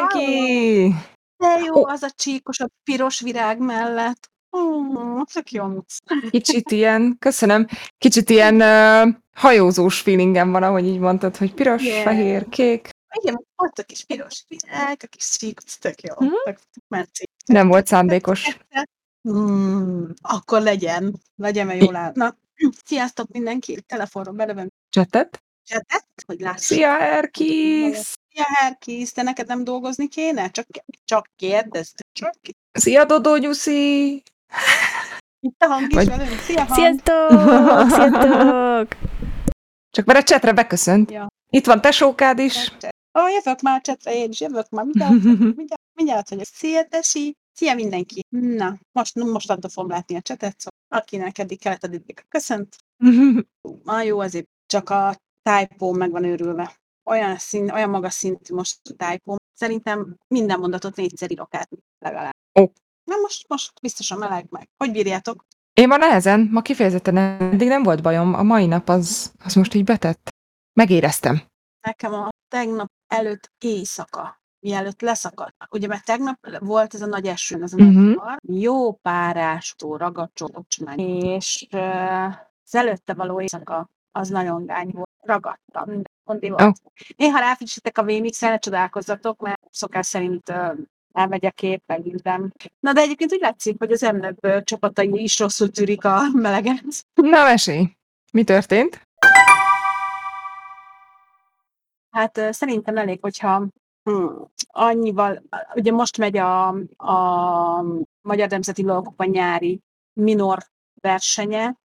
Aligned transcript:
mindenki! 0.00 0.94
De 1.36 1.58
jó, 1.64 1.86
az 1.86 2.02
a 2.02 2.10
csíkos, 2.10 2.60
a 2.60 2.68
piros 2.84 3.20
virág 3.20 3.58
mellett. 3.58 4.30
Mm, 4.58 5.20
tök 5.32 5.52
jó 5.52 5.64
muc. 5.64 5.96
Kicsit 6.30 6.70
ilyen, 6.70 7.16
köszönöm, 7.18 7.66
kicsit 7.98 8.30
ilyen 8.30 8.54
uh, 8.54 9.14
hajózós 9.36 10.00
feelingem 10.00 10.50
van, 10.50 10.62
ahogy 10.62 10.86
így 10.86 10.98
mondtad, 10.98 11.36
hogy 11.36 11.54
piros, 11.54 11.82
Yeah. 11.82 12.02
fehér, 12.02 12.48
kék. 12.48 12.88
Igen, 13.22 13.44
ott 13.56 13.78
a 13.78 13.82
kis 13.82 14.04
piros 14.04 14.44
virág, 14.48 15.00
a 15.02 15.06
kis 15.06 15.28
csíkos, 15.28 15.78
tök 15.78 16.00
jó. 16.02 16.14
Mhm. 16.18 16.32
Tök 16.44 16.58
menti. 16.88 17.28
Nem 17.46 17.68
volt 17.68 17.86
szándékos. 17.86 18.58
Mm, 19.28 20.04
akkor 20.20 20.62
legyen. 20.62 21.20
Legyen, 21.36 21.66
mert 21.66 21.82
jól 21.82 21.96
áll. 21.96 22.12
Na, 22.14 22.36
sziasztok 22.84 23.28
mindenki, 23.28 23.80
telefonról 23.86 24.34
belövöm 24.34 24.68
Csetet? 24.88 25.42
csetet, 25.64 26.06
hogy 26.26 26.40
láss. 26.40 26.60
Szia, 26.60 27.00
Erkis! 27.00 28.14
Szia, 28.32 28.44
Herkis, 28.48 29.12
te 29.12 29.22
neked 29.22 29.46
nem 29.46 29.64
dolgozni 29.64 30.08
kéne? 30.08 30.50
Csak, 30.50 30.66
csak 31.04 31.26
kérdezd. 31.36 31.98
Csak 32.12 32.34
Szia, 32.72 33.04
Dodó 33.04 33.36
Nyuszi! 33.36 34.22
itt 35.40 35.62
a 35.62 35.66
hang 35.66 35.88
is 35.88 35.94
Vagy- 35.94 36.08
velünk. 36.08 36.40
Szia, 36.40 36.64
hang. 36.64 36.74
Sziasztok! 36.74 37.90
Sziasztok! 37.90 38.88
Csak 39.90 40.04
mert 40.04 40.18
a 40.18 40.22
csetre 40.22 40.52
beköszönt. 40.52 41.10
Ja. 41.10 41.26
Itt 41.52 41.66
van 41.66 41.80
tesókád 41.80 42.38
is. 42.38 42.72
Ó, 43.18 43.28
jövök 43.28 43.60
már 43.60 43.80
csetre, 43.80 44.14
én 44.14 44.30
is 44.30 44.40
jövök 44.40 44.68
már. 44.68 44.84
Mindjárt, 44.94 45.12
mindjárt, 45.12 45.80
mindjárt 45.94 46.28
hogy 46.28 46.44
szia, 46.44 46.84
tesi. 46.84 47.34
Szia 47.52 47.74
mindenki. 47.74 48.20
Na, 48.28 48.78
most, 48.92 49.14
most 49.14 49.50
adta 49.50 49.68
fogom 49.68 49.90
látni 49.90 50.16
a 50.16 50.20
csetet, 50.20 50.54
szóval 50.60 51.02
akinek 51.02 51.38
eddig 51.38 51.60
kellett, 51.60 51.84
addig 51.84 52.24
köszönt. 52.28 52.76
Na 53.84 54.02
jó, 54.02 54.20
azért 54.20 54.46
csak 54.66 54.90
a 54.90 55.16
typo 55.42 55.92
meg 55.92 56.10
van 56.10 56.24
őrülve. 56.24 56.74
Olyan, 57.04 57.36
szín, 57.36 57.70
olyan 57.70 57.90
magas 57.90 58.12
szintű 58.14 58.54
most 58.54 58.78
a 58.98 59.04
typo. 59.04 59.36
Szerintem 59.52 60.16
minden 60.28 60.58
mondatot 60.58 60.96
négyszer 60.96 61.30
írok 61.30 61.54
át 61.54 61.68
legalább. 61.98 62.34
Ó. 62.60 62.64
Na 63.04 63.16
most, 63.22 63.48
most 63.48 63.72
biztosan 63.82 64.18
meleg 64.18 64.46
meg. 64.50 64.68
Hogy 64.76 64.92
bírjátok? 64.92 65.44
Én 65.74 65.88
ma 65.88 65.96
nehezen, 65.96 66.48
ma 66.52 66.62
kifejezetten 66.62 67.16
eddig 67.16 67.68
nem 67.68 67.82
volt 67.82 68.02
bajom, 68.02 68.34
a 68.34 68.42
mai 68.42 68.66
nap 68.66 68.88
az, 68.88 69.32
az 69.44 69.54
most 69.54 69.74
így 69.74 69.84
betett. 69.84 70.28
Megéreztem. 70.72 71.42
Nekem 71.86 72.14
a 72.14 72.28
tegnap 72.48 72.86
előtt 73.12 73.50
éjszaka, 73.58 74.40
mielőtt 74.66 75.00
leszakadt. 75.00 75.54
Ugye, 75.70 75.86
mert 75.86 76.04
tegnap 76.04 76.36
volt 76.58 76.94
ez 76.94 77.02
a 77.02 77.06
nagy 77.06 77.26
eső, 77.26 77.62
ez 77.62 77.72
a 77.72 77.76
nagy 77.76 77.94
Mhm. 77.94 78.10
uh 78.10 78.36
jó 78.42 78.92
párástó, 78.92 79.96
ragacsó, 79.96 80.48
ocsmány, 80.52 80.98
és 81.24 81.66
uh, 81.72 82.24
az 82.64 82.74
előtte 82.74 83.14
való 83.14 83.40
éjszaka 83.40 83.88
az 84.12 84.28
nagyon 84.28 84.66
gány 84.66 84.90
volt. 84.92 85.08
Ragadtam, 85.20 86.02
volt. 86.38 86.62
Ó. 86.62 86.70
Néha 87.16 87.38
ráfrissítek 87.38 87.98
a 87.98 88.02
VMX-re, 88.02 88.48
ne 88.48 88.58
csodálkozzatok, 88.58 89.40
mert 89.40 89.60
szokás 89.70 90.06
szerint 90.06 90.48
a 90.48 91.50
kép, 91.54 91.82
meg 91.86 92.02
minden. 92.04 92.54
Na 92.80 92.92
de 92.92 93.00
egyébként 93.00 93.32
úgy 93.32 93.40
látszik, 93.40 93.78
hogy 93.78 93.92
az 93.92 94.02
emnök 94.02 94.64
csapatai 94.64 95.22
is 95.22 95.38
rosszul 95.38 95.70
tűrik 95.70 96.04
a 96.04 96.20
meleget. 96.32 97.06
Na, 97.14 97.42
mesélj! 97.42 97.96
Mi 98.32 98.44
történt? 98.44 99.08
Hát 102.10 102.40
szerintem 102.50 102.96
elég, 102.96 103.18
hogyha 103.20 103.66
hmm, 104.02 104.50
annyival, 104.66 105.42
ugye 105.74 105.92
most 105.92 106.18
megy 106.18 106.36
a, 106.36 106.68
a 106.96 107.84
Magyar 108.20 108.48
Nemzeti 108.48 108.82
Lovagokban 108.82 109.28
nyári 109.28 109.80
minor 110.12 110.58
versenye, 111.00 111.76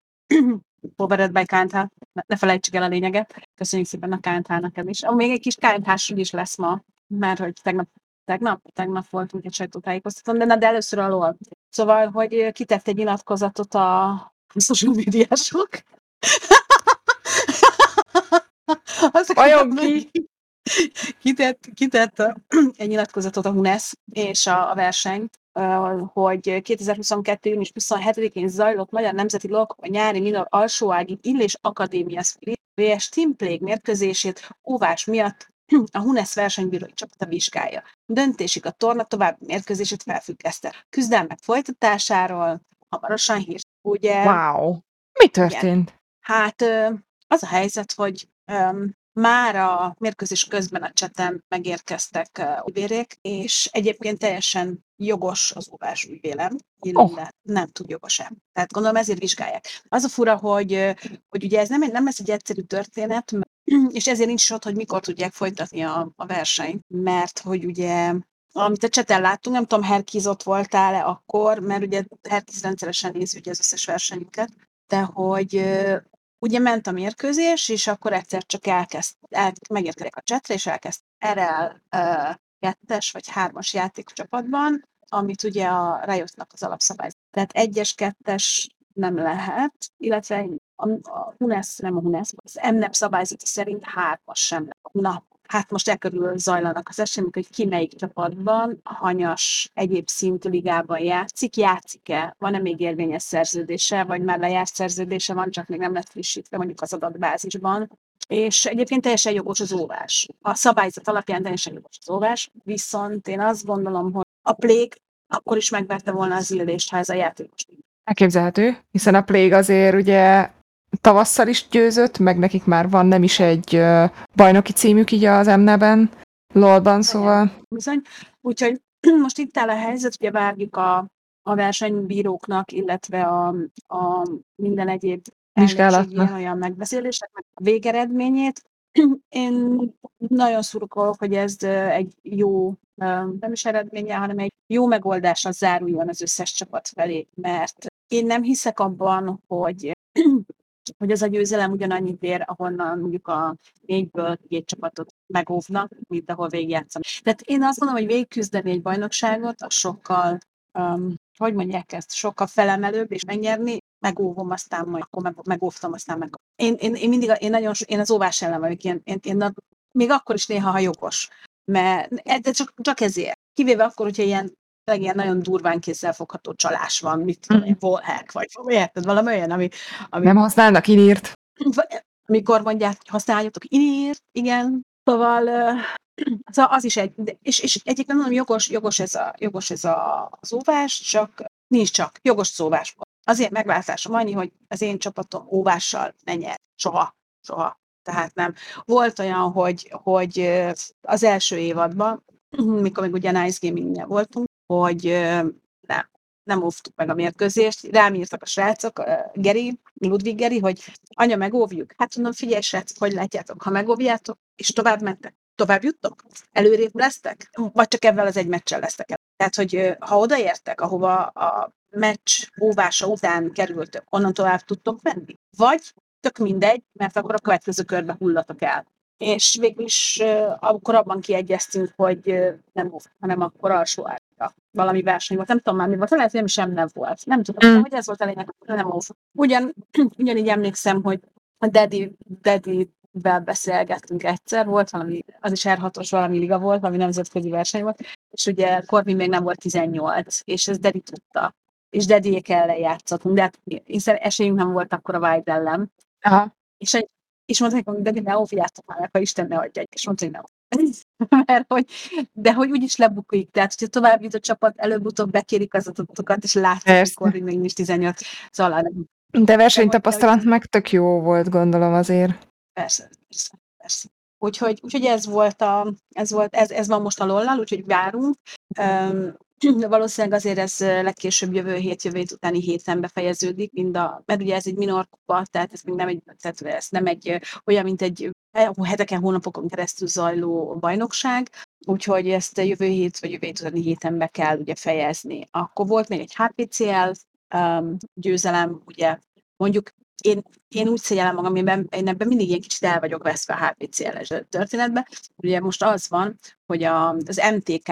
Powered 0.96 1.32
by 1.32 1.44
KNH, 1.44 1.86
ne, 2.12 2.22
ne 2.26 2.36
felejtsük 2.36 2.74
el 2.74 2.82
a 2.82 2.88
lényeget. 2.88 3.48
Köszönjük 3.54 3.88
szépen 3.88 4.12
a 4.12 4.18
ez 4.74 4.86
is. 4.86 5.02
Ah, 5.02 5.14
Még 5.14 5.30
egy 5.30 5.40
kis 5.40 5.54
KNH-s 5.54 6.08
is 6.08 6.30
lesz 6.30 6.56
ma, 6.56 6.82
mert 7.06 7.38
hogy 7.38 7.52
tegnap, 7.62 7.88
tegnap, 8.24 8.60
tegnap 8.72 9.08
volt 9.10 9.34
úgy 9.34 9.46
egy 9.46 9.54
sajtótájékoztatón, 9.54 10.38
de, 10.38 10.44
na, 10.44 10.56
de 10.56 10.66
először 10.66 10.98
a 10.98 11.08
LOL. 11.08 11.36
Szóval, 11.68 12.10
hogy 12.10 12.52
kitett 12.52 12.88
egy 12.88 12.96
nyilatkozatot 12.96 13.74
a 13.74 14.34
social 14.56 14.94
médiások. 14.94 15.68
Vajon 19.34 19.76
ki? 19.76 20.10
kitett, 21.18 21.68
kitett 21.74 22.22
egy 22.76 22.88
nyilatkozatot 22.88 23.44
a 23.44 23.50
HUNESZ 23.50 23.98
és 24.12 24.46
a, 24.46 24.70
a 24.70 24.74
verseny, 24.74 25.28
hogy 26.12 26.62
2022. 26.62 27.48
június 27.48 27.72
27-én 27.80 28.48
zajlott 28.48 28.90
Magyar 28.90 29.14
Nemzeti 29.14 29.48
Lovak 29.48 29.76
a 29.80 29.86
nyári 29.86 30.20
minor 30.20 30.46
alsóági 30.48 31.18
Illés 31.22 31.56
Akadémia 31.60 32.22
vs 32.74 33.08
Plague 33.36 33.58
mérkőzését 33.60 34.48
óvás 34.64 35.04
miatt 35.04 35.52
a 35.92 35.98
HUNESZ 35.98 36.34
versenybírói 36.34 36.92
csapata 36.92 37.26
vizsgálja. 37.26 37.82
Döntésig 38.06 38.66
a 38.66 38.70
torna 38.70 39.04
további 39.04 39.44
mérkőzését 39.46 40.02
felfüggeszte. 40.02 40.74
Küzdelmek 40.90 41.38
folytatásáról 41.42 42.60
hamarosan 42.88 43.38
hír. 43.38 43.60
Ugye, 43.82 44.24
Wow! 44.24 44.78
Mi 45.18 45.28
történt? 45.28 45.94
Hát 46.20 46.62
ö, 46.62 46.90
az 47.26 47.42
a 47.42 47.46
helyzet, 47.46 47.92
hogy 47.92 48.28
már 49.14 49.56
a 49.56 49.94
mérkőzés 49.98 50.44
közben 50.44 50.82
a 50.82 50.92
cseten 50.92 51.44
megérkeztek 51.48 52.42
ügyvérék, 52.66 53.18
és 53.20 53.68
egyébként 53.72 54.18
teljesen 54.18 54.84
jogos 54.96 55.52
az 55.52 55.68
óvás, 55.72 56.04
úgy 56.04 56.20
vélem, 56.20 56.56
Oh. 56.92 57.26
nem 57.42 57.66
tud 57.66 57.88
jogos-e. 57.90 58.32
Tehát 58.52 58.72
gondolom 58.72 58.96
ezért 58.96 59.18
vizsgálják. 59.18 59.66
Az 59.88 60.04
a 60.04 60.08
fura, 60.08 60.36
hogy, 60.36 60.94
hogy 61.28 61.44
ugye 61.44 61.60
ez 61.60 61.68
nem, 61.68 61.80
nem 61.80 62.04
lesz 62.04 62.18
egy 62.18 62.30
egyszerű 62.30 62.60
történet, 62.60 63.32
és 63.88 64.06
ezért 64.06 64.28
nincs 64.28 64.42
is 64.42 64.50
ott, 64.50 64.64
hogy 64.64 64.76
mikor 64.76 65.00
tudják 65.00 65.32
folytatni 65.32 65.82
a, 65.82 66.12
a 66.16 66.26
versenyt, 66.26 66.84
mert 66.88 67.38
hogy 67.38 67.64
ugye 67.64 68.14
amit 68.56 68.84
a 68.84 68.88
cseten 68.88 69.20
láttunk, 69.20 69.56
nem 69.56 69.66
tudom, 69.66 69.84
Herkiz 69.84 70.26
ott 70.26 70.42
voltál-e 70.42 71.04
akkor, 71.04 71.58
mert 71.58 71.82
ugye 71.82 72.04
Herkiz 72.28 72.62
rendszeresen 72.62 73.12
nézi 73.12 73.38
ugye 73.38 73.50
az 73.50 73.58
összes 73.58 73.84
versenyüket, 73.84 74.50
de 74.86 75.00
hogy 75.00 75.64
ugye 76.38 76.58
ment 76.58 76.86
a 76.86 76.92
mérkőzés, 76.92 77.68
és 77.68 77.86
akkor 77.86 78.12
egyszer 78.12 78.44
csak 78.46 78.66
elkezd, 78.66 79.14
el, 79.28 79.52
megérkeztek 79.70 80.16
a 80.16 80.22
csetre, 80.22 80.54
és 80.54 80.66
elkezd 80.66 81.00
RL 81.32 81.96
ö, 81.96 82.30
kettes 82.58 83.10
vagy 83.10 83.28
hármas 83.28 83.74
játékcsapatban, 83.74 84.88
amit 85.08 85.42
ugye 85.42 85.66
a 85.66 86.00
Riotnak 86.04 86.50
az 86.52 86.62
alapszabály. 86.62 87.10
Tehát 87.30 87.52
egyes, 87.52 87.94
kettes 87.94 88.74
nem 88.92 89.16
lehet, 89.16 89.74
illetve 89.96 90.46
a, 90.76 90.88
a 90.88 91.34
HUNESZ, 91.38 91.78
nem 91.78 91.96
a 91.96 92.00
HUNESZ, 92.00 92.32
az 92.36 92.60
MNEP 92.72 92.94
szabályzata 92.94 93.46
szerint 93.46 93.84
hármas 93.84 94.46
sem 94.46 94.62
lehet. 94.62 94.92
Na, 94.92 95.24
hát 95.54 95.70
most 95.70 95.88
e 95.88 95.96
körül 95.96 96.38
zajlanak 96.38 96.88
az 96.88 97.00
események, 97.00 97.34
hogy 97.34 97.48
ki 97.50 97.64
melyik 97.64 97.94
csapatban, 97.96 98.80
hanyas, 98.82 99.70
egyéb 99.74 100.08
szintű 100.08 100.48
ligában 100.48 100.98
játszik, 100.98 101.56
játszik-e, 101.56 102.34
van-e 102.38 102.58
még 102.58 102.80
érvényes 102.80 103.22
szerződése, 103.22 104.04
vagy 104.04 104.22
már 104.22 104.38
lejárt 104.38 104.74
szerződése 104.74 105.34
van, 105.34 105.50
csak 105.50 105.66
még 105.66 105.78
nem 105.78 105.92
lett 105.92 106.08
frissítve 106.08 106.56
mondjuk 106.56 106.80
az 106.82 106.92
adatbázisban. 106.92 107.98
És 108.28 108.64
egyébként 108.64 109.02
teljesen 109.02 109.32
jogos 109.32 109.60
az 109.60 109.72
óvás. 109.72 110.28
A 110.40 110.54
szabályzat 110.54 111.08
alapján 111.08 111.42
teljesen 111.42 111.72
jogos 111.72 111.98
az 112.00 112.10
óvás, 112.10 112.50
viszont 112.64 113.28
én 113.28 113.40
azt 113.40 113.64
gondolom, 113.64 114.12
hogy 114.12 114.26
a 114.42 114.52
plég 114.52 115.00
akkor 115.28 115.56
is 115.56 115.70
megverte 115.70 116.12
volna 116.12 116.36
az 116.36 116.50
illést, 116.50 116.90
ha 116.90 116.96
ez 116.96 117.08
a 117.08 117.14
játékos 117.14 117.66
Elképzelhető, 118.04 118.76
hiszen 118.90 119.14
a 119.14 119.22
Plague 119.22 119.56
azért 119.56 119.94
ugye 119.94 120.50
tavasszal 121.00 121.48
is 121.48 121.66
győzött, 121.70 122.18
meg 122.18 122.38
nekik 122.38 122.64
már 122.64 122.90
van 122.90 123.06
nem 123.06 123.22
is 123.22 123.40
egy 123.40 123.82
bajnoki 124.34 124.72
címük 124.72 125.10
így 125.10 125.24
az 125.24 125.46
MNE-ben, 125.46 126.10
LOL-ban, 126.52 127.02
szóval 127.02 127.52
bizony. 127.68 128.02
Úgyhogy 128.40 128.80
most 129.22 129.38
itt 129.38 129.58
áll 129.58 129.68
a 129.68 129.76
helyzet, 129.76 130.16
ugye 130.20 130.30
várjuk 130.30 130.76
a, 130.76 131.06
a 131.42 131.54
versenybíróknak, 131.54 132.72
illetve 132.72 133.22
a, 133.22 133.54
a 133.86 134.28
minden 134.54 134.88
egyéb 134.88 135.24
Vizsgálatnak. 135.60 136.34
olyan 136.34 136.58
megbeszéléseknek 136.58 137.44
a 137.54 137.62
végeredményét. 137.62 138.62
Én 139.28 139.78
nagyon 140.16 140.62
szurkolok, 140.62 141.18
hogy 141.18 141.34
ez 141.34 141.62
egy 141.90 142.14
jó, 142.22 142.74
nem 143.40 143.52
is 143.52 143.64
eredménye, 143.64 144.16
hanem 144.16 144.38
egy 144.38 144.52
jó 144.66 144.86
megoldásra 144.86 145.50
záruljon 145.50 146.08
az 146.08 146.20
összes 146.20 146.52
csapat 146.52 146.88
felé, 146.88 147.26
mert 147.34 147.86
én 148.08 148.26
nem 148.26 148.42
hiszek 148.42 148.80
abban, 148.80 149.42
hogy 149.46 149.92
hogy 150.98 151.10
az 151.10 151.22
a 151.22 151.26
győzelem 151.26 151.72
ugyanannyit 151.72 152.22
ér, 152.22 152.42
ahonnan 152.46 152.98
mondjuk 152.98 153.28
a 153.28 153.56
négyből 153.86 154.38
két 154.48 154.66
csapatot 154.66 155.14
megóvnak, 155.26 155.90
mint 156.08 156.30
ahol 156.30 156.48
végigjátszanak. 156.48 157.06
Tehát 157.22 157.40
én 157.40 157.62
azt 157.62 157.80
mondom, 157.80 157.98
hogy 157.98 158.06
végigküzdeni 158.06 158.70
egy 158.70 158.82
bajnokságot, 158.82 159.62
az 159.62 159.74
sokkal, 159.74 160.38
um, 160.78 161.14
hogy 161.38 161.54
mondják 161.54 161.92
ezt, 161.92 162.12
sokkal 162.12 162.46
felemelőbb, 162.46 163.12
és 163.12 163.24
megnyerni, 163.24 163.78
megóvom, 163.98 164.50
aztán 164.50 164.86
majd, 164.86 165.02
akkor 165.02 165.22
meg, 165.22 165.34
megóvtam, 165.44 165.92
aztán 165.92 166.18
meg. 166.18 166.34
Én, 166.56 166.74
én, 166.78 166.94
én 166.94 167.08
mindig, 167.08 167.32
én 167.38 167.50
nagyon, 167.50 167.72
én 167.86 168.00
az 168.00 168.10
óvás 168.10 168.42
ellen 168.42 168.60
vagyok, 168.60 168.84
én, 168.84 169.00
én, 169.04 169.18
én, 169.22 169.42
a- 169.42 169.52
még 169.92 170.10
akkor 170.10 170.34
is 170.34 170.46
néha, 170.46 170.70
ha 170.70 170.78
jogos. 170.78 171.28
Mert 171.64 172.12
de 172.42 172.50
csak, 172.50 172.72
csak 172.80 173.00
ezért. 173.00 173.38
Kivéve 173.54 173.84
akkor, 173.84 174.06
hogyha 174.06 174.22
ilyen 174.22 174.52
tényleg 174.84 175.02
ilyen 175.02 175.16
nagyon 175.16 175.42
durván 175.42 175.80
kézzelfogható 175.80 176.52
csalás 176.52 177.00
van, 177.00 177.20
mit 177.20 177.46
tudom 177.46 177.62
én, 177.62 177.76
wallhack, 177.80 178.32
vagy 178.32 178.48
érted, 178.66 179.04
valami 179.04 179.26
olyan, 179.26 179.50
ami, 179.50 179.68
ami 180.08 180.24
nem 180.24 180.36
használnak 180.36 180.86
inírt. 180.86 181.32
amikor 182.26 182.62
mondják, 182.62 182.96
hogy 182.96 183.08
használjatok 183.08 183.62
írt, 183.68 184.22
igen. 184.32 184.82
Szóval 185.04 185.46
ö, 185.46 185.70
Szóval 186.52 186.72
az 186.72 186.84
is 186.84 186.96
egy, 186.96 187.38
és, 187.42 187.58
és 187.58 187.74
egyébként 187.84 188.18
mondom, 188.18 188.32
jogos, 188.32 188.68
jogos 188.68 188.98
ez, 188.98 189.14
a, 189.14 189.34
jogos 189.38 189.70
ez 189.70 189.84
a, 189.84 190.28
az 190.40 190.52
óvás, 190.52 191.00
csak 191.00 191.44
nincs 191.66 191.90
csak, 191.90 192.18
jogos 192.22 192.46
szóvás. 192.46 192.96
Azért 193.24 193.50
meglátásom 193.50 194.14
annyi, 194.14 194.32
hogy 194.32 194.52
az 194.68 194.80
én 194.80 194.98
csapatom 194.98 195.46
óvással 195.50 196.14
ne 196.24 196.34
nyer. 196.34 196.60
Soha. 196.74 197.14
Soha. 197.40 197.80
Tehát 198.02 198.34
nem. 198.34 198.54
Volt 198.84 199.18
olyan, 199.18 199.52
hogy, 199.52 199.90
hogy 200.02 200.38
az 201.00 201.22
első 201.22 201.56
évadban, 201.56 202.24
mikor 202.56 203.02
még 203.04 203.12
ugye 203.12 203.30
Nice 203.30 203.58
gaming 203.68 204.06
voltunk, 204.06 204.46
hogy 204.66 205.04
nem, 205.80 206.10
nem 206.42 206.62
óvtuk 206.62 206.94
meg 206.96 207.08
a 207.08 207.14
mérkőzést. 207.14 207.86
Rám 207.86 208.14
írtak 208.14 208.42
a 208.42 208.46
srácok, 208.46 209.02
Geri, 209.34 209.80
Ludwig 209.94 210.36
Geri, 210.36 210.58
hogy 210.58 210.84
anya, 211.08 211.36
megóvjuk. 211.36 211.92
Hát 211.96 212.14
mondom, 212.14 212.32
figyelj 212.32 212.60
srácok, 212.60 212.98
hogy 212.98 213.12
látjátok, 213.12 213.62
ha 213.62 213.70
megóvjátok, 213.70 214.38
és 214.56 214.68
tovább 214.68 215.02
mentek, 215.02 215.34
tovább 215.54 215.84
juttok? 215.84 216.24
Előrébb 216.52 216.94
lesztek? 216.94 217.50
Vagy 217.72 217.88
csak 217.88 218.04
ebben 218.04 218.26
az 218.26 218.36
egy 218.36 218.48
meccsel 218.48 218.80
lesztek 218.80 219.10
el? 219.10 219.18
Tehát, 219.36 219.54
hogy 219.54 219.96
ha 220.00 220.18
odaértek, 220.18 220.80
ahova 220.80 221.22
a 221.22 221.72
meccs 221.90 222.46
óvása 222.60 223.06
után 223.06 223.52
kerültök, 223.52 224.04
onnan 224.10 224.32
tovább 224.32 224.60
tudtok 224.60 225.02
menni? 225.02 225.38
Vagy 225.56 225.94
tök 226.20 226.38
mindegy, 226.38 226.82
mert 226.92 227.16
akkor 227.16 227.34
a 227.34 227.38
következő 227.38 227.82
körbe 227.82 228.16
hullatok 228.18 228.62
el. 228.62 228.86
És 229.16 229.56
végül 229.60 229.84
is 229.84 230.22
akkor 230.58 230.94
abban 230.94 231.20
kiegyeztünk, 231.20 231.92
hogy 231.96 232.34
nem 232.72 232.92
óv, 232.92 233.02
hanem 233.20 233.40
akkor 233.40 233.70
alsó. 233.70 234.08
Valami 234.70 235.02
verseny 235.02 235.36
volt, 235.36 235.48
nem 235.48 235.58
tudom 235.58 235.78
már 235.78 235.88
mi 235.88 235.96
volt, 235.96 236.10
lehet, 236.10 236.30
hogy 236.30 236.40
nem 236.40 236.48
sem 236.48 236.72
nem 236.72 236.88
volt. 236.92 237.26
Nem 237.26 237.42
tudom, 237.42 237.70
Mm. 237.70 237.80
hogy 237.80 237.92
ez 237.92 238.06
volt 238.06 238.20
a 238.20 238.24
lényeg, 238.24 238.54
nem 238.66 238.92
óv. 238.92 239.02
Ugyan, 239.32 239.74
ugyanígy 240.18 240.48
emlékszem, 240.48 241.02
hogy 241.02 241.20
a 241.58 241.66
Daddy, 241.66 242.16
Daddy-vel 242.40 243.40
beszélgettünk 243.40 244.24
egyszer, 244.24 244.66
volt 244.66 244.90
valami, 244.90 245.24
az 245.40 245.52
is 245.52 245.64
R6-os 245.68 246.06
valami 246.10 246.38
liga 246.38 246.58
volt, 246.58 246.80
valami 246.80 246.98
nemzetközi 246.98 247.50
verseny 247.50 247.82
volt, 247.82 248.00
és 248.30 248.46
ugye 248.46 248.80
Corvin 248.80 249.16
még 249.16 249.28
nem 249.28 249.42
volt 249.42 249.58
18, 249.58 250.40
és 250.44 250.68
ez 250.68 250.78
Daddy 250.78 251.00
tudta. 251.00 251.54
És 251.90 252.06
Daddy-ék 252.06 252.48
ellen 252.48 252.76
játszottunk, 252.78 253.34
de 253.34 253.42
hát 253.42 253.58
esélyünk 254.06 254.56
nem 254.58 254.72
volt 254.72 254.92
akkor 254.92 255.14
a 255.14 255.28
Wild 255.30 255.48
ellen. 255.48 255.92
Aha. 256.20 256.54
És, 256.78 256.98
és 257.46 257.60
mondták, 257.60 257.88
hogy 257.88 258.02
de 258.02 258.20
ne 258.20 258.38
óvjátok 258.38 258.84
már, 258.86 259.08
ha 259.12 259.18
Isten 259.18 259.46
ne 259.46 259.56
adja, 259.56 259.82
és 259.82 260.06
mondta, 260.06 260.24
hogy 260.24 260.34
nem. 260.34 260.44
Mert 261.46 261.64
hogy, 261.68 261.86
de 262.32 262.52
hogy 262.52 262.70
úgyis 262.70 262.96
lebukik, 262.96 263.50
tehát 263.50 263.74
hogyha 263.78 264.00
tovább 264.00 264.22
jut 264.22 264.34
a 264.34 264.40
csapat, 264.40 264.74
előbb-utóbb 264.76 265.30
bekérik 265.30 265.74
az 265.74 265.88
adatokat, 265.88 266.44
és 266.44 266.54
látszik, 266.54 266.84
Persze. 266.84 267.14
hogy 267.16 267.42
még 267.42 267.58
nincs 267.58 267.74
18, 267.74 268.20
szóval 268.50 268.80
nem 268.80 269.44
De 269.44 269.56
versenytapasztalat 269.56 270.44
meg 270.44 270.64
tök 270.64 270.92
jó 270.92 271.20
volt, 271.20 271.48
gondolom 271.48 271.94
azért. 271.94 272.48
Persze, 272.72 273.10
persze, 273.28 273.58
persze. 273.76 274.08
Úgyhogy, 274.38 274.80
úgyhogy 274.82 275.04
ez 275.04 275.26
volt 275.26 275.62
a, 275.62 275.92
ez 276.14 276.30
volt, 276.30 276.54
ez, 276.54 276.70
ez 276.70 276.88
van 276.88 277.02
most 277.02 277.20
a 277.20 277.24
lollal, 277.24 277.58
úgyhogy 277.58 277.84
várunk. 277.84 278.36
Um, 278.80 279.36
valószínűleg 279.88 280.38
azért 280.38 280.58
ez 280.58 280.78
legkésőbb 280.78 281.54
jövő 281.54 281.74
hét, 281.74 282.02
jövő 282.02 282.18
hét 282.18 282.32
utáni 282.32 282.60
héten 282.60 283.00
befejeződik, 283.00 283.72
mind 283.72 283.96
a, 283.96 284.22
mert 284.26 284.40
ugye 284.40 284.54
ez 284.54 284.66
egy 284.66 284.76
minor 284.76 285.08
kupa, 285.08 285.44
tehát 285.50 285.72
ez 285.72 285.82
még 285.82 285.94
nem 285.94 286.08
egy, 286.08 286.22
tehát 286.38 286.62
ez 286.62 286.86
nem 286.90 287.06
egy 287.06 287.40
olyan, 287.64 287.84
mint 287.84 288.02
egy 288.02 288.30
heteken, 288.82 289.20
hónapokon 289.20 289.68
keresztül 289.68 290.08
zajló 290.08 290.76
bajnokság, 290.80 291.50
úgyhogy 291.86 292.30
ezt 292.30 292.58
jövő 292.58 292.86
hét 292.86 293.18
vagy 293.18 293.30
jövő 293.30 293.46
hét 293.46 293.60
utáni 293.60 293.80
héten 293.80 294.18
be 294.18 294.26
kell 294.26 294.58
ugye 294.58 294.74
fejezni. 294.74 295.48
Akkor 295.50 295.86
volt 295.86 296.08
még 296.08 296.20
egy 296.20 296.34
HPCL 296.36 297.12
um, 297.56 297.96
győzelem, 298.14 298.82
ugye 298.84 299.18
mondjuk 299.56 299.90
én, 300.22 300.42
én 300.68 300.88
úgy 300.88 301.00
szégyellem 301.00 301.34
magam, 301.34 301.56
én, 301.56 301.86
én 301.90 302.08
ebben 302.08 302.28
mindig 302.28 302.48
ilyen 302.48 302.60
kicsit 302.60 302.82
el 302.82 303.00
vagyok 303.00 303.22
veszve 303.22 303.54
a 303.54 303.66
HPCL-es 303.66 304.28
történetbe. 304.48 305.08
Ugye 305.36 305.60
most 305.60 305.82
az 305.82 306.08
van, 306.08 306.38
hogy 306.66 306.82
a, 306.82 307.08
az 307.08 307.42
MTK 307.54 307.88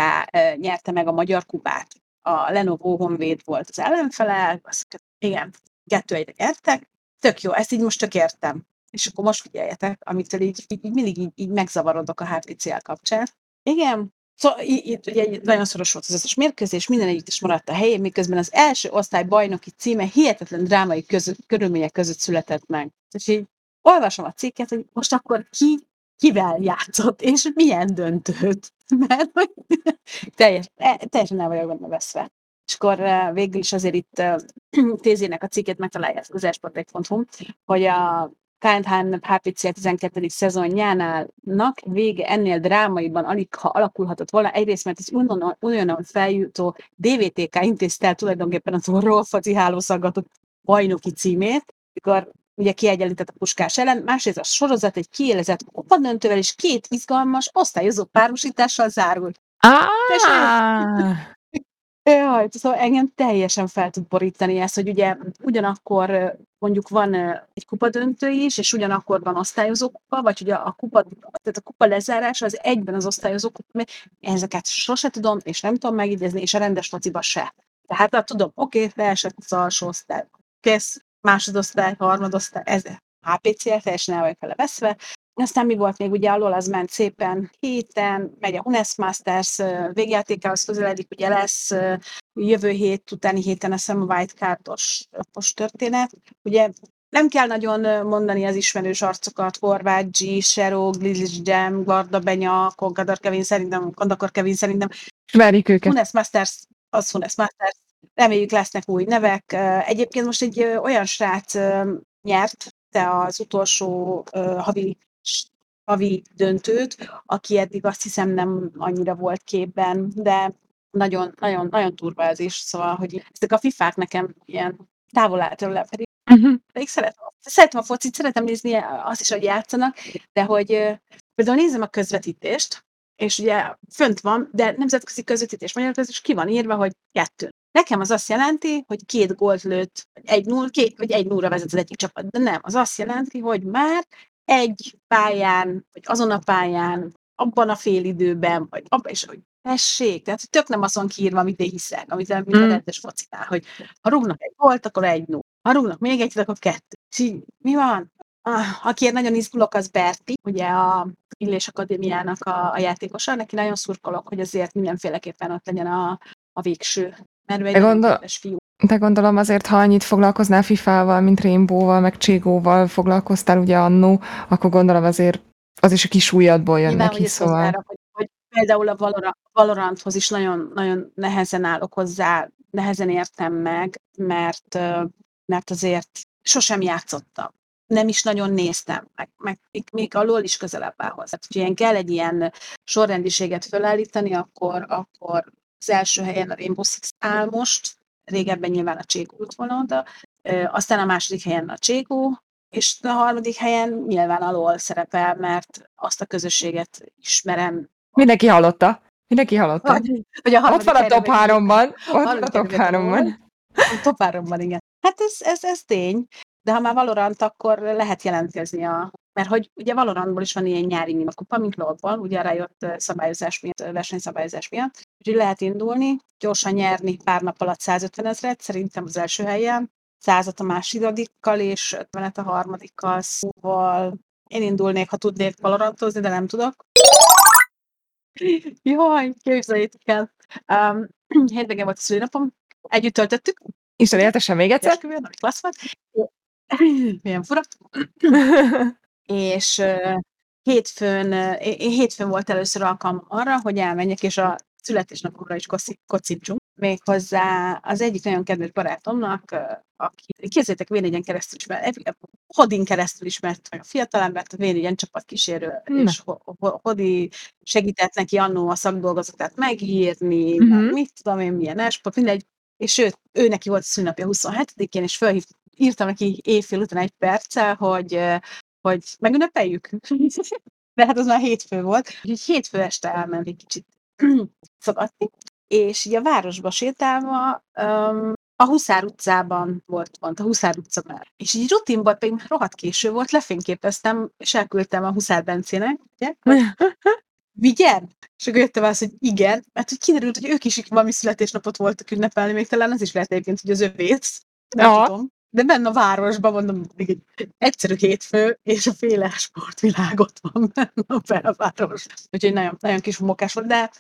nyerte 0.57 0.93
meg 0.93 1.07
a 1.07 1.13
Magyar 1.13 1.47
Kupát. 1.47 1.89
A 2.23 2.51
Lenovo 2.51 2.97
Honvéd 2.97 3.41
volt 3.45 3.69
az 3.69 3.79
ellenfele, 3.79 4.61
azt, 4.63 5.03
igen, 5.19 5.55
kettő 5.87 6.15
egyre 6.15 6.33
nyertek. 6.37 6.89
Tök 7.21 7.41
jó, 7.41 7.53
ezt 7.53 7.73
így 7.73 7.81
most 7.81 7.99
tök 7.99 8.15
értem. 8.15 8.63
És 8.91 9.07
akkor 9.07 9.25
most 9.25 9.43
figyeljetek, 9.43 10.01
amitől 10.05 10.41
így, 10.41 10.65
így 10.69 10.93
mindig 10.93 11.19
így, 11.19 11.33
így 11.35 11.49
megzavarodok 11.49 12.21
a 12.21 12.27
HPCL 12.27 12.77
kapcsán. 12.83 13.27
Igen, 13.63 14.15
Szóval 14.35 14.59
itt 14.65 15.07
ugye 15.07 15.23
egy- 15.23 15.43
nagyon 15.43 15.65
szoros 15.65 15.93
volt 15.93 16.05
az 16.09 16.15
összes 16.15 16.35
mérkőzés, 16.35 16.87
minden 16.87 17.09
együttes 17.09 17.41
maradt 17.41 17.69
a 17.69 17.75
helyén, 17.75 18.01
miközben 18.01 18.39
az 18.39 18.53
első 18.53 18.89
osztály 18.91 19.25
bajnoki 19.25 19.71
címe 19.71 20.05
hihetetlen 20.05 20.65
drámai 20.65 21.05
között, 21.05 21.47
körülmények 21.47 21.93
között 21.93 22.19
született 22.19 22.67
meg. 22.67 22.91
És 23.11 23.29
így 23.29 23.45
olvasom 23.83 24.25
a 24.25 24.33
cikket, 24.33 24.69
hogy 24.69 24.85
most 24.93 25.13
akkor 25.13 25.47
ki 25.51 25.79
kivel 26.17 26.59
játszott, 26.61 27.23
és 27.23 27.49
milyen 27.55 27.95
döntőt. 27.95 28.73
Mert 29.09 29.31
hogy 29.33 29.51
teljes, 30.35 30.67
e- 30.77 31.07
teljesen 31.09 31.41
el 31.41 31.49
vagyok 31.49 31.67
benne 31.67 31.89
veszve. 31.89 32.31
És 32.67 32.75
akkor 32.75 33.01
eh, 33.01 33.33
végül 33.33 33.61
is 33.61 33.73
azért 33.73 33.95
itt 33.95 34.19
eh, 34.19 34.37
Tézének 35.03 35.43
a 35.43 35.47
cikket 35.49 35.79
megtalálják 35.79 36.25
az 36.29 36.45
esportek.hu, 36.45 37.23
hogy 37.65 37.85
a 37.85 38.31
Kálntán 38.63 39.21
HPCL 39.23 39.69
12. 39.69 40.29
szezonjánálnak 40.29 41.81
vége 41.85 42.27
ennél 42.27 42.59
drámaiban 42.59 43.25
alig 43.25 43.55
ha 43.55 43.69
alakulhatott 43.69 44.31
volna. 44.31 44.51
Egyrészt, 44.51 44.85
mert 44.85 44.99
az 44.99 45.13
újonnan 45.61 46.03
feljutó 46.05 46.77
DVTK 46.97 47.65
intézte 47.65 48.07
el 48.07 48.15
tulajdonképpen 48.15 48.75
az 48.75 48.89
orról 48.89 49.25
foci 49.25 49.55
hálószaggatott 49.55 50.27
bajnoki 50.65 51.11
címét, 51.11 51.75
mikor 51.93 52.31
ugye 52.55 52.73
kiegyenlített 52.73 53.29
a 53.29 53.35
puskás 53.39 53.79
ellen, 53.79 54.03
másrészt 54.03 54.39
a 54.39 54.45
sorozat 54.45 54.97
egy 54.97 55.09
kiélezett 55.09 55.65
kupadöntővel 55.73 56.37
és 56.39 56.55
két 56.55 56.87
izgalmas 56.91 57.51
osztályozó 57.53 58.05
párosítással 58.05 58.89
zárult. 58.89 59.41
Ah! 59.59 59.89
Jaj, 62.05 62.49
szóval 62.51 62.79
engem 62.79 63.13
teljesen 63.15 63.67
fel 63.67 63.91
tud 63.91 64.07
borítani 64.07 64.59
ez, 64.59 64.75
hogy 64.75 64.89
ugye 64.89 65.17
ugyanakkor 65.41 66.37
mondjuk 66.59 66.89
van 66.89 67.15
egy 67.55 67.67
kupadöntő 67.67 68.29
is, 68.29 68.59
és 68.59 68.73
ugyanakkor 68.73 69.21
van 69.21 69.37
osztályozó 69.37 69.91
kupa, 69.91 70.23
vagy 70.23 70.43
ugye 70.43 70.55
a 70.55 70.73
kupa, 70.73 71.03
tehát 71.03 71.57
a 71.57 71.61
kupa 71.61 71.87
lezárása 71.87 72.45
az 72.45 72.59
egyben 72.63 72.95
az 72.95 73.07
osztályozó 73.07 73.51
kupa, 73.51 73.85
ezeket 74.21 74.67
sose 74.67 75.09
tudom, 75.09 75.39
és 75.43 75.61
nem 75.61 75.77
tudom 75.77 75.97
megidézni, 75.97 76.41
és 76.41 76.55
a 76.55 76.59
rendes 76.59 76.89
fociba 76.89 77.23
se. 77.23 77.55
Tehát 77.87 78.15
hát, 78.15 78.27
tudom, 78.27 78.51
oké, 78.55 78.79
okay, 78.85 79.05
leesett 79.05 79.35
az 79.37 79.53
alsó 79.53 79.87
osztály, 79.87 80.27
kész, 80.61 81.05
másodosztály, 81.21 81.95
harmadosztály, 81.99 82.63
ez 82.67 82.83
HPCL 83.21 83.77
teljesen 83.83 84.15
el 84.15 84.21
vagyok 84.21 84.41
vele 84.41 84.55
veszve, 84.55 84.97
aztán 85.35 85.67
mi 85.67 85.77
volt 85.77 85.99
még, 85.99 86.11
ugye 86.11 86.31
alól 86.31 86.53
az 86.53 86.67
ment 86.67 86.91
szépen 86.91 87.51
héten, 87.61 88.37
megy 88.41 88.57
a 88.57 88.63
Hunes 88.63 88.97
Masters 88.97 89.59
ö, 89.59 89.89
végjátékához 89.93 90.65
közeledik, 90.65 91.11
ugye 91.11 91.29
lesz 91.29 91.71
jövő 92.35 92.71
hét 92.71 93.13
utáni 93.13 93.43
héten 93.43 93.73
azt 93.73 93.87
hiszem 93.87 94.03
a 94.03 94.15
Wildcardos 94.15 95.09
os 95.33 95.53
történet. 95.53 96.11
Ugye 96.43 96.71
nem 97.09 97.29
kell 97.29 97.47
nagyon 97.47 98.07
mondani 98.07 98.45
az 98.45 98.55
ismerős 98.55 99.03
arcokat, 99.03 99.57
Horváth 99.57 100.09
G, 100.09 100.43
Sero, 100.43 100.91
Glizis 100.91 101.41
Jam, 101.43 101.85
Garda 101.85 102.19
Benya, 102.19 102.73
Konkadar 102.77 103.19
Kevin 103.19 103.43
szerintem, 103.43 103.93
Kondakor 103.93 104.31
Kevin 104.31 104.55
szerintem, 104.55 104.89
Ismerjük 105.27 105.69
őket. 105.69 105.93
Hunes 105.93 106.13
Masters, 106.13 106.59
az 106.91 107.11
Hunes 107.11 107.37
Masters, 107.37 107.77
reméljük 108.15 108.51
lesznek 108.51 108.83
új 108.87 109.05
nevek. 109.05 109.53
Egyébként 109.87 110.27
most 110.27 110.43
egy 110.43 110.63
olyan 110.63 111.05
srác 111.05 111.55
nyert, 112.23 112.75
te 112.91 113.19
az 113.19 113.41
utolsó 113.41 114.25
havi, 114.59 114.97
havi 115.85 116.23
döntőt, 116.35 117.11
aki 117.27 117.59
eddig 117.59 117.85
azt 117.85 118.03
hiszem 118.03 118.29
nem 118.29 118.71
annyira 118.77 119.15
volt 119.15 119.43
képben, 119.43 120.13
de 120.15 120.53
nagyon, 120.91 121.35
nagyon, 121.41 121.67
nagyon 121.71 121.97
turva 121.97 122.23
ez 122.23 122.39
is, 122.39 122.55
szóval, 122.55 122.95
hogy 122.95 123.25
ezek 123.31 123.53
a 123.53 123.59
fifák 123.59 123.95
nekem 123.95 124.35
ilyen 124.45 124.91
távol 125.13 125.41
áll 125.41 125.55
tőle, 125.55 125.87
pedig, 125.91 126.07
Uh-huh. 126.31 126.55
pedig 126.73 126.89
szeretem, 126.89 127.25
szeretem 127.41 127.81
a 127.81 127.85
focit, 127.85 128.15
szeretem 128.15 128.45
nézni 128.45 128.75
azt 129.05 129.21
is, 129.21 129.31
hogy 129.31 129.43
játszanak, 129.43 129.97
de 130.33 130.43
hogy 130.43 130.67
például 131.35 131.57
nézem 131.57 131.83
a 131.83 131.87
közvetítést, 131.87 132.85
és 133.17 133.39
ugye 133.39 133.75
fönt 133.95 134.21
van, 134.21 134.49
de 134.53 134.75
nemzetközi 134.77 135.25
közvetítés, 135.25 135.75
magyar 135.75 135.93
közvetítés 135.93 136.21
ki 136.21 136.35
van 136.35 136.49
írva, 136.49 136.75
hogy 136.75 136.93
kettő. 137.13 137.51
Nekem 137.73 138.01
az 138.01 138.11
azt 138.11 138.29
jelenti, 138.29 138.85
hogy 138.87 139.07
két 139.07 139.35
gólt 139.35 139.63
lőtt, 139.63 140.09
egy 140.13 140.47
null, 140.47 140.71
két, 140.71 140.99
vagy 140.99 141.11
egy 141.11 141.27
nullra 141.27 141.49
vezet 141.49 141.73
az 141.73 141.79
egyik 141.79 141.97
csapat, 141.97 142.31
de 142.31 142.39
nem, 142.39 142.61
az 142.63 142.75
azt 142.75 142.99
jelenti, 142.99 143.39
hogy 143.39 143.63
már 143.63 144.07
egy 144.45 144.99
pályán, 145.07 145.87
vagy 145.93 146.03
azon 146.05 146.31
a 146.31 146.39
pályán, 146.39 147.15
abban 147.35 147.69
a 147.69 147.75
félidőben, 147.77 148.67
vagy 148.71 148.83
abban 148.89 149.13
is, 149.13 149.25
hogy 149.25 149.41
tessék, 149.63 150.25
tehát 150.25 150.51
tök 150.51 150.69
nem 150.69 150.83
azon 150.83 151.09
kiírva, 151.09 151.41
amit 151.41 151.61
én 151.61 151.71
hiszek, 151.71 152.13
amit 152.13 152.35
Mm. 152.35 152.63
a 152.63 152.67
rendes 152.67 152.99
focinál, 152.99 153.47
hogy 153.47 153.65
ha 154.01 154.11
rúgnak 154.11 154.43
egy 154.43 154.53
volt, 154.57 154.87
akkor 154.87 155.05
egy 155.05 155.27
null. 155.29 155.41
Ha 155.69 155.73
rúgnak 155.73 155.99
még 155.99 156.21
egyet, 156.21 156.37
akkor 156.37 156.59
kettő. 156.59 156.97
És 157.11 157.19
így, 157.19 157.45
mi 157.59 157.75
van? 157.75 158.13
Ah, 158.43 158.87
akiért 158.87 159.15
nagyon 159.15 159.35
izgulok, 159.35 159.75
az 159.75 159.89
Berti, 159.89 160.35
ugye 160.43 160.67
a 160.67 161.09
Illés 161.37 161.69
Akadémiának 161.69 162.45
a, 162.45 162.73
a 162.73 162.79
játékosa, 162.79 163.35
neki 163.35 163.55
nagyon 163.55 163.75
szurkolok, 163.75 164.29
hogy 164.29 164.41
azért 164.41 164.75
mindenféleképpen 164.75 165.51
ott 165.51 165.67
legyen 165.67 165.87
a, 165.87 166.19
a 166.53 166.61
végső. 166.61 167.17
Mert 167.47 167.61
ő 167.61 167.67
egy 167.67 167.81
gondol- 167.81 168.31
fiú. 168.31 168.57
De 168.83 168.97
gondolom 168.97 169.37
azért, 169.37 169.67
ha 169.67 169.77
annyit 169.77 170.03
foglalkoznál 170.03 170.63
FIFA-val, 170.63 171.21
mint 171.21 171.41
Rainbow-val, 171.41 172.01
meg 172.01 172.17
Cségóval 172.17 172.87
foglalkoztál 172.87 173.59
ugye 173.59 173.77
annó, 173.79 174.21
akkor 174.49 174.71
gondolom 174.71 175.05
azért 175.05 175.41
az 175.81 175.93
is 175.93 176.05
a 176.05 176.09
kis 176.09 176.33
ujjadból 176.33 176.81
jön 176.81 176.89
Nyilván, 176.89 177.07
neki, 177.07 177.21
hogy 177.21 177.31
szóval. 177.31 177.55
hozzárak, 177.55 177.87
hogy, 178.13 178.31
például 178.49 178.89
a 178.89 178.97
Valora 178.97 179.37
Valoranthoz 179.53 180.15
is 180.15 180.29
nagyon 180.29 180.71
nagyon 180.75 181.13
nehezen 181.15 181.65
állok 181.65 181.95
hozzá, 181.95 182.49
nehezen 182.71 183.11
értem 183.11 183.53
meg, 183.53 184.01
mert 184.19 184.79
mert 185.47 185.71
azért 185.71 186.21
sosem 186.43 186.81
játszottam. 186.81 187.49
Nem 187.87 188.09
is 188.09 188.23
nagyon 188.23 188.53
néztem, 188.53 189.09
meg 189.15 189.29
meg 189.37 189.59
még 189.71 189.85
még 189.93 190.15
a 190.15 190.23
LOL 190.23 190.43
is 190.43 190.57
közelebb 190.57 190.95
áll 190.97 191.11
hozzá. 191.11 191.39
Hogyha 191.47 191.61
ilyen 191.61 191.75
kell 191.75 191.95
egy 191.95 192.11
ilyen 192.11 192.53
sorrendiséget 192.85 193.65
fölállítani, 193.65 194.35
akkor 194.35 194.85
akkor 194.89 195.53
az 195.79 195.91
első 195.91 196.23
helyen 196.23 196.51
a 196.51 196.55
Rainbow 196.55 196.85
Six 196.85 197.11
áll 197.19 197.47
most, 197.51 197.97
régebben 198.25 198.71
nyilván 198.71 198.97
a 198.97 199.05
Cségó 199.05 199.47
ö, 200.43 200.65
aztán 200.67 200.99
a 200.99 201.05
második 201.05 201.43
helyen 201.43 201.69
a 201.69 201.79
Cségó, 201.79 202.39
és 202.75 202.99
a 203.03 203.09
harmadik 203.09 203.57
helyen 203.57 204.05
nyilván 204.07 204.43
a 204.43 204.51
LOL 204.51 204.79
szerepel, 204.79 205.35
mert 205.35 205.91
azt 205.95 206.21
a 206.21 206.27
közösséget 206.27 207.05
ismerem. 207.17 207.89
Mindenki 208.17 208.47
hallotta. 208.47 209.03
Mindenki 209.27 209.57
hallotta. 209.57 209.93
Vagy, 209.93 210.23
vagy 210.43 210.55
a 210.55 210.73
Ott 210.73 210.83
van 210.83 210.97
a 210.97 211.07
top 211.07 211.27
háromban. 211.27 211.89
Ott 212.13 212.25
van 212.25 212.43
a 212.43 212.49
top 212.49 212.73
háromban. 212.73 213.51
A 213.75 214.01
top 214.03 214.23
háromban, 214.23 214.61
igen. 214.61 214.81
Hát 215.01 215.21
ez, 215.21 215.37
ez, 215.41 215.65
ez 215.65 215.83
tény, 215.83 216.27
de 216.63 216.73
ha 216.73 216.81
már 216.81 216.95
Valorant, 216.95 217.43
akkor 217.43 217.79
lehet 217.79 218.23
jelentkezni 218.23 218.85
a... 218.85 219.11
Mert 219.33 219.49
hogy 219.49 219.71
ugye 219.75 219.95
Valorantból 219.95 220.43
is 220.43 220.53
van 220.53 220.67
ilyen 220.67 220.83
nyári 220.83 221.13
minimakupa, 221.13 221.59
mint 221.59 221.77
LoL-ból, 221.77 222.19
ugye 222.19 222.43
rájött 222.43 222.83
ö, 222.83 222.95
szabályozás 222.97 223.61
miatt, 223.61 223.93
versenyszabályozás 223.93 224.69
miatt. 224.69 225.03
Úgyhogy 225.19 225.35
lehet 225.35 225.61
indulni, 225.61 226.17
gyorsan 226.39 226.73
nyerni 226.73 227.17
pár 227.17 227.43
nap 227.43 227.61
alatt 227.61 227.81
150 227.81 228.27
ezeret, 228.27 228.61
szerintem 228.61 229.05
az 229.05 229.17
első 229.17 229.45
helyen, 229.45 229.91
100 230.19 230.53
a 230.57 230.63
másodikkal, 230.63 231.61
és 231.61 231.93
50 231.93 232.31
a 232.35 232.43
harmadikkal, 232.43 233.21
szóval 233.21 234.19
én 234.49 234.63
indulnék, 234.63 235.11
ha 235.11 235.17
tudnék 235.17 235.61
Valorantozni, 235.61 236.21
de 236.21 236.29
nem 236.29 236.47
tudok. 236.47 236.87
Jaj, 238.83 239.33
képzeljétek 239.43 240.01
el. 240.05 240.33
Um, 240.73 241.09
hétvégén 241.55 241.85
volt 241.85 241.97
a 241.97 242.01
szülinapom, 242.01 242.53
együtt 242.89 243.15
töltöttük, 243.15 243.61
Isten 243.97 244.21
éltesen 244.21 244.57
még 244.57 244.71
egyszer. 244.71 244.93
esküvőn, 244.93 245.25
ami 245.25 245.35
klassz 245.35 245.63
volt. 245.63 245.77
Milyen 247.23 247.43
fura. 247.43 247.61
És 249.27 249.79
ö, 249.79 250.15
hétfőn, 250.63 251.33
ö, 251.33 251.53
én 251.53 251.73
én 251.79 251.91
hétfőn 251.91 252.29
volt 252.29 252.51
először 252.51 252.83
alkalmam 252.83 253.25
arra, 253.29 253.61
hogy 253.61 253.79
elmenjek, 253.79 254.23
és 254.23 254.37
a 254.37 254.57
születésnapomra 254.83 255.55
is 255.55 255.67
koci- 255.67 256.01
kocítsunk. 256.07 256.61
Méghozzá 256.81 257.73
az 257.83 258.01
egyik 258.01 258.25
nagyon 258.25 258.45
kedves 258.45 258.71
barátomnak, 258.71 259.51
ö, 259.51 259.61
aki 259.97 260.33
képzeljétek, 260.49 260.89
V4-en 260.91 261.23
keresztül 261.27 261.59
ismert, 261.59 262.17
Hodin 262.55 262.85
keresztül 262.85 263.27
ismert 263.27 263.69
meg 263.71 263.81
a 263.81 263.85
fiatalembert, 263.85 264.53
a 264.53 264.57
V4-en 264.57 264.95
csapatkísérő, 264.97 265.73
Na. 265.85 266.01
és 266.03 266.21
Ho- 266.25 266.43
Ho- 266.59 266.81
Hodi 266.83 267.31
segített 267.63 268.15
neki 268.15 268.39
annó 268.39 268.69
a 268.69 268.75
szakdolgozatát 268.75 269.57
megírni, 269.57 270.59
Mhm. 270.59 270.69
meg 270.75 270.93
mit 270.93 271.11
tudom 271.23 271.41
én, 271.41 271.53
milyen 271.53 271.79
esport, 271.79 272.17
mindegy, 272.17 272.45
és 272.77 272.99
ő, 272.99 273.13
ő 273.33 273.49
neki 273.49 273.69
volt 273.69 273.81
a 273.83 273.85
szülnapja 273.85 274.27
27-én, 274.27 275.03
és 275.03 275.17
felhív, 275.17 275.45
írtam 275.77 276.07
neki 276.07 276.41
éjfél 276.45 276.81
után 276.81 277.03
egy 277.03 277.11
perccel, 277.19 277.75
hogy, 277.75 278.21
hogy 278.83 279.17
megünnepeljük. 279.19 279.89
De 280.95 281.07
hát 281.07 281.19
az 281.19 281.27
már 281.27 281.41
hétfő 281.41 281.83
volt. 281.83 282.09
Úgyhogy 282.09 282.41
hétfő 282.41 282.81
este 282.81 283.15
elment 283.15 283.47
egy 283.47 283.57
kicsit 283.57 283.87
szogatni, 284.85 285.31
és 285.67 286.05
így 286.05 286.15
a 286.15 286.23
városba 286.23 286.71
sétálva 286.71 287.65
um, 287.83 288.33
a 288.57 288.65
Huszár 288.65 289.05
utcában 289.05 289.83
volt 289.87 290.19
pont, 290.19 290.41
a 290.41 290.43
Huszár 290.43 290.79
utca 290.79 291.03
már. 291.07 291.33
És 291.37 291.55
így 291.55 291.71
rutinban 291.71 292.19
pedig 292.19 292.35
már 292.35 292.47
rohadt 292.49 292.75
késő 292.75 293.11
volt, 293.11 293.31
lefényképeztem, 293.31 294.31
és 294.37 294.55
elküldtem 294.55 295.05
a 295.05 295.13
Huszár 295.13 295.45
Bencének, 295.45 296.01
ugye, 296.17 296.35
vigyen? 297.53 298.17
És 298.39 298.47
akkor 298.47 298.61
jöttem 298.61 298.85
az, 298.85 298.99
hogy 298.99 299.11
igen, 299.19 299.65
mert 299.73 299.89
hogy 299.89 299.99
kiderült, 299.99 300.39
hogy 300.39 300.51
ők 300.51 300.65
is 300.65 300.83
valami 300.89 301.13
születésnapot 301.13 301.77
voltak 301.77 302.11
ünnepelni, 302.11 302.53
még 302.53 302.69
talán 302.69 302.93
az 302.93 303.01
is 303.01 303.13
lehet 303.13 303.33
egyébként, 303.33 303.61
hogy 303.61 303.71
az 303.71 303.81
övét. 303.81 304.27
Nem 304.77 304.91
Aha. 304.91 305.07
tudom. 305.07 305.33
De 305.55 305.63
benne 305.63 305.89
a 305.89 305.93
városban, 305.93 306.53
mondom, 306.53 306.83
egy 306.97 307.19
egyszerű 307.59 307.95
hétfő, 307.95 308.59
és 308.63 308.87
a 308.87 308.93
féle 308.93 309.29
sportvilág 309.29 310.19
van 310.41 310.73
benne 310.75 311.05
a 311.07 311.21
belváros. 311.27 312.07
Úgyhogy 312.31 312.53
nagyon, 312.53 312.77
nagyon 312.81 313.01
kis 313.01 313.17
homokás 313.17 313.53
volt, 313.53 313.67
de 313.67 313.91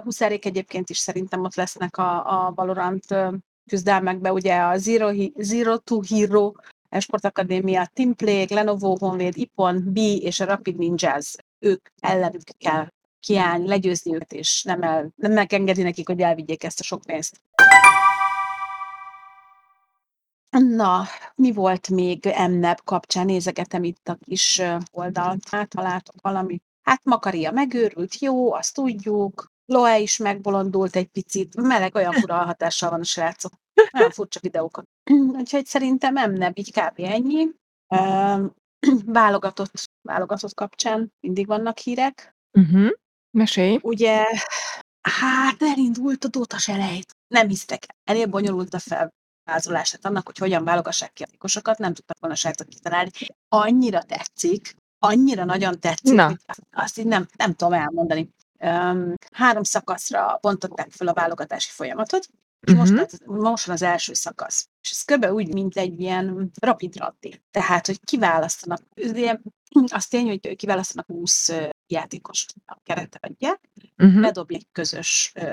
Huszárék 0.00 0.44
egyébként 0.44 0.90
is 0.90 0.98
szerintem 0.98 1.44
ott 1.44 1.54
lesznek 1.54 1.96
a, 1.96 2.46
a 2.46 2.52
Valorant 2.54 3.04
küzdelmekbe, 3.66 4.32
ugye 4.32 4.56
a 4.56 4.76
Zero, 4.78 5.10
Zero 5.36 5.78
to 5.78 6.00
Hero 6.08 6.52
Esport 6.88 7.24
Akadémia, 7.24 7.90
Team 7.92 8.14
Plague, 8.14 8.54
Lenovo 8.54 8.96
Honvéd, 8.98 9.36
Ipon, 9.36 9.92
B 9.92 9.96
és 9.96 10.40
a 10.40 10.44
Rapid 10.44 10.76
Ninjas, 10.76 11.34
ők 11.58 11.88
ellenük 12.00 12.42
kell 12.58 12.88
kiállni, 13.20 13.68
legyőzni 13.68 14.14
őket, 14.14 14.32
és 14.32 14.62
nem, 14.62 14.82
el, 14.82 15.12
nem 15.16 15.32
megengedi 15.32 15.82
nekik, 15.82 16.08
hogy 16.08 16.20
elvigyék 16.20 16.64
ezt 16.64 16.80
a 16.80 16.82
sok 16.82 17.02
pénzt. 17.02 17.40
Na, 20.58 21.04
mi 21.34 21.52
volt 21.52 21.88
még 21.88 22.34
MNEB 22.48 22.80
kapcsán? 22.84 23.26
Nézegetem 23.26 23.84
itt 23.84 24.08
a 24.08 24.18
kis 24.20 24.62
oldalt, 24.92 25.48
hát 25.48 25.74
ha 25.74 25.82
látok 25.82 26.14
valamit. 26.20 26.62
Hát 26.82 27.04
Makaria 27.04 27.50
megőrült, 27.50 28.18
jó, 28.18 28.52
azt 28.52 28.74
tudjuk. 28.74 29.52
Loe 29.66 29.98
is 29.98 30.16
megbolondult 30.16 30.96
egy 30.96 31.06
picit. 31.06 31.56
Meleg 31.56 31.94
olyan 31.94 32.12
fura 32.12 32.34
hatással 32.34 32.90
van 32.90 33.00
a 33.00 33.04
srácok. 33.04 33.52
Nagyon 33.90 34.10
furcsa 34.10 34.40
videókat. 34.42 34.84
Úgyhogy 35.38 35.66
szerintem 35.66 36.30
MNEB 36.30 36.58
így 36.58 36.72
kb. 36.72 36.98
ennyi. 36.98 37.48
Válogatott, 39.20 39.90
válogatott 40.08 40.54
kapcsán 40.54 41.12
mindig 41.20 41.46
vannak 41.46 41.78
hírek. 41.78 42.34
Uh-huh. 42.52 42.90
Mesélj. 43.30 43.78
Ugye, 43.82 44.24
hát 45.00 45.62
elindult 45.62 46.24
a 46.24 46.28
Dota 46.28 46.58
selejt. 46.58 47.16
Nem 47.26 47.48
hisztek 47.48 47.84
el. 47.86 48.14
Ennél 48.14 48.26
bonyolult 48.26 48.74
a 48.74 48.78
felvázolását 49.44 50.04
annak, 50.04 50.26
hogy 50.26 50.38
hogyan 50.38 50.64
válogassák 50.64 51.12
ki 51.12 51.22
a 51.22 51.26
játékosokat, 51.26 51.78
nem 51.78 51.94
tudtak 51.94 52.18
volna 52.20 52.34
srácok 52.36 52.68
kitalálni. 52.68 53.10
Annyira 53.48 54.02
tetszik, 54.02 54.74
annyira 54.98 55.44
nagyon 55.44 55.80
tetszik, 55.80 56.14
Na. 56.14 56.36
azt 56.72 56.98
így 56.98 57.06
nem, 57.06 57.28
nem 57.36 57.54
tudom 57.54 57.72
elmondani. 57.72 58.30
Um, 58.58 59.14
három 59.32 59.62
szakaszra 59.62 60.38
bontották 60.40 60.90
fel 60.90 61.08
a 61.08 61.12
válogatási 61.12 61.70
folyamatot, 61.70 62.28
és 62.60 62.72
most, 62.72 62.90
Mhm. 62.90 63.00
lett- 63.00 63.24
most 63.26 63.66
van 63.66 63.74
az 63.74 63.82
első 63.82 64.14
szakasz. 64.14 64.68
És 64.82 64.90
ez 64.90 65.02
kb. 65.02 65.24
úgy, 65.24 65.52
mint 65.52 65.76
egy 65.76 66.00
ilyen 66.00 66.50
rapid 66.60 66.96
randi. 66.96 67.42
Tehát, 67.50 67.86
hogy 67.86 68.00
kiválasztanak, 68.04 68.80
ugye, 68.96 69.38
azt 69.86 70.10
tény, 70.10 70.26
hogy 70.28 70.56
kiválasztanak 70.56 71.06
20 71.06 71.48
ö, 71.48 71.68
játékost 71.86 72.54
a 72.66 72.78
keretre 72.82 73.20
adják, 73.22 73.60
Uh-huh. 73.98 74.20
bedobják 74.20 74.60
egy 74.60 74.68
közös 74.72 75.32
ö, 75.34 75.48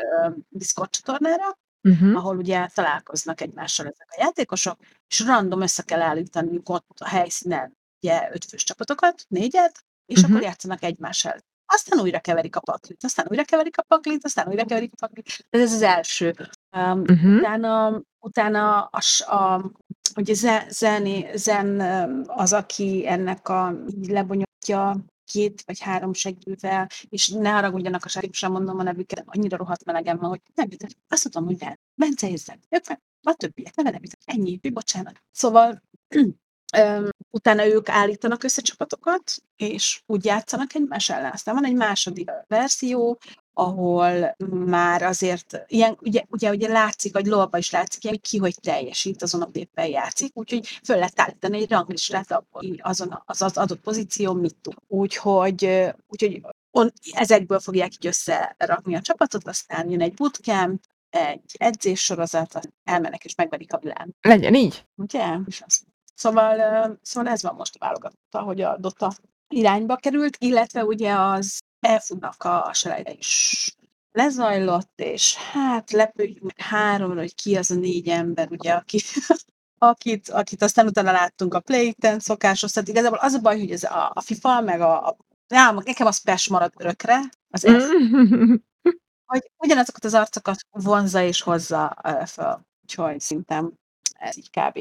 Discord 0.49 0.89
csatornára, 0.89 1.57
Uh-huh. 1.83 2.15
ahol 2.17 2.37
ugye 2.37 2.67
találkoznak 2.73 3.41
egymással 3.41 3.85
ezek 3.85 4.07
a 4.09 4.15
játékosok, 4.19 4.77
és 5.07 5.19
random 5.19 5.61
össze 5.61 5.83
kell 5.83 6.01
állítani 6.01 6.61
ott 6.63 6.99
a 6.99 7.07
helyszínen 7.07 7.77
ugye 8.01 8.29
ötfős 8.33 8.63
csapatokat, 8.63 9.25
négyet, 9.27 9.83
és 10.05 10.21
Mhm. 10.21 10.31
akkor 10.31 10.43
játszanak 10.43 10.83
egymással. 10.83 11.35
Aztán 11.65 11.99
újra 11.99 12.19
keverik 12.19 12.55
a 12.55 12.59
paklit, 12.59 13.03
aztán 13.03 13.25
újra 13.29 13.43
keverik 13.43 13.77
a 13.77 13.81
paklit, 13.81 14.25
aztán 14.25 14.47
újra 14.47 14.65
keverik 14.65 14.91
a 14.93 15.05
paklit. 15.07 15.45
Ez 15.49 15.73
az 15.73 15.81
első. 15.81 16.35
Um, 16.77 16.99
Uh-huh. 16.99 17.35
utána, 17.35 18.01
utána 18.19 18.81
a, 18.81 19.01
s- 19.01 19.21
a, 19.21 19.71
ugye 20.15 20.33
Zen, 20.33 20.69
Zen, 20.69 21.25
Zen 21.35 21.79
öm, 21.79 22.23
az, 22.27 22.53
aki 22.53 23.07
ennek 23.07 23.49
a 23.49 23.73
így 23.87 24.07
lebonyolítja 24.09 24.95
két 25.31 25.63
vagy 25.65 25.79
három 25.79 26.13
segítővel, 26.13 26.89
és 27.09 27.27
ne 27.27 27.49
haragudjanak 27.49 28.05
a 28.05 28.09
segítősre, 28.09 28.47
mondom 28.47 28.79
a 28.79 28.83
nevüket, 28.83 29.23
annyira 29.25 29.57
rohadt 29.57 29.85
melegem 29.85 30.17
van, 30.17 30.29
hogy 30.29 30.41
nem 30.55 30.67
jutott. 30.69 30.97
Azt 31.07 31.23
tudom, 31.23 31.45
hogy 31.45 31.57
nem. 31.59 31.75
Bence 31.95 32.29
érzem. 32.29 32.59
Ők 32.69 32.87
meg, 32.87 33.01
a 33.21 33.33
többiek, 33.33 33.75
neve 33.75 33.89
nem 33.89 34.03
jutott. 34.03 34.21
Ennyi, 34.25 34.59
bocsánat. 34.69 35.23
Szóval 35.31 35.81
utána 37.29 37.65
ők 37.65 37.89
állítanak 37.89 38.43
össze 38.43 38.61
csapatokat, 38.61 39.33
és 39.55 40.01
úgy 40.05 40.25
játszanak 40.25 40.73
egymás 40.73 41.09
ellen. 41.09 41.31
Aztán 41.31 41.55
van 41.55 41.65
egy 41.65 41.75
második 41.75 42.29
verzió, 42.47 43.19
ahol 43.53 44.35
már 44.65 45.01
azért 45.01 45.63
ilyen, 45.67 45.97
ugye, 46.01 46.23
ugye, 46.29 46.49
ugye 46.49 46.67
látszik, 46.67 47.13
vagy 47.13 47.25
lolba 47.25 47.57
is 47.57 47.71
látszik, 47.71 48.09
hogy 48.09 48.21
ki 48.21 48.37
hogy 48.37 48.55
teljesít, 48.61 49.21
azon 49.21 49.41
a 49.41 49.49
éppen 49.53 49.87
játszik, 49.87 50.37
úgyhogy 50.37 50.67
föl 50.83 50.95
lehet 50.95 51.19
állítani 51.19 51.61
egy 51.61 51.69
ranglistát 51.69 52.31
abból, 52.31 52.63
azon 52.77 53.21
az, 53.25 53.41
az 53.41 53.57
adott 53.57 53.81
pozíció 53.81 54.33
mit 54.33 54.55
tud. 54.61 54.75
Úgyhogy, 54.87 55.89
úgyhogy 56.07 56.41
on, 56.71 56.91
ezekből 57.11 57.59
fogják 57.59 57.93
így 57.93 58.07
összerakni 58.07 58.95
a 58.95 59.01
csapatot, 59.01 59.47
aztán 59.47 59.89
jön 59.89 60.01
egy 60.01 60.13
bootcamp, 60.13 60.83
egy 61.09 61.55
edzéssorozat, 61.57 62.59
elmennek 62.83 63.25
és 63.25 63.35
megverik 63.35 63.73
a 63.73 63.77
világ. 63.77 64.09
Legyen 64.21 64.55
így. 64.55 64.85
Ugye? 64.95 65.37
És 65.45 65.61
az. 65.65 65.81
Szóval, 66.15 66.99
szóval 67.01 67.31
ez 67.31 67.41
van 67.41 67.55
most 67.55 67.75
a 67.75 67.85
válogatott, 67.85 68.31
hogy 68.31 68.61
a 68.61 68.77
Dota 68.77 69.13
irányba 69.47 69.95
került, 69.95 70.37
illetve 70.39 70.85
ugye 70.85 71.13
az 71.13 71.59
elfutnak 71.81 72.43
a, 72.43 72.65
a 72.65 72.73
is 73.19 73.75
lezajlott, 74.11 74.99
és 74.99 75.35
hát 75.35 75.91
lepődjünk 75.91 76.41
meg 76.41 76.65
háromra, 76.65 77.19
hogy 77.19 77.35
ki 77.35 77.57
az 77.57 77.71
a 77.71 77.75
négy 77.75 78.07
ember, 78.07 78.47
ugye, 78.51 78.73
aki, 78.73 78.99
akit, 79.77 80.29
akit 80.29 80.61
aztán 80.61 80.87
utána 80.87 81.11
láttunk 81.11 81.53
a 81.53 81.59
Play 81.59 81.93
Ten 81.93 82.19
szokásos, 82.19 82.71
tehát 82.71 82.89
igazából 82.89 83.17
az 83.17 83.33
a 83.33 83.39
baj, 83.39 83.59
hogy 83.59 83.71
ez 83.71 83.83
a, 83.83 84.11
a 84.13 84.21
FIFA, 84.21 84.61
meg 84.61 84.81
a, 84.81 85.07
a 85.07 85.17
ja, 85.47 85.71
nekem 85.71 86.07
az 86.07 86.17
Pest 86.17 86.49
marad 86.49 86.73
örökre, 86.77 87.19
az 87.49 87.65
ez, 87.65 87.83
Mm. 87.91 88.55
hogy 89.25 89.51
ugyanazokat 89.57 90.03
az 90.03 90.13
arcokat 90.13 90.59
vonza 90.69 91.21
és 91.21 91.41
hozza 91.41 91.97
ö, 92.03 92.25
föl. 92.25 92.65
Úgyhogy 92.81 93.19
szerintem 93.19 93.73
ez 94.19 94.37
így 94.37 94.49
kb. 94.49 94.79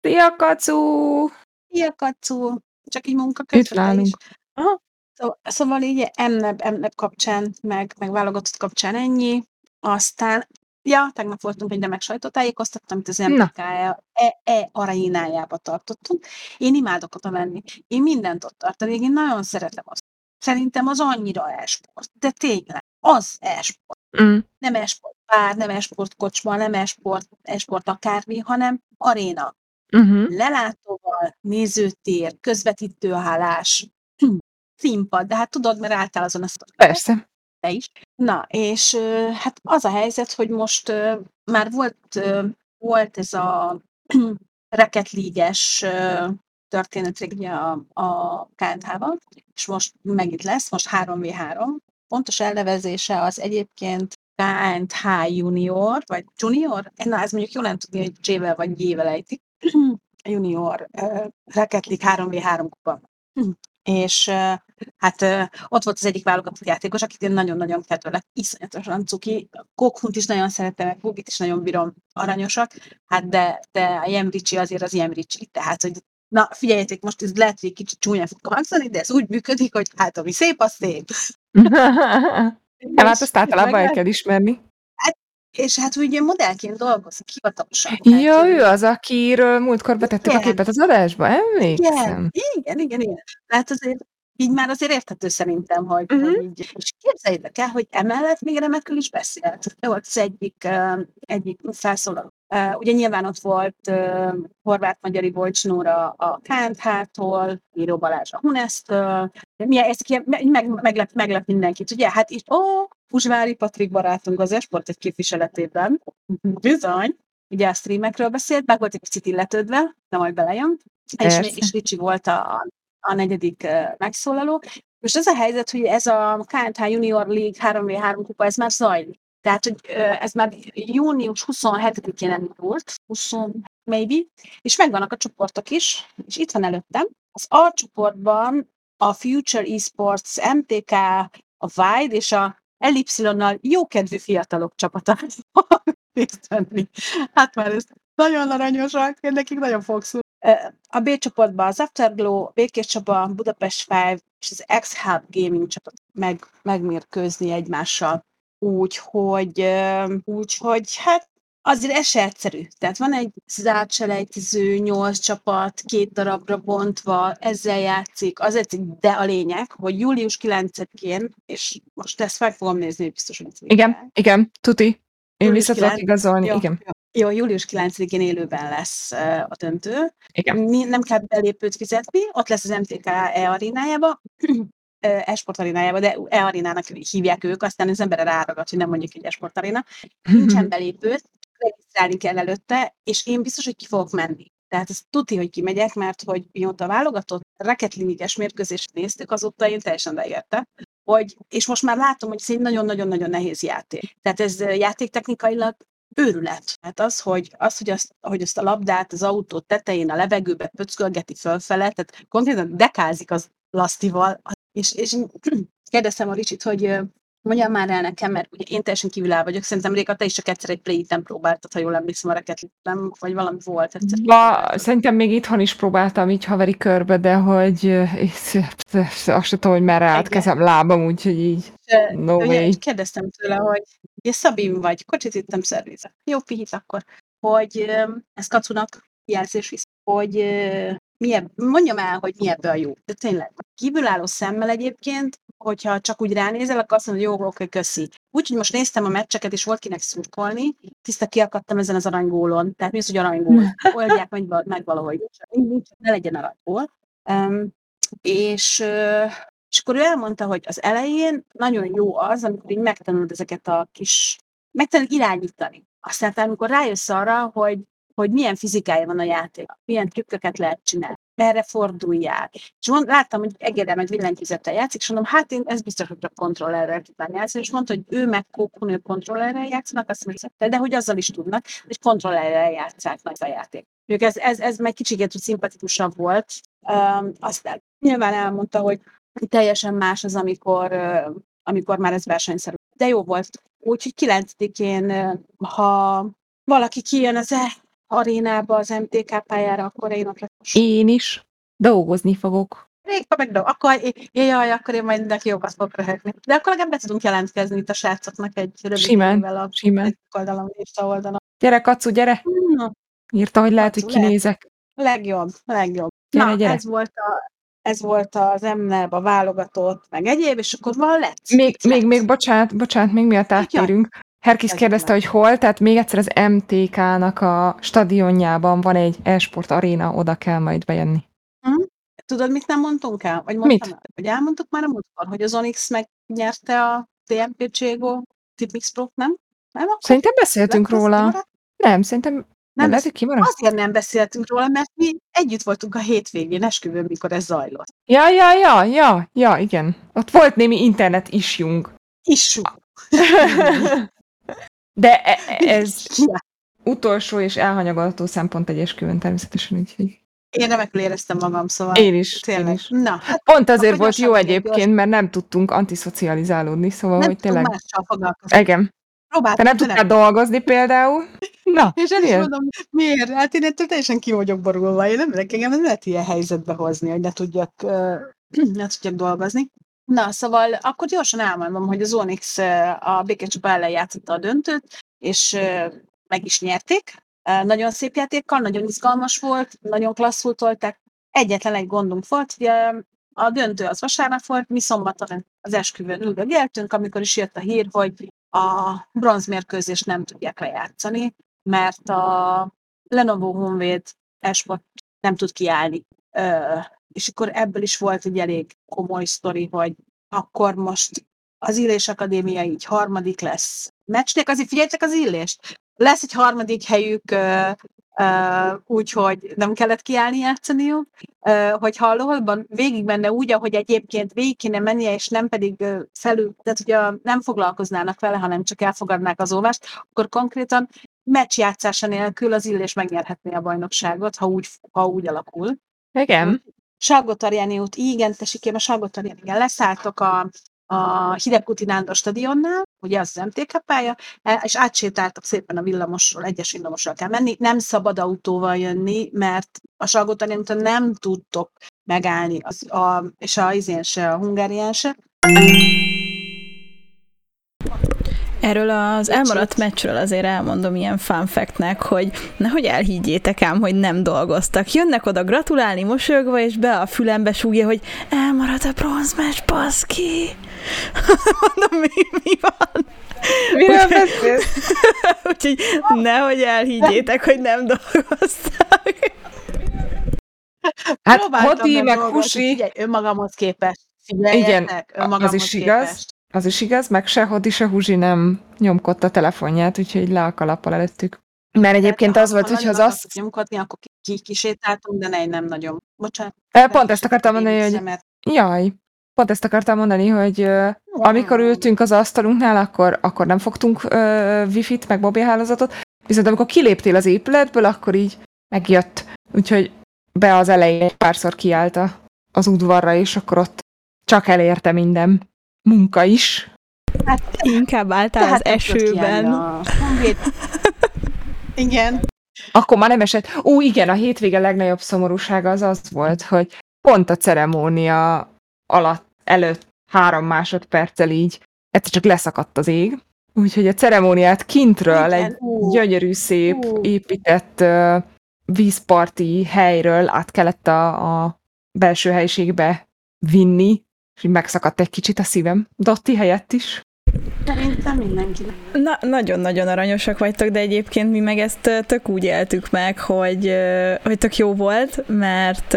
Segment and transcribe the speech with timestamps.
[0.00, 1.28] Szia, Kacu!
[1.68, 4.10] Ilyen kacú, csak így munka közben is.
[4.54, 4.82] Aha.
[5.14, 9.42] Szó- Szóval így emneb, emneb kapcsán, meg, meg válogatott kapcsán ennyi.
[9.80, 10.48] Aztán,
[10.82, 13.28] ja, tegnap voltunk egy remek sajtótájékoztató, amit az Na.
[13.28, 14.00] MTK e,
[14.44, 16.26] e arénájába tartottunk.
[16.56, 17.62] Én imádok oda menni.
[17.86, 18.94] Én mindent ott tartani.
[19.00, 20.04] Én nagyon szeretem azt.
[20.38, 22.10] Szerintem az annyira esport.
[22.18, 24.00] De tényleg, az esport.
[24.22, 24.38] Mm.
[24.58, 29.54] Nem esport pár, nem esport kocsma, nem esport, esport akármi, hanem aréna
[29.92, 30.30] Uh-huh.
[30.36, 33.88] lelátóval, nézőtér, közvetítőállás,
[34.84, 37.28] színpad, de hát tudod, mert álltál azon a sztoron, Persze.
[37.60, 37.90] te is.
[38.14, 38.96] Na, és
[39.34, 40.92] hát az a helyzet, hogy most
[41.44, 42.20] már volt,
[42.78, 43.78] volt ez a
[44.76, 45.84] reketlígyes
[46.68, 49.18] történet ugye a, a KNH-val,
[49.54, 51.76] és most megint lesz, most 3v3.
[52.08, 56.92] Pontos elnevezése az egyébként KNH junior, vagy junior?
[57.04, 59.42] Na, ez mondjuk jól nem tudni, hogy J-vel vagy J-vel ejtik.
[60.28, 63.00] junior uh, League 3v3 kupa.
[63.82, 64.54] És uh,
[64.96, 65.22] hát
[65.68, 69.48] ott volt az egyik válogatott játékos, akit én nagyon-nagyon kedvelek, iszonyatosan cuki.
[69.74, 72.72] Kokhunt is nagyon szeretem, meg Bugit is nagyon bírom, aranyosak,
[73.06, 77.60] hát de, de a Jemricsi azért az Jemricsi, tehát hogy Na, figyeljetek, most ez lehet,
[77.60, 80.72] hogy egy kicsit csúnyán fog hangzani, de ez úgy működik, hogy hát ami szép, az
[80.72, 81.08] szép.
[82.96, 84.60] hát azt általában el kell ismerni.
[85.56, 87.98] És hát ugye modellként dolgozik hivatalosan.
[88.02, 90.42] Ja, Hát, ő az, akiről múltkor betettük a Igen.
[90.42, 92.28] képet az adásba, emlékszem.
[92.30, 93.22] Igen, igen, igen, igen.
[93.46, 96.24] Tehát azért így már azért érthető szerintem, hogy, Mhm.
[96.24, 99.76] hogy így, és képzeljétek el, hogy emellett még remekül is beszélt.
[99.80, 100.68] Ő volt az egyik,
[101.20, 102.32] egyik felszólaló.
[102.48, 108.38] Uh, ugye nyilván ott volt uh, Horváth Magyari Bolcs Nóra a KNH-tól, Író Balázs a
[108.38, 112.10] Hunesztől, milyen, ez meg, meg, meglep, meglep mindenkit, ugye?
[112.10, 116.02] Hát itt, ó, Fusvári Patrik barátunk az Esport egy képviseletében,
[116.42, 117.16] bizony,
[117.48, 120.78] ugye a streamekről beszélt, meg volt egy picit illetődve, de majd belejön,
[121.16, 122.66] és, és Ricsi volt a,
[123.06, 124.62] a negyedik megszólaló.
[125.00, 129.20] Most az a helyzet, hogy ez a KNH Junior League 3v3 kupa, ez már zajlik.
[129.40, 129.76] Tehát, hogy
[130.20, 133.30] ez már június 27-én indult, 20
[133.84, 134.14] maybe,
[134.60, 137.08] és megvannak a csoportok is, és itt van előttem.
[137.32, 140.92] Az A csoportban a Future Esports, MTK,
[141.58, 145.18] a Wide és a LY-nal jókedvű fiatalok csapata.
[147.32, 150.20] Hát már ez nagyon aranyosak, én nekik nagyon fogszul.
[150.88, 156.46] A B csoportban az Afterglow, Békés Csaba, Budapest 5 és az X-Hub Gaming csapat meg,
[156.62, 158.26] megmérkőzni egymással.
[158.58, 159.70] Úgyhogy,
[160.24, 161.28] úgyhogy hát
[161.62, 162.62] azért ez se egyszerű.
[162.78, 169.10] Tehát van egy zárt selejtező, nyolc csapat, két darabra bontva, ezzel játszik, az egy, de
[169.10, 174.10] a lényeg, hogy július 9-én, és most ezt meg fogom nézni, hogy biztos, hogy Igen,
[174.14, 175.02] igen, tuti.
[175.36, 176.02] Én vissza tudok 9.
[176.02, 176.82] igazolni, Jó, igen.
[176.84, 179.12] Jó, július 9-én élőben lesz
[179.48, 180.14] a döntő.
[180.32, 180.56] Igen.
[180.56, 184.20] Mi, nem kell belépőt fizetni, ott lesz az MTK E-arénájába,
[185.00, 189.58] e-sport arénájába, de e-arénának hívják ők, aztán az emberre ráragad, hogy nem mondjuk egy e-sport
[189.58, 189.84] aréna.
[190.22, 194.52] Nincsen belépőt, regisztrálni kell előtte, és én biztos, hogy ki fogok menni.
[194.68, 200.14] Tehát ez tuti, hogy kimegyek, mert hogy mióta válogatott reketliniges mérkőzést néztük, azóta én teljesen
[200.14, 200.68] beérte.
[201.04, 204.16] Hogy, és most már látom, hogy ez egy nagyon-nagyon-nagyon nehéz játék.
[204.22, 205.76] Tehát ez játéktechnikailag
[206.14, 206.78] őrület.
[206.80, 210.66] Hát az, hogy, az, hogy, azt, hogy azt a labdát az autó tetején a levegőbe
[210.66, 214.40] pöckölgeti fölfele, tehát konkrétan dekázik az lasztival,
[214.72, 215.16] és, és
[215.90, 216.98] kérdeztem a Ricsit, hogy
[217.44, 220.48] mondjam már el nekem, mert ugye én teljesen kívüláll vagyok, szerintem Réka, te is csak
[220.48, 224.18] egyszer egy play nem próbáltad, ha jól emlékszem, a nem, vagy valami volt egyszer.
[224.22, 228.58] Ba, szerintem még itthon is próbáltam így haveri körbe, de hogy és,
[229.26, 231.72] azt sem tudom, hogy merre állt kezem, lábam, úgyhogy így
[232.12, 232.70] no ugye, way.
[232.78, 233.82] kérdeztem tőle, hogy
[234.24, 236.14] ugye Szabim vagy, kocsit vittem szervizet.
[236.24, 237.04] Jó pihit akkor.
[237.40, 237.90] Hogy
[238.34, 240.32] ez kacunak jelzés visz, hogy
[241.16, 242.92] mi ebb, mondjam el, hogy mi ebből a jó.
[243.04, 248.08] De tényleg, kívülálló szemmel egyébként, hogyha csak úgy ránézel, akkor azt mondod, jó, oké, köszi.
[248.30, 252.74] Úgyhogy most néztem a meccseket, és volt kinek szurkolni, tiszta kiakadtam ezen az aranygólon.
[252.74, 253.74] Tehát mi az, hogy aranygól?
[253.94, 255.20] Oldják meg, meg valahogy.
[255.98, 256.90] Ne legyen aranyból.
[257.30, 257.74] Um,
[258.22, 258.84] és,
[259.74, 263.88] és akkor ő elmondta, hogy az elején nagyon jó az, amikor így megtanulod ezeket a
[263.92, 264.38] kis,
[264.70, 265.86] megtanulod irányítani.
[266.00, 267.78] Aztán te, amikor rájössz arra, hogy,
[268.14, 272.50] hogy milyen fizikája van a játék, milyen trükköket lehet csinálni, merre forduljál.
[272.52, 276.18] És mond, láttam, hogy Egedem egy villanyfizettel játszik, és mondom, hát én ez biztos, hogy
[276.18, 280.48] csak kontrollerrel tudnám játszani, és mondta, hogy ő meg Kókun, ők kontrollerrel játszanak, azt mondja,
[280.68, 283.86] de hogy azzal is tudnak, és kontrollerrel játszák nagy a játék.
[284.06, 286.52] Ők ez, ez, ez meg kicsit szimpatikusabb volt.
[286.80, 289.00] Um, aztán nyilván elmondta, hogy
[289.48, 290.92] teljesen más az, amikor,
[291.62, 292.74] amikor már ez versenyszerű.
[292.96, 293.48] De jó volt.
[293.80, 295.32] Úgyhogy 9-én, ö,
[295.64, 296.26] ha
[296.64, 297.72] valaki kijön az e
[298.06, 300.50] arénába, az MTK pályára, akkor én ott leszek.
[300.72, 301.42] Én is
[301.76, 302.92] dolgozni fogok.
[303.02, 304.00] Rég, ha meg do- akkor,
[304.32, 306.32] jaj, akkor én majd neki jókat fogok röhögni.
[306.46, 310.18] De akkor legalább be tudunk jelentkezni itt a srácoknak egy rövid Simán, névvel a simán.
[310.38, 311.38] Oldalon, Insta oldalon.
[311.58, 312.42] Gyere, Kacu, gyere!
[312.74, 312.92] Na,
[313.32, 314.28] Írta, hogy lehet, hogy Kacu, lehet.
[314.28, 314.66] kinézek.
[314.94, 316.08] legjobb, legjobb.
[316.30, 316.72] Gyere, Na, gyere.
[316.72, 317.52] ez volt a
[317.84, 321.50] ez volt az MNEB, a válogatott, meg egyéb, és akkor van lett.
[321.54, 324.08] Még, még, még, bocsánat, bocsánat, még miatt áttérünk.
[324.40, 329.70] Herkis Ez kérdezte, hogy hol, tehát még egyszer az MTK-nak a stadionjában van egy e-sport
[329.70, 331.24] aréna, oda kell majd bejönni.
[332.26, 333.42] Tudod, mit nem mondtunk el?
[333.44, 333.66] Vagy Mit?
[333.66, 334.00] mondtam el?
[334.14, 338.22] Hogy elmondtuk már a múltkor, hogy az Onyx megnyerte a TMP Cségo
[338.54, 339.36] Tipmix Pro, nem?
[339.72, 339.84] Nem?
[339.84, 341.46] Akkor Szerintem beszéltünk róla.
[341.76, 343.48] Nem, szerintem nem, Nem, kimaradt.
[343.58, 347.86] Azért nem beszéltünk róla, mert mi együtt voltunk a hétvégén esküvőn, mikor ez zajlott.
[348.04, 349.96] Ja, ja, ja, ja, ja, igen.
[350.12, 351.92] Ott volt némi internet isjunk.
[352.22, 352.62] Issú.
[354.92, 356.38] De e- e- ez Ja.
[356.84, 360.18] utolsó és elhanyagolható szempont egy esküvőn természetesen, úgyhogy
[360.50, 362.74] Én remekül éreztem magam, szóval én is, én tényleg.
[362.74, 362.88] is.
[362.88, 364.90] Na, hát Pont azért volt jó egyébként, gyorsan.
[364.94, 367.62] mert nem tudtunk antiszocializálódni, szóval, nem hogy tényleg...
[367.68, 368.58] mással foglalkozni.
[368.58, 368.94] Igen.
[369.34, 371.24] Te Próbáltam, nem de tudtál dolgozni például?
[371.62, 373.30] Na, És el is mondom, miért?
[373.30, 375.08] Hát én ettől teljesen ki vagyok borulva.
[375.08, 378.14] Én nem engem nem lehet ilyen helyzetbe hozni, hogy ne tudjak, ö,
[378.72, 379.70] ne tudjak dolgozni.
[380.04, 382.58] Na, szóval akkor gyorsan elmondom, hogy az Onyx
[382.98, 385.86] a Békés ellen játszotta a döntőt, és ö,
[386.28, 387.14] meg is nyerték.
[387.42, 391.00] Ö, Nagyon szép játékkal, nagyon izgalmas volt, nagyon klasszul tolták.
[391.30, 392.92] Egyetlen egy gondunk volt, ugye
[393.32, 397.86] a döntő az vasárnap volt, mi szombaton az esküvőn üldögéltünk, amikor is jött a hír,
[397.90, 404.02] hogy a bronzmérkőzést nem tudják lejátszani, mert a Lenovo Honvéd
[404.38, 404.82] esport
[405.20, 406.06] nem tud kiállni.
[406.30, 409.94] Ö, és akkor ebből is volt egy elég komoly sztori, hogy
[410.28, 411.26] akkor most
[411.58, 413.92] az Illés Akadémia így harmadik lesz.
[414.04, 415.80] Meccsnek azért figyeljetek az Illést!
[415.94, 417.70] Lesz egy harmadik helyük, ö,
[418.86, 421.08] úgyhogy nem kellett kiállni játszaniuk,
[421.72, 426.80] hogy hallóban végig menne úgy, ahogy egyébként végig kéne mennie, és nem pedig felül, tehát
[426.80, 430.88] ugye nem foglalkoznának vele, hanem csak elfogadnák az olvást, akkor konkrétan
[431.22, 435.76] meccs játszása nélkül az Illés megnyerhetné a bajnokságot, ha úgy, ha úgy alakul.
[436.12, 436.62] Igen.
[436.98, 440.50] Salgótarjáni út, igen, tesikém, a Salgótarjáni, igen, leszálltok a,
[440.86, 446.44] a Hidegkuti Nándor stadionnál, ugye az az MTK pálya, e- és átsétáltok szépen a villamosról,
[446.44, 451.70] egyes villamosról kell menni, nem szabad autóval jönni, mert a Salgótarjáni úton nem tudtok
[452.04, 455.16] megállni, az, a, és a izén se, a hungárián se.
[458.64, 464.22] Erről az elmaradt meccsről azért elmondom ilyen fun factnek, hogy nehogy elhiggyétek ám, hogy nem
[464.22, 464.92] dolgoztak.
[464.92, 470.56] Jönnek oda gratulálni mosolyogva, és be a fülembe súgja, hogy elmaradt a bronzmeccs, baszki.
[471.60, 473.06] Mondom, mi, mi van?
[473.74, 474.92] Miről Úgyhogy- beszélsz?
[475.50, 475.78] Úgyhogy
[476.14, 479.32] nehogy elhiggyétek, hogy nem dolgoztak.
[481.22, 484.00] Hát Hoti, meg Husi, Figyelj, önmagamhoz képest.
[484.26, 486.08] Az önmagamhoz is igaz.
[486.08, 486.34] képest.
[486.52, 490.54] az is igaz, meg se Hoti, se Huzsi nem nyomkodta a telefonját, úgyhogy le a
[490.54, 491.42] kalappal előttük.
[491.78, 493.34] Mert egyébként az volt, hogyha az azt...
[493.34, 496.02] nyomkodni, akkor ki, ki kisétáltunk, de ne, nem nagyon.
[496.16, 496.54] Bocsánat.
[496.90, 498.00] Pont ezt akartam mondani, hogy
[498.50, 498.92] jaj,
[499.34, 504.64] pont ezt akartam mondani, hogy ö, amikor ültünk az asztalunknál, akkor, akkor nem fogtunk ö,
[504.74, 505.94] wifi-t, meg mobilhálózatot,
[506.26, 508.38] viszont amikor kiléptél az épületből, akkor így
[508.74, 509.24] megjött.
[509.52, 509.90] Úgyhogy
[510.32, 512.14] be az elején egy párszor kiállta
[512.52, 513.78] az udvarra, és akkor ott
[514.24, 515.50] csak elérte minden
[515.88, 516.70] munka is.
[517.24, 519.52] Hát, Inkább álltál az kiállni esőben.
[519.52, 519.80] a.
[521.74, 522.20] Igen.
[522.72, 523.48] Akkor már nem esett.
[523.64, 528.53] Ó, igen, a hétvége legnagyobb szomorúsága az az volt, hogy pont a ceremónia
[528.86, 533.18] alatt, előtt három másodperccel így egyszer csak leszakadt az ég.
[533.54, 535.56] Úgyhogy a ceremóniát kintről Igen, egy
[535.90, 538.22] gyönyörű, szép, épített uh,
[538.64, 541.60] vízparti helyről át kellett a, a
[541.98, 544.02] belső helyiségbe vinni,
[544.36, 545.88] és így megszakadt egy kicsit a szívem.
[545.96, 547.02] Dotti helyett is.
[547.66, 548.62] Szerintem mindenki.
[548.92, 553.74] Na, nagyon-nagyon aranyosak vagytok, de egyébként mi meg ezt tök úgy éltük meg, hogy,
[554.22, 555.92] hogy tök jó volt, mert,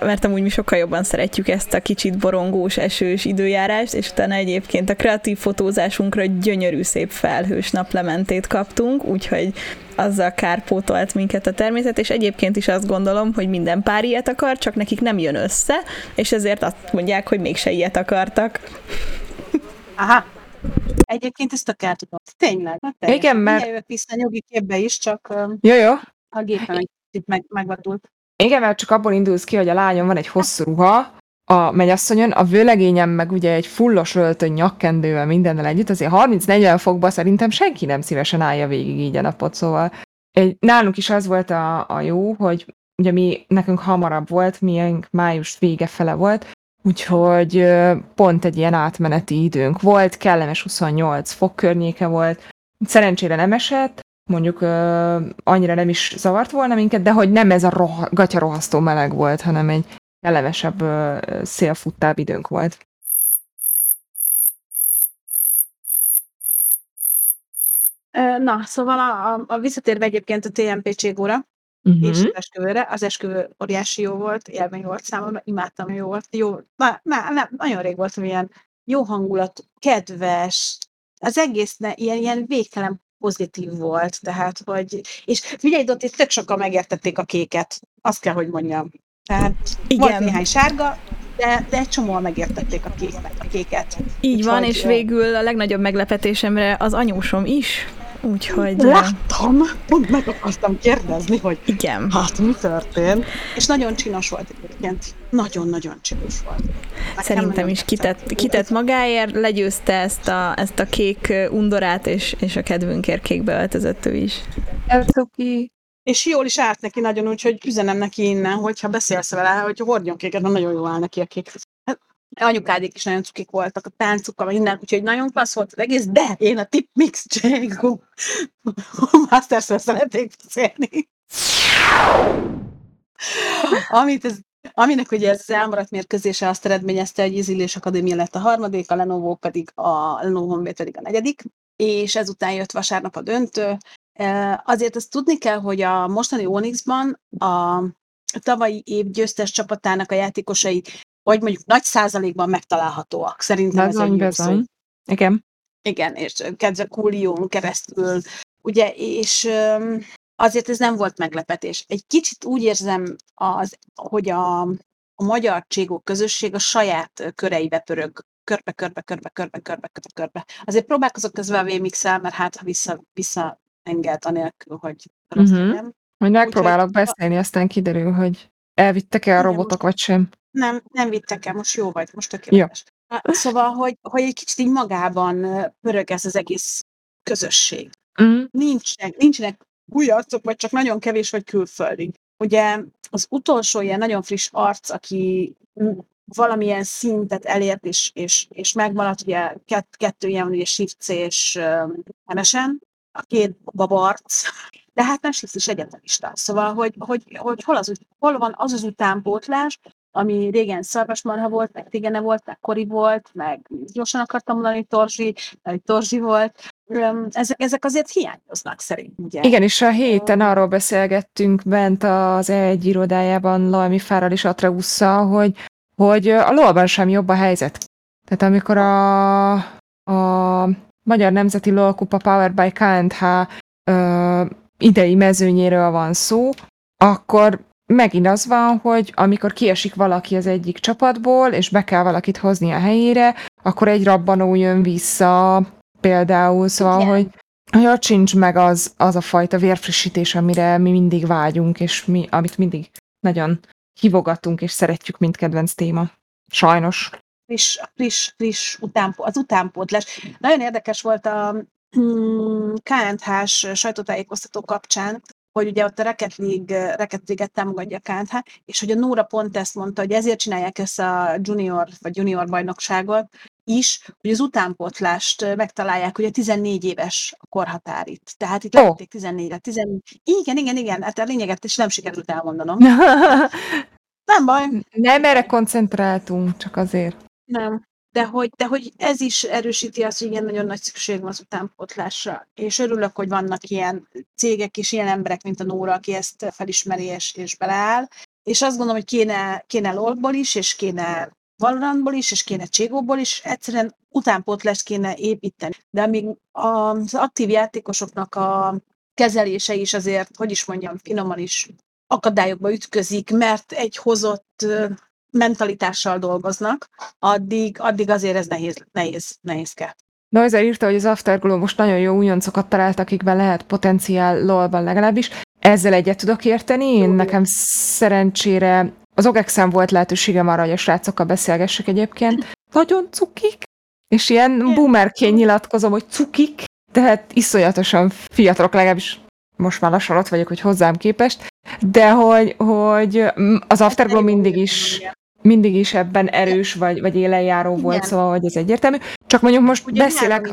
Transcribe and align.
mert 0.00 0.24
amúgy 0.24 0.42
mi 0.42 0.48
sokkal 0.48 0.78
jobban 0.78 1.02
szeretjük 1.02 1.48
ezt 1.48 1.74
a 1.74 1.80
kicsit 1.80 2.18
borongós, 2.18 2.76
esős 2.76 3.24
időjárást, 3.24 3.94
és 3.94 4.10
utána 4.10 4.34
egyébként 4.34 4.90
a 4.90 4.94
kreatív 4.94 5.38
fotózásunkra 5.38 6.24
gyönyörű 6.40 6.82
szép 6.82 7.10
felhős 7.10 7.70
naplementét 7.70 8.46
kaptunk, 8.46 9.04
úgyhogy 9.04 9.52
azzal 9.94 10.32
kárpótolt 10.32 11.14
minket 11.14 11.46
a 11.46 11.52
természet, 11.52 11.98
és 11.98 12.10
egyébként 12.10 12.56
is 12.56 12.68
azt 12.68 12.86
gondolom, 12.86 13.32
hogy 13.34 13.48
minden 13.48 13.82
pár 13.82 14.04
ilyet 14.04 14.28
akar, 14.28 14.58
csak 14.58 14.74
nekik 14.74 15.00
nem 15.00 15.18
jön 15.18 15.34
össze, 15.34 15.74
és 16.14 16.32
ezért 16.32 16.62
azt 16.62 16.92
mondják, 16.92 17.28
hogy 17.28 17.40
mégse 17.40 17.70
ilyet 17.70 17.96
akartak. 17.96 18.60
Aha. 19.96 20.24
Egyébként 21.04 21.52
ezt 21.52 21.64
tök 21.64 21.82
el 21.82 21.96
tudom. 21.96 22.18
Tényleg. 22.36 22.78
Hát 22.82 22.96
teljesen. 22.98 23.24
Igen, 23.24 23.36
mert- 23.42 23.62
Mindjárt 23.62 23.86
vissza 23.86 24.16
nyugi 24.16 24.44
képbe 24.48 24.78
is, 24.78 24.98
csak 24.98 25.34
Jó, 25.60 25.74
jó. 25.74 25.92
a 26.28 26.42
gépen 26.42 26.88
meg, 27.26 27.44
megvadult. 27.48 28.10
Igen, 28.42 28.60
mert 28.60 28.78
csak 28.78 28.90
abból 28.90 29.12
indulsz 29.12 29.44
ki, 29.44 29.56
hogy 29.56 29.68
a 29.68 29.74
lányom 29.74 30.06
van 30.06 30.16
egy 30.16 30.26
hosszú 30.26 30.64
ruha, 30.64 31.18
a 31.50 31.70
mennyasszonyon, 31.70 32.30
a 32.30 32.44
vőlegényem 32.44 33.10
meg 33.10 33.32
ugye 33.32 33.52
egy 33.52 33.66
fullos 33.66 34.14
öltöny 34.14 34.52
nyakkendővel 34.52 35.26
mindennel 35.26 35.66
együtt, 35.66 35.90
azért 35.90 36.12
30-40 36.14 36.76
fokba 36.78 37.10
szerintem 37.10 37.50
senki 37.50 37.86
nem 37.86 38.00
szívesen 38.00 38.40
állja 38.40 38.66
végig 38.68 38.98
így 38.98 39.16
a 39.16 39.20
napot, 39.20 39.54
szóval 39.54 39.92
egy, 40.30 40.56
nálunk 40.60 40.96
is 40.96 41.10
az 41.10 41.26
volt 41.26 41.50
a, 41.50 41.88
a 41.88 42.00
jó, 42.00 42.32
hogy 42.32 42.74
ugye 43.02 43.10
mi, 43.12 43.44
nekünk 43.48 43.78
hamarabb 43.78 44.28
volt, 44.28 44.60
miénk 44.60 45.06
május 45.10 45.58
vége 45.58 45.86
fele 45.86 46.14
volt, 46.14 46.46
úgyhogy 46.82 47.66
pont 48.14 48.44
egy 48.44 48.56
ilyen 48.56 48.74
átmeneti 48.74 49.42
időnk 49.42 49.80
volt, 49.80 50.16
kellemes 50.16 50.62
28 50.62 51.32
fok 51.32 51.56
környéke 51.56 52.06
volt, 52.06 52.48
szerencsére 52.86 53.36
nem 53.36 53.52
esett, 53.52 54.00
mondjuk 54.30 54.60
annyira 55.44 55.74
nem 55.74 55.88
is 55.88 56.14
zavart 56.16 56.50
volna 56.50 56.74
minket, 56.74 57.02
de 57.02 57.12
hogy 57.12 57.32
nem 57.32 57.50
ez 57.50 57.64
a 57.64 57.70
roha, 57.70 58.08
gatya 58.10 58.38
rohasztó 58.38 58.78
meleg 58.78 59.14
volt, 59.14 59.40
hanem 59.40 59.68
egy 59.68 59.84
kellemesebb 60.20 60.82
szélfuttább 61.42 62.18
időnk 62.18 62.48
volt. 62.48 62.78
Na, 68.38 68.60
szóval 68.64 68.98
a, 68.98 69.34
a, 69.34 69.44
a 69.46 69.58
visszatérve 69.58 70.04
egyébként 70.04 70.44
a 70.44 70.50
TMP 70.50 70.94
Cségóra, 70.94 71.44
uh-huh. 71.82 72.08
és 72.08 72.18
az 72.18 72.30
esküvőre, 72.34 72.86
az 72.90 73.02
esküvő 73.02 73.50
óriási 73.62 74.02
jó 74.02 74.14
volt, 74.14 74.48
élmény 74.48 74.82
volt 74.82 75.04
számomra, 75.04 75.40
imádtam, 75.44 75.94
jó 75.94 76.06
volt, 76.06 76.26
jó, 76.30 76.56
már, 76.76 77.00
már 77.04 77.32
nem, 77.32 77.48
nagyon 77.56 77.82
rég 77.82 77.96
voltam 77.96 78.24
ilyen 78.24 78.50
jó 78.84 79.02
hangulat, 79.02 79.64
kedves, 79.78 80.78
az 81.20 81.38
egész 81.38 81.76
ne, 81.76 81.92
ilyen, 81.94 82.16
ilyen 82.16 82.44
végtelen 82.46 83.02
pozitív 83.18 83.70
volt, 83.70 84.20
tehát, 84.20 84.60
hogy, 84.64 85.00
és 85.24 85.40
figyelj, 85.40 85.84
ott 85.88 86.02
itt 86.02 86.16
tök 86.16 86.30
sokan 86.30 86.58
megértették 86.58 87.18
a 87.18 87.24
kéket, 87.24 87.80
azt 88.00 88.20
kell, 88.20 88.34
hogy 88.34 88.48
mondjam. 88.48 88.90
Tehát 89.22 89.78
Igen. 89.86 90.08
volt 90.08 90.18
néhány 90.18 90.44
sárga, 90.44 90.98
de, 91.36 91.66
de 91.70 91.78
egy 91.78 91.88
csomóan 91.88 92.22
megértették 92.22 92.84
a, 92.84 92.90
kék, 92.98 93.14
a 93.38 93.46
kéket. 93.50 93.96
Így 94.20 94.36
Úgyhogy, 94.36 94.52
van, 94.52 94.64
és 94.64 94.82
végül 94.82 95.34
a 95.34 95.42
legnagyobb 95.42 95.80
meglepetésemre 95.80 96.76
az 96.78 96.94
anyósom 96.94 97.44
is 97.44 97.86
Úgyhogy... 98.22 98.78
Láttam, 98.78 99.56
pont 99.86 100.10
meg 100.10 100.28
akartam 100.28 100.78
kérdezni, 100.78 101.38
hogy 101.38 101.58
igen. 101.64 102.10
hát 102.10 102.38
mi 102.38 102.54
történt. 102.60 103.24
És 103.56 103.66
nagyon 103.66 103.94
csinos 103.94 104.28
volt 104.28 104.54
egyébként. 104.58 105.04
Nagyon-nagyon 105.30 105.98
csinos 106.00 106.34
volt. 106.44 106.62
Nekem 107.08 107.22
Szerintem 107.22 107.68
is 107.68 107.84
kitett, 107.84 108.34
kitett 108.34 108.70
magáért, 108.70 109.32
legyőzte 109.32 109.92
ezt 109.92 110.28
a, 110.28 110.54
ezt 110.56 110.78
a 110.78 110.84
kék 110.84 111.32
undorát, 111.50 112.06
és, 112.06 112.36
és 112.38 112.56
a 112.56 112.62
kedvünkért 112.62 113.22
kékbe 113.22 113.60
öltözött 113.60 114.06
ő 114.06 114.14
is. 114.14 114.40
Ez 114.86 115.06
cuki. 115.06 115.70
És 116.02 116.26
jól 116.26 116.44
is 116.44 116.58
állt 116.58 116.80
neki 116.80 117.00
nagyon, 117.00 117.28
úgyhogy 117.28 117.66
üzenem 117.66 117.96
neki 117.96 118.24
innen, 118.24 118.54
hogyha 118.54 118.88
beszélsz 118.88 119.30
vele, 119.30 119.48
hogy 119.48 119.78
hordjon 119.78 120.16
kéket, 120.16 120.42
mert 120.42 120.54
nagyon 120.54 120.72
jól 120.72 120.88
áll 120.88 120.98
neki 120.98 121.20
a 121.20 121.24
kék. 121.24 121.50
Anyukádék 122.36 122.94
is 122.94 123.04
nagyon 123.04 123.22
cukik 123.22 123.50
voltak, 123.50 123.86
a 123.86 123.90
táncukkal, 123.96 124.46
minden, 124.46 124.78
úgyhogy 124.80 125.02
nagyon 125.02 125.30
klassz 125.30 125.54
volt 125.54 125.72
az 125.72 125.78
egész, 125.78 126.06
de 126.06 126.34
én 126.38 126.58
a 126.58 126.64
tip 126.64 126.88
mix 126.92 127.26
Django 127.28 127.98
masters 129.30 129.64
szeretnék 129.64 130.32
beszélni. 130.44 131.08
Amit 133.88 134.24
ez, 134.24 134.38
aminek 134.72 135.12
ugye 135.12 135.30
ez 135.30 135.50
elmaradt 135.50 135.90
mérkőzése 135.90 136.48
azt 136.48 136.64
eredményezte, 136.64 137.22
hogy 137.22 137.36
Izilés 137.36 137.76
Akadémia 137.76 138.16
lett 138.16 138.34
a 138.34 138.38
harmadik, 138.38 138.90
a 138.90 138.94
Lenovo 138.94 139.34
pedig 139.34 139.70
a 139.74 140.22
Lenovo 140.22 140.46
Honvéd 140.46 140.76
pedig 140.76 140.96
a 140.96 141.00
negyedik, 141.00 141.42
és 141.76 142.16
ezután 142.16 142.52
jött 142.52 142.72
vasárnap 142.72 143.16
a 143.16 143.22
döntő. 143.22 143.76
Azért 144.64 144.96
azt 144.96 145.10
tudni 145.10 145.38
kell, 145.38 145.58
hogy 145.58 145.80
a 145.80 146.08
mostani 146.08 146.46
Onyxban 146.46 147.20
a 147.38 147.82
tavalyi 148.38 148.82
év 148.86 149.10
győztes 149.10 149.50
csapatának 149.50 150.12
a 150.12 150.14
játékosai 150.14 150.82
vagy 151.22 151.40
mondjuk 151.40 151.64
nagy 151.66 151.82
százalékban 151.82 152.48
megtalálhatóak. 152.48 153.40
Szerintem 153.40 153.86
bezony, 153.86 154.04
ez 154.04 154.10
egy 154.10 154.18
bezony. 154.18 154.64
Igen. 155.04 155.44
Igen, 155.82 156.14
és 156.14 156.34
kedve 156.56 156.84
Kulión 156.84 157.48
keresztül, 157.48 158.20
ugye, 158.62 158.92
és 158.96 159.48
azért 160.36 160.68
ez 160.68 160.78
nem 160.78 160.96
volt 160.96 161.18
meglepetés. 161.18 161.84
Egy 161.88 162.06
kicsit 162.06 162.44
úgy 162.44 162.62
érzem, 162.62 163.16
az, 163.34 163.78
hogy 163.94 164.30
a, 164.30 164.60
a 165.14 165.24
magyar 165.24 165.64
cségó 165.68 165.98
közösség 165.98 166.54
a 166.54 166.58
saját 166.58 167.32
köreibe 167.34 167.78
pörög, 167.78 168.20
körbe, 168.44 168.72
körbe, 168.72 169.00
körbe, 169.00 169.28
körbe, 169.28 169.58
körbe, 169.58 169.88
körbe, 169.88 170.10
körbe. 170.14 170.46
Azért 170.64 170.86
próbálkozok 170.86 171.32
közben 171.32 171.66
a 171.66 171.70
vmx 171.70 172.04
mert 172.04 172.34
hát 172.34 172.56
ha 172.56 172.64
vissza, 172.64 173.02
vissza 173.12 173.60
enged 173.82 174.24
anélkül, 174.24 174.76
hogy 174.80 175.10
rossz 175.28 175.50
uh-huh. 175.50 175.66
legyen. 175.66 175.94
Hogy 176.18 176.30
megpróbálok 176.30 176.88
Úgyhogy, 176.88 177.04
beszélni, 177.04 177.36
aztán 177.36 177.68
kiderül, 177.68 178.12
hogy 178.12 178.50
elvittek-e 178.74 179.38
a 179.38 179.42
robotok, 179.42 179.82
vagy 179.82 179.98
sem. 179.98 180.28
Nem, 180.50 180.82
nem 180.92 181.10
vittek 181.10 181.46
el, 181.46 181.54
most 181.54 181.76
jó 181.76 181.90
vagy, 181.90 182.08
most 182.12 182.30
tökéletes. 182.30 182.84
Ja. 183.08 183.20
Szóval, 183.22 183.70
hogy, 183.70 183.98
hogy 184.02 184.22
egy 184.22 184.34
kicsit 184.34 184.58
így 184.58 184.70
magában 184.70 185.46
pörög 185.80 186.10
ez 186.10 186.24
az 186.24 186.36
egész 186.36 186.84
közösség. 187.22 187.90
Mm. 188.22 188.42
Nincsenek, 188.50 189.16
nincsenek 189.16 189.66
új 189.92 190.08
arcok, 190.08 190.44
vagy 190.44 190.56
csak 190.56 190.70
nagyon 190.70 190.98
kevés, 190.98 191.30
vagy 191.30 191.44
külföldi. 191.44 192.12
Ugye 192.38 192.82
az 193.10 193.26
utolsó 193.30 193.80
ilyen 193.80 193.98
nagyon 193.98 194.22
friss 194.22 194.48
arc, 194.52 194.90
aki 194.90 195.54
valamilyen 196.24 196.84
szintet 196.84 197.44
elért, 197.44 197.84
és, 197.84 198.10
és, 198.14 198.46
és 198.48 198.72
megmaradt, 198.72 199.20
ugye 199.20 199.54
kett, 199.64 199.96
kettő 199.96 200.28
ilyen, 200.28 200.46
ugye 200.46 200.64
Shifts 200.64 201.08
és 201.08 201.60
MSN, 202.34 202.70
a 203.12 203.22
két 203.22 203.56
babarc, 203.64 204.42
de 204.92 205.04
hát 205.04 205.20
nem 205.22 205.32
Shifts 205.32 205.54
is 205.54 205.68
egyetemista. 205.68 206.32
Szóval, 206.34 206.74
hogy, 206.74 206.94
hogy, 206.98 207.36
hogy 207.38 207.62
hol, 207.62 207.76
az, 207.76 207.92
hol 208.18 208.38
van 208.38 208.54
az 208.56 208.72
az 208.72 208.82
utánpótlás, 208.82 209.78
ami 210.12 210.50
régen 210.50 210.82
szarvasmarha 210.82 211.48
volt, 211.48 211.72
meg 211.72 211.88
tigene 211.88 212.20
volt, 212.20 212.42
meg 212.46 212.58
kori 212.60 212.84
volt, 212.84 213.30
meg 213.32 213.66
gyorsan 213.92 214.20
akartam 214.20 214.54
mondani 214.54 214.84
torzsi, 214.84 215.34
meg 215.62 215.80
torzsi 215.84 216.18
volt. 216.18 216.58
Ezek, 217.30 217.62
ezek 217.62 217.84
azért 217.84 218.10
hiányoznak 218.10 218.80
szerint, 218.80 219.12
ugye? 219.16 219.40
Igen, 219.42 219.62
és 219.62 219.82
a 219.82 219.90
héten 219.90 220.40
arról 220.40 220.66
beszélgettünk 220.66 221.62
bent 221.64 222.02
az 222.02 222.48
E1 222.52 222.80
irodájában 222.82 223.70
Lajmi 223.70 223.98
Fárral 223.98 224.30
és 224.30 224.44
Atreusszal, 224.44 225.26
hogy, 225.26 225.54
hogy 225.96 226.28
a 226.28 226.52
lol 226.52 226.86
sem 226.86 227.08
jobb 227.08 227.28
a 227.28 227.34
helyzet. 227.34 227.84
Tehát 228.26 228.42
amikor 228.54 228.76
a, 228.76 229.52
a 230.12 230.68
Magyar 231.02 231.32
Nemzeti 231.32 231.70
LOL 231.70 231.94
Kupa 231.94 232.16
Power 232.16 232.54
by 232.54 232.70
KNH 232.70 233.22
ö, 233.84 234.44
idei 234.78 235.14
mezőnyéről 235.14 235.90
van 235.90 236.12
szó, 236.12 236.50
akkor 236.96 237.60
megint 237.90 238.26
az 238.26 238.46
van, 238.46 238.78
hogy 238.78 239.12
amikor 239.16 239.52
kiesik 239.52 239.94
valaki 239.94 240.36
az 240.36 240.46
egyik 240.46 240.78
csapatból, 240.78 241.48
és 241.48 241.68
be 241.68 241.84
kell 241.84 242.02
valakit 242.02 242.36
hozni 242.36 242.70
a 242.70 242.78
helyére, 242.78 243.34
akkor 243.62 243.88
egy 243.88 244.04
rabbanó 244.04 244.54
jön 244.54 244.82
vissza, 244.82 245.66
például, 246.00 246.68
szóval, 246.68 247.00
Igen. 247.00 247.12
hogy 247.12 247.28
hogy 247.70 247.86
ott 247.86 248.02
sincs 248.02 248.34
meg 248.36 248.56
az, 248.56 248.94
az 248.96 249.16
a 249.16 249.20
fajta 249.20 249.58
vérfrissítés, 249.58 250.34
amire 250.34 250.78
mi 250.78 250.90
mindig 250.90 251.26
vágyunk, 251.26 251.80
és 251.80 252.04
mi, 252.04 252.26
amit 252.30 252.58
mindig 252.58 252.90
nagyon 253.20 253.60
hívogatunk, 254.00 254.60
és 254.60 254.70
szeretjük, 254.70 255.18
mint 255.18 255.36
kedvenc 255.36 255.72
téma. 255.74 256.10
Sajnos. 256.52 257.10
Friss, 257.46 257.78
friss, 257.94 258.32
friss 258.36 258.78
utánpó, 258.80 259.24
az 259.24 259.36
utánpótlás. 259.36 260.26
Nagyon 260.38 260.60
érdekes 260.60 261.00
volt 261.02 261.26
a 261.26 261.56
hmm, 261.90 262.74
KNH-s 262.82 263.68
sajtótájékoztató 263.74 264.60
kapcsán, 264.60 265.22
hogy 265.52 265.66
ugye 265.66 265.84
ott 265.84 265.98
a 265.98 266.02
Rocket 266.02 266.36
League, 266.36 266.96
Rocket 266.96 267.22
League-et 267.26 267.52
támogatja 267.52 267.98
a 268.02 268.12
KNH, 268.12 268.38
és 268.64 268.80
hogy 268.80 268.90
a 268.90 268.94
Nóra 268.94 269.22
pont 269.22 269.56
ezt 269.56 269.74
mondta, 269.74 270.00
hogy 270.00 270.12
ezért 270.12 270.38
csinálják 270.38 270.78
ezt 270.78 270.98
a 270.98 271.38
junior 271.42 271.88
vagy 272.00 272.16
junior 272.16 272.46
bajnokságot 272.46 273.28
is, 273.64 274.00
hogy 274.20 274.30
az 274.30 274.40
utánpotlást 274.40 275.56
megtalálják, 275.56 276.16
hogy 276.16 276.24
a 276.24 276.30
14 276.30 276.84
éves 276.84 277.34
a 277.38 277.46
korhatár 277.46 278.08
itt. 278.08 278.34
Tehát 278.36 278.64
itt 278.64 278.76
oh. 278.76 278.82
lették 278.82 279.08
14 279.08 279.60
14... 279.60 280.20
Igen, 280.24 280.56
igen, 280.56 280.76
igen, 280.76 281.02
hát 281.02 281.18
a 281.18 281.24
lényeget 281.24 281.64
is 281.64 281.76
nem 281.76 281.88
sikerült 281.88 282.30
elmondanom. 282.30 282.78
nem 284.32 284.44
baj. 284.44 284.64
Nem 284.90 285.24
erre 285.24 285.46
koncentráltunk, 285.46 286.56
csak 286.56 286.76
azért. 286.76 287.16
Nem 287.44 287.88
de 288.12 288.26
hogy, 288.26 288.50
de 288.56 288.66
hogy 288.66 288.92
ez 288.96 289.20
is 289.20 289.42
erősíti 289.42 290.02
azt, 290.02 290.18
hogy 290.18 290.30
ilyen 290.30 290.44
nagyon 290.44 290.66
nagy 290.66 290.82
szükség 290.82 291.20
van 291.20 291.28
az 291.28 291.40
utánpótlásra. 291.40 292.48
És 292.54 292.78
örülök, 292.78 293.16
hogy 293.16 293.28
vannak 293.28 293.68
ilyen 293.68 294.08
cégek 294.36 294.76
és 294.76 294.92
ilyen 294.92 295.08
emberek, 295.08 295.42
mint 295.42 295.60
a 295.60 295.64
Nóra, 295.64 295.92
aki 295.92 296.14
ezt 296.14 296.46
felismeri 296.50 297.04
és, 297.04 297.34
és 297.34 297.56
beleáll. 297.56 298.08
És 298.42 298.62
azt 298.62 298.76
gondolom, 298.76 299.00
hogy 299.00 299.10
kéne, 299.10 299.64
kéne 299.66 299.92
lol 299.92 300.34
is, 300.34 300.54
és 300.54 300.76
kéne 300.76 301.38
Valorantból 301.56 302.12
is, 302.12 302.30
és 302.30 302.42
kéne 302.42 302.64
Cségóból 302.64 303.18
is, 303.18 303.40
egyszerűen 303.44 303.96
utánpótlást 304.08 304.82
kéne 304.82 305.14
építeni. 305.16 305.74
De 305.90 306.02
amíg 306.02 306.26
az 306.52 307.14
aktív 307.14 307.48
játékosoknak 307.48 308.34
a 308.34 308.80
kezelése 309.14 309.74
is 309.74 309.94
azért, 309.94 310.36
hogy 310.36 310.50
is 310.50 310.64
mondjam, 310.64 310.98
finoman 310.98 311.38
is 311.38 311.68
akadályokba 312.06 312.72
ütközik, 312.72 313.30
mert 313.30 313.72
egy 313.72 313.96
hozott 313.96 314.66
mentalitással 315.30 316.18
dolgoznak, 316.18 316.88
addig, 317.18 317.76
addig 317.80 318.10
azért 318.10 318.36
ez 318.36 318.46
nehéz, 318.46 318.84
nehéz, 318.92 319.36
nehézke. 319.40 319.96
Noizer 320.28 320.64
írta, 320.64 320.86
hogy 320.86 320.94
az 320.94 321.04
Afterglow 321.04 321.58
most 321.58 321.76
nagyon 321.76 321.98
jó 321.98 322.16
újoncokat 322.16 322.66
talált, 322.66 322.98
akikben 322.98 323.36
lehet 323.36 323.62
potenciál 323.62 324.44
lol 324.44 324.68
legalábbis. 324.70 325.30
Ezzel 325.58 325.92
egyet 325.92 326.18
tudok 326.18 326.44
érteni. 326.44 326.84
Én 326.84 327.10
nekem 327.10 327.42
szerencsére 327.44 328.92
az 329.14 329.26
OGEX-en 329.26 329.70
volt 329.70 329.90
lehetőségem 329.90 330.48
arra, 330.48 330.62
hogy 330.62 330.70
a 330.70 330.76
srácokkal 330.76 331.26
beszélgessek 331.26 331.88
egyébként. 331.88 332.46
Nagyon 332.72 333.06
cukik, 333.10 333.62
és 334.08 334.28
ilyen 334.28 334.74
boomerként 334.74 335.36
nyilatkozom, 335.36 335.90
hogy 335.90 336.04
cukik, 336.08 336.64
tehát 336.92 337.32
iszonyatosan 337.32 338.10
fiatalok, 338.10 338.74
legalábbis 338.74 339.20
most 339.56 339.80
már 339.80 339.90
lassan 339.90 340.16
ott 340.16 340.28
vagyok, 340.28 340.48
hogy 340.48 340.60
hozzám 340.60 340.96
képest, 340.96 341.46
de 341.80 342.10
hogy, 342.10 342.54
hogy 342.58 343.24
az 343.66 343.80
Afterglow 343.80 344.22
mindig 344.22 344.56
is 344.56 345.02
mindig 345.42 345.74
is 345.74 345.94
ebben 345.94 346.28
erős 346.28 346.74
vagy, 346.74 347.00
vagy 347.00 347.16
élenjáró 347.16 347.76
volt, 347.76 347.96
Igen. 347.96 348.08
szóval 348.08 348.30
hogy 348.30 348.44
ez 348.44 348.56
egyértelmű. 348.56 348.96
Csak 349.26 349.40
mondjuk 349.40 349.64
most 349.64 349.86
Ugye 349.86 350.02
beszélek... 350.02 350.48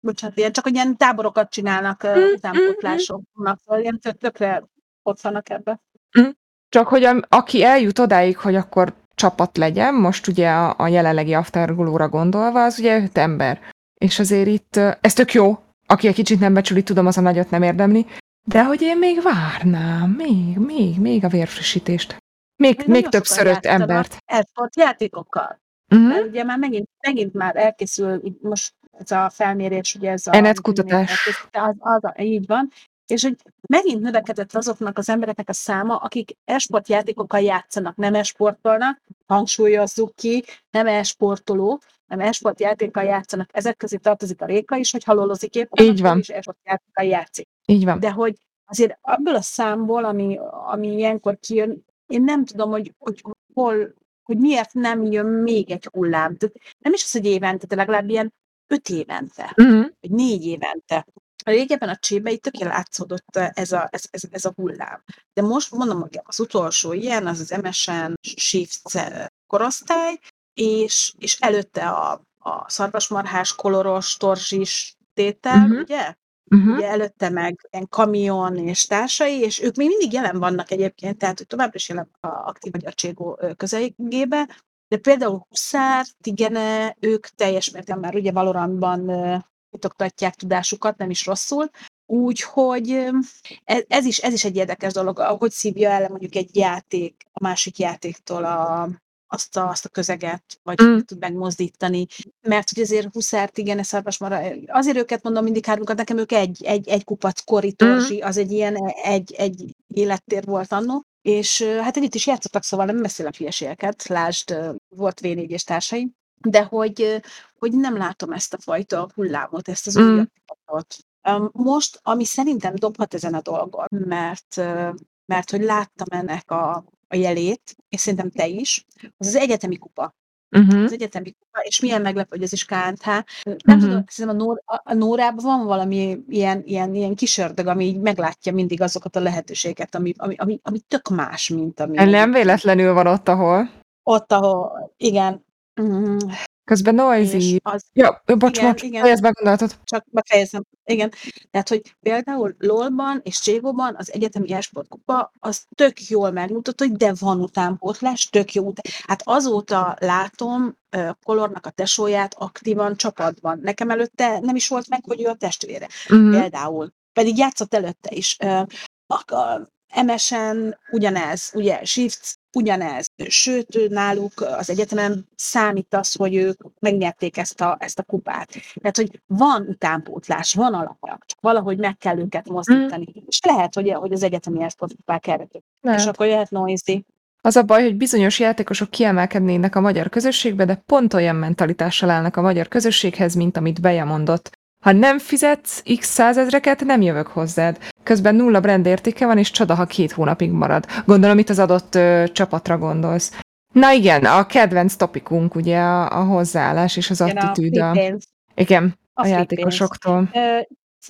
Bocsánat, 0.00 0.36
ilyen, 0.36 0.52
csak 0.52 0.70
ilyen 0.70 0.96
táborokat 0.96 1.50
csinálnak 1.50 2.06
mm, 2.06 2.22
utánpótlásoknak, 2.34 3.58
szóval 3.64 3.80
ilyen 3.82 4.00
tökre 4.18 4.64
ott 5.02 5.20
vannak 5.20 5.50
ebbe. 5.50 5.80
Mm. 6.20 6.28
Csak 6.68 6.88
hogy 6.88 7.04
a, 7.04 7.16
aki 7.28 7.64
eljut 7.64 7.98
odáig, 7.98 8.38
hogy 8.38 8.54
akkor 8.54 8.94
csapat 9.14 9.56
legyen, 9.56 9.94
most 9.94 10.26
ugye 10.26 10.50
a, 10.50 10.74
a 10.78 10.88
jelenlegi 10.88 11.34
Afterglow-ra 11.34 12.08
gondolva, 12.08 12.64
az 12.64 12.78
ugye 12.78 13.02
öt 13.02 13.18
ember. 13.18 13.60
És 13.94 14.18
azért 14.18 14.46
itt, 14.46 14.76
ez 14.76 15.12
tök 15.12 15.32
jó, 15.32 15.58
aki 15.86 16.06
egy 16.06 16.14
kicsit 16.14 16.40
nem 16.40 16.54
becsüli, 16.54 16.82
tudom, 16.82 17.06
az 17.06 17.18
a 17.18 17.20
nagyot 17.20 17.50
nem 17.50 17.62
érdemli, 17.62 18.06
de 18.44 18.64
hogy 18.64 18.82
én 18.82 18.98
még 18.98 19.22
várnám, 19.22 20.10
még, 20.10 20.56
még, 20.56 20.98
még 20.98 21.24
a 21.24 21.28
vérfrissítést. 21.28 22.16
Még, 22.60 22.82
még 22.86 23.08
többször 23.08 23.46
öt 23.46 23.66
embert. 23.66 24.16
Esport 24.24 24.76
játékokkal. 24.76 25.60
Uh-huh. 25.88 26.08
Mert 26.08 26.26
ugye 26.26 26.44
már 26.44 26.58
megint, 26.58 26.88
megint 27.06 27.34
már 27.34 27.56
elkészül, 27.56 28.22
most 28.42 28.74
ez 28.90 29.10
a 29.10 29.30
felmérés, 29.30 29.94
ugye 29.94 30.10
ez 30.10 30.26
a... 30.26 30.36
Enet 30.36 30.60
kutatás. 30.60 31.26
Az, 31.52 31.74
az, 31.78 31.98
az, 32.02 32.12
így 32.16 32.46
van, 32.46 32.70
és 33.06 33.22
hogy 33.22 33.36
megint 33.68 34.00
növekedett 34.00 34.54
azoknak 34.54 34.98
az 34.98 35.08
embereknek 35.08 35.48
a 35.48 35.52
száma, 35.52 35.96
akik 35.96 36.36
esport 36.44 36.88
játékokkal 36.88 37.40
játszanak, 37.40 37.96
nem 37.96 38.14
esportolnak, 38.14 39.00
hangsúlyozzuk 39.26 40.14
ki, 40.14 40.44
nem 40.70 40.86
esportoló, 40.86 41.80
nem 42.06 42.20
esport 42.20 42.60
játékkal 42.60 43.04
játszanak. 43.04 43.48
Ezek 43.52 43.76
közé 43.76 43.96
tartozik 43.96 44.42
a 44.42 44.46
Réka 44.46 44.76
is, 44.76 44.92
hogy 44.92 45.04
halolozik 45.04 45.54
éppen, 45.54 45.84
Így 45.84 46.00
van. 46.00 46.18
és 46.18 46.28
esport 46.28 46.58
játékkal 46.64 47.04
játszik. 47.04 47.48
Így 47.66 47.84
van. 47.84 48.00
De 48.00 48.10
hogy 48.10 48.36
azért 48.66 48.98
abból 49.00 49.34
a 49.34 49.42
számból, 49.42 50.04
ami, 50.04 50.38
ami 50.66 50.92
ilyenkor 50.92 51.38
kijön, 51.38 51.84
én 52.10 52.22
nem 52.22 52.44
tudom, 52.44 52.70
hogy, 52.70 52.94
hogy 52.98 53.22
hol, 53.54 53.94
hogy 54.22 54.38
miért 54.38 54.72
nem 54.72 55.04
jön 55.04 55.26
még 55.26 55.70
egy 55.70 55.88
hullám. 55.92 56.36
Nem 56.78 56.92
is 56.92 57.04
az, 57.04 57.12
hogy 57.12 57.24
évente, 57.24 57.66
de 57.66 57.74
legalább 57.74 58.08
ilyen 58.08 58.32
öt 58.66 58.88
évente, 58.88 59.54
uh-huh. 59.56 59.86
vagy 60.00 60.10
négy 60.10 60.44
évente. 60.44 61.06
Régebben 61.44 61.88
a 61.88 61.96
csébe 61.96 62.30
itt 62.30 62.42
tökéletesen 62.42 62.78
látszódott 62.78 63.36
ez 63.36 63.72
a, 63.72 63.88
ez, 63.92 64.04
ez, 64.10 64.22
ez 64.30 64.44
a 64.44 64.52
hullám. 64.56 65.02
De 65.32 65.42
most 65.42 65.70
mondom, 65.70 66.00
hogy 66.00 66.20
az 66.22 66.40
utolsó 66.40 66.92
ilyen, 66.92 67.26
az 67.26 67.40
az 67.40 67.58
MSN 67.62 68.12
Shift 68.20 68.80
korosztály, 69.46 70.18
és, 70.54 71.14
és 71.18 71.40
előtte 71.40 71.88
a, 71.88 72.22
a 72.38 72.70
szarvasmarhás, 72.70 73.54
koloros, 73.54 74.16
torzsis 74.16 74.96
tétel, 75.14 75.62
uh-huh. 75.62 75.80
ugye? 75.80 76.14
Uh-huh. 76.54 76.76
Ugye 76.76 76.88
előtte 76.88 77.28
meg 77.28 77.68
ilyen 77.70 77.88
kamion 77.88 78.56
és 78.56 78.84
társai, 78.84 79.40
és 79.40 79.62
ők 79.62 79.76
még 79.76 79.88
mindig 79.88 80.12
jelen 80.12 80.38
vannak 80.38 80.70
egyébként, 80.70 81.18
tehát 81.18 81.38
hogy 81.38 81.46
továbbra 81.46 81.74
is 81.74 81.88
jelen 81.88 82.08
a 82.20 82.26
aktív 82.28 82.72
magyar 82.72 82.94
Cségó 82.94 83.40
közelgébe, 83.56 84.48
de 84.88 84.96
például 84.96 85.46
Huszár, 85.48 86.06
Tigene, 86.20 86.96
ők 87.00 87.26
teljes 87.26 87.70
mértékben 87.70 88.02
már 88.02 88.14
ugye 88.14 88.32
Valorantban 88.32 89.00
mutatják 89.70 90.34
tudásukat, 90.34 90.96
nem 90.96 91.10
is 91.10 91.26
rosszul, 91.26 91.70
Úgyhogy 92.12 93.08
ez, 93.64 93.82
ez, 93.88 94.04
is, 94.04 94.18
ez 94.18 94.32
is 94.32 94.44
egy 94.44 94.56
érdekes 94.56 94.92
dolog, 94.92 95.18
ahogy 95.18 95.50
szívja 95.50 95.90
el 95.90 96.08
mondjuk 96.08 96.34
egy 96.34 96.56
játék 96.56 97.26
a 97.32 97.42
másik 97.42 97.78
játéktól 97.78 98.44
a, 98.44 98.88
azt 99.32 99.56
a, 99.56 99.68
azt 99.68 99.84
a 99.84 99.88
közeget, 99.88 100.42
vagy 100.62 100.82
mm. 100.82 100.98
tud 100.98 101.18
megmozdítani. 101.18 102.06
Mert 102.40 102.70
hogy 102.74 102.82
azért 102.82 103.12
Huszárt, 103.12 103.58
igen, 103.58 103.78
ez 103.78 103.90
mara, 104.18 104.40
azért 104.66 104.96
őket 104.96 105.22
mondom 105.22 105.44
mindig 105.44 105.64
hármunkat, 105.64 105.96
nekem 105.96 106.18
ők 106.18 106.32
egy, 106.32 106.64
egy, 106.64 106.88
egy 106.88 107.04
kupac 107.04 107.40
koritorzsi, 107.40 108.16
mm. 108.16 108.26
az 108.26 108.36
egy 108.36 108.52
ilyen 108.52 108.76
egy, 109.02 109.32
egy 109.32 109.76
élettér 109.86 110.44
volt 110.44 110.72
annó. 110.72 111.02
És 111.22 111.62
hát 111.62 111.96
együtt 111.96 112.14
is 112.14 112.26
játszottak, 112.26 112.62
szóval 112.62 112.86
nem 112.86 113.02
beszélek 113.02 113.36
hülyeségeket, 113.36 114.06
lásd, 114.06 114.56
volt 114.88 115.20
v 115.20 115.24
és 115.24 115.64
társai, 115.64 116.12
de 116.40 116.62
hogy, 116.62 117.22
hogy 117.58 117.72
nem 117.72 117.96
látom 117.96 118.32
ezt 118.32 118.54
a 118.54 118.58
fajta 118.60 119.10
hullámot, 119.14 119.68
ezt 119.68 119.86
az 119.86 119.98
mm. 119.98 120.12
újabb 120.12 120.30
Most, 121.52 122.00
ami 122.02 122.24
szerintem 122.24 122.74
dobhat 122.74 123.14
ezen 123.14 123.34
a 123.34 123.40
dolgon, 123.40 123.86
mert, 123.90 124.56
mert 125.26 125.50
hogy 125.50 125.62
láttam 125.62 126.06
ennek 126.10 126.50
a, 126.50 126.84
a 127.10 127.16
jelét, 127.16 127.76
és 127.88 128.00
szerintem 128.00 128.30
te 128.30 128.46
is, 128.46 128.84
az 129.16 129.26
az 129.26 129.36
egyetemi 129.36 129.76
kupa. 129.76 130.14
Uh-huh. 130.56 130.82
Az 130.82 130.92
egyetemi 130.92 131.30
kupa, 131.30 131.60
és 131.60 131.80
milyen 131.80 132.02
meglepő, 132.02 132.28
hogy 132.30 132.42
ez 132.42 132.52
is 132.52 132.64
KNH. 132.64 133.04
Nem 133.04 133.56
uh-huh. 133.64 133.80
tudom, 133.80 134.04
szerintem 134.06 134.40
a, 134.40 134.44
Nóra, 134.44 134.62
a 134.66 134.94
Nórában 134.94 135.44
van 135.44 135.66
valami 135.66 136.18
ilyen, 136.28 136.62
ilyen, 136.64 136.94
ilyen 136.94 137.14
kisördög, 137.14 137.66
ami 137.66 137.84
így 137.84 138.00
meglátja 138.00 138.52
mindig 138.52 138.80
azokat 138.80 139.16
a 139.16 139.20
lehetőséget, 139.20 139.94
ami, 139.94 140.12
ami, 140.16 140.34
ami, 140.38 140.60
ami 140.62 140.78
tök 140.78 141.08
más, 141.08 141.48
mint 141.48 141.80
ami... 141.80 141.96
Nem 142.10 142.32
véletlenül 142.32 142.92
van 142.92 143.06
ott, 143.06 143.28
ahol. 143.28 143.70
Ott, 144.02 144.32
ahol, 144.32 144.92
igen. 144.96 145.44
Közben 146.70 146.94
noisy. 146.94 147.60
Az, 147.62 147.84
ja, 147.92 148.22
bocs, 148.24 148.56
igen, 148.56 148.70
bocs, 148.70 148.82
igen, 148.82 149.02
fejezd 149.02 149.22
be 149.22 149.30
gondolatot. 149.30 149.78
Csak 149.84 150.04
befejezem. 150.10 150.62
Igen. 150.84 151.12
Tehát, 151.50 151.68
hogy 151.68 151.96
például 152.00 152.54
LOL-ban 152.58 153.20
és 153.24 153.40
Cségóban 153.40 153.94
az 153.98 154.12
egyetemi 154.12 154.52
esportkupa 154.52 155.32
az 155.38 155.64
tök 155.74 156.08
jól 156.08 156.30
megmutatta, 156.30 156.84
hogy 156.84 156.96
de 156.96 157.12
van 157.18 157.40
utánpótlás, 157.40 158.28
tök 158.28 158.54
jó. 158.54 158.72
Hát 159.06 159.22
azóta 159.24 159.96
látom 160.00 160.76
Kolornak 161.24 161.66
a 161.66 161.70
tesóját 161.70 162.34
aktívan 162.38 162.96
csapatban. 162.96 163.60
Nekem 163.62 163.90
előtte 163.90 164.38
nem 164.40 164.56
is 164.56 164.68
volt 164.68 164.88
meg, 164.88 165.04
hogy 165.04 165.22
ő 165.22 165.26
a 165.26 165.34
testvére. 165.34 165.88
Uh-huh. 166.08 166.30
Például. 166.30 166.92
Pedig 167.12 167.38
játszott 167.38 167.74
előtte 167.74 168.10
is. 168.14 168.36
A 169.06 169.60
MSN 170.02 170.76
ugyanez, 170.90 171.50
ugye 171.54 171.84
Shift 171.84 172.38
ugyanez. 172.56 173.06
Sőt, 173.28 173.88
náluk 173.88 174.32
az 174.40 174.70
egyetemen 174.70 175.28
számít 175.34 175.94
az, 175.94 176.14
hogy 176.14 176.34
ők 176.34 176.60
megnyerték 176.78 177.36
ezt 177.36 177.60
a, 177.60 177.76
ezt 177.80 177.98
a 177.98 178.02
kupát. 178.02 178.48
Tehát, 178.74 178.96
hogy 178.96 179.20
van 179.26 179.66
utánpótlás, 179.68 180.54
van 180.54 180.74
alapja, 180.74 181.18
csak 181.26 181.40
valahogy 181.40 181.78
meg 181.78 181.96
kell 181.96 182.18
őket 182.18 182.48
mozdítani. 182.48 183.06
Mm. 183.18 183.22
És 183.26 183.40
lehet, 183.42 183.74
hogy, 183.74 183.90
hogy 183.90 184.12
az 184.12 184.22
egyetemi 184.22 184.66
kupák 184.76 185.20
keretük. 185.20 185.62
És 185.80 186.06
akkor 186.06 186.26
jöhet 186.26 186.50
noisy. 186.50 187.04
Az 187.42 187.56
a 187.56 187.62
baj, 187.62 187.82
hogy 187.82 187.96
bizonyos 187.96 188.38
játékosok 188.38 188.90
kiemelkednének 188.90 189.76
a 189.76 189.80
magyar 189.80 190.08
közösségbe, 190.08 190.64
de 190.64 190.82
pont 190.86 191.14
olyan 191.14 191.36
mentalitással 191.36 192.10
állnak 192.10 192.36
a 192.36 192.40
magyar 192.40 192.68
közösséghez, 192.68 193.34
mint 193.34 193.56
amit 193.56 193.80
Beja 193.80 194.04
mondott. 194.04 194.50
Ha 194.84 194.92
nem 194.92 195.18
fizetsz 195.18 195.82
x 195.98 196.08
százezreket, 196.08 196.84
nem 196.84 197.00
jövök 197.00 197.26
hozzád. 197.26 197.78
Közben 198.02 198.34
nulla 198.34 198.60
brand 198.60 198.86
értéke 198.86 199.26
van, 199.26 199.38
és 199.38 199.50
csoda, 199.50 199.74
ha 199.74 199.84
két 199.84 200.12
hónapig 200.12 200.50
marad. 200.50 200.86
Gondolom 201.04 201.38
itt 201.38 201.48
az 201.48 201.58
adott 201.58 201.94
ö, 201.94 202.24
csapatra 202.32 202.78
gondolsz. 202.78 203.40
Na 203.72 203.92
igen, 203.92 204.24
a 204.24 204.46
kedvenc 204.46 204.94
topikunk 204.94 205.54
ugye 205.54 205.78
a, 205.78 206.18
a 206.20 206.24
hozzáállás 206.24 206.96
és 206.96 207.10
az 207.10 207.20
igen, 207.20 207.36
attitűd. 207.36 207.76
A, 207.76 207.96
igen, 208.54 208.98
a, 209.14 209.22
a 209.22 209.26
játékosoktól. 209.26 210.28
Ö, 210.32 210.58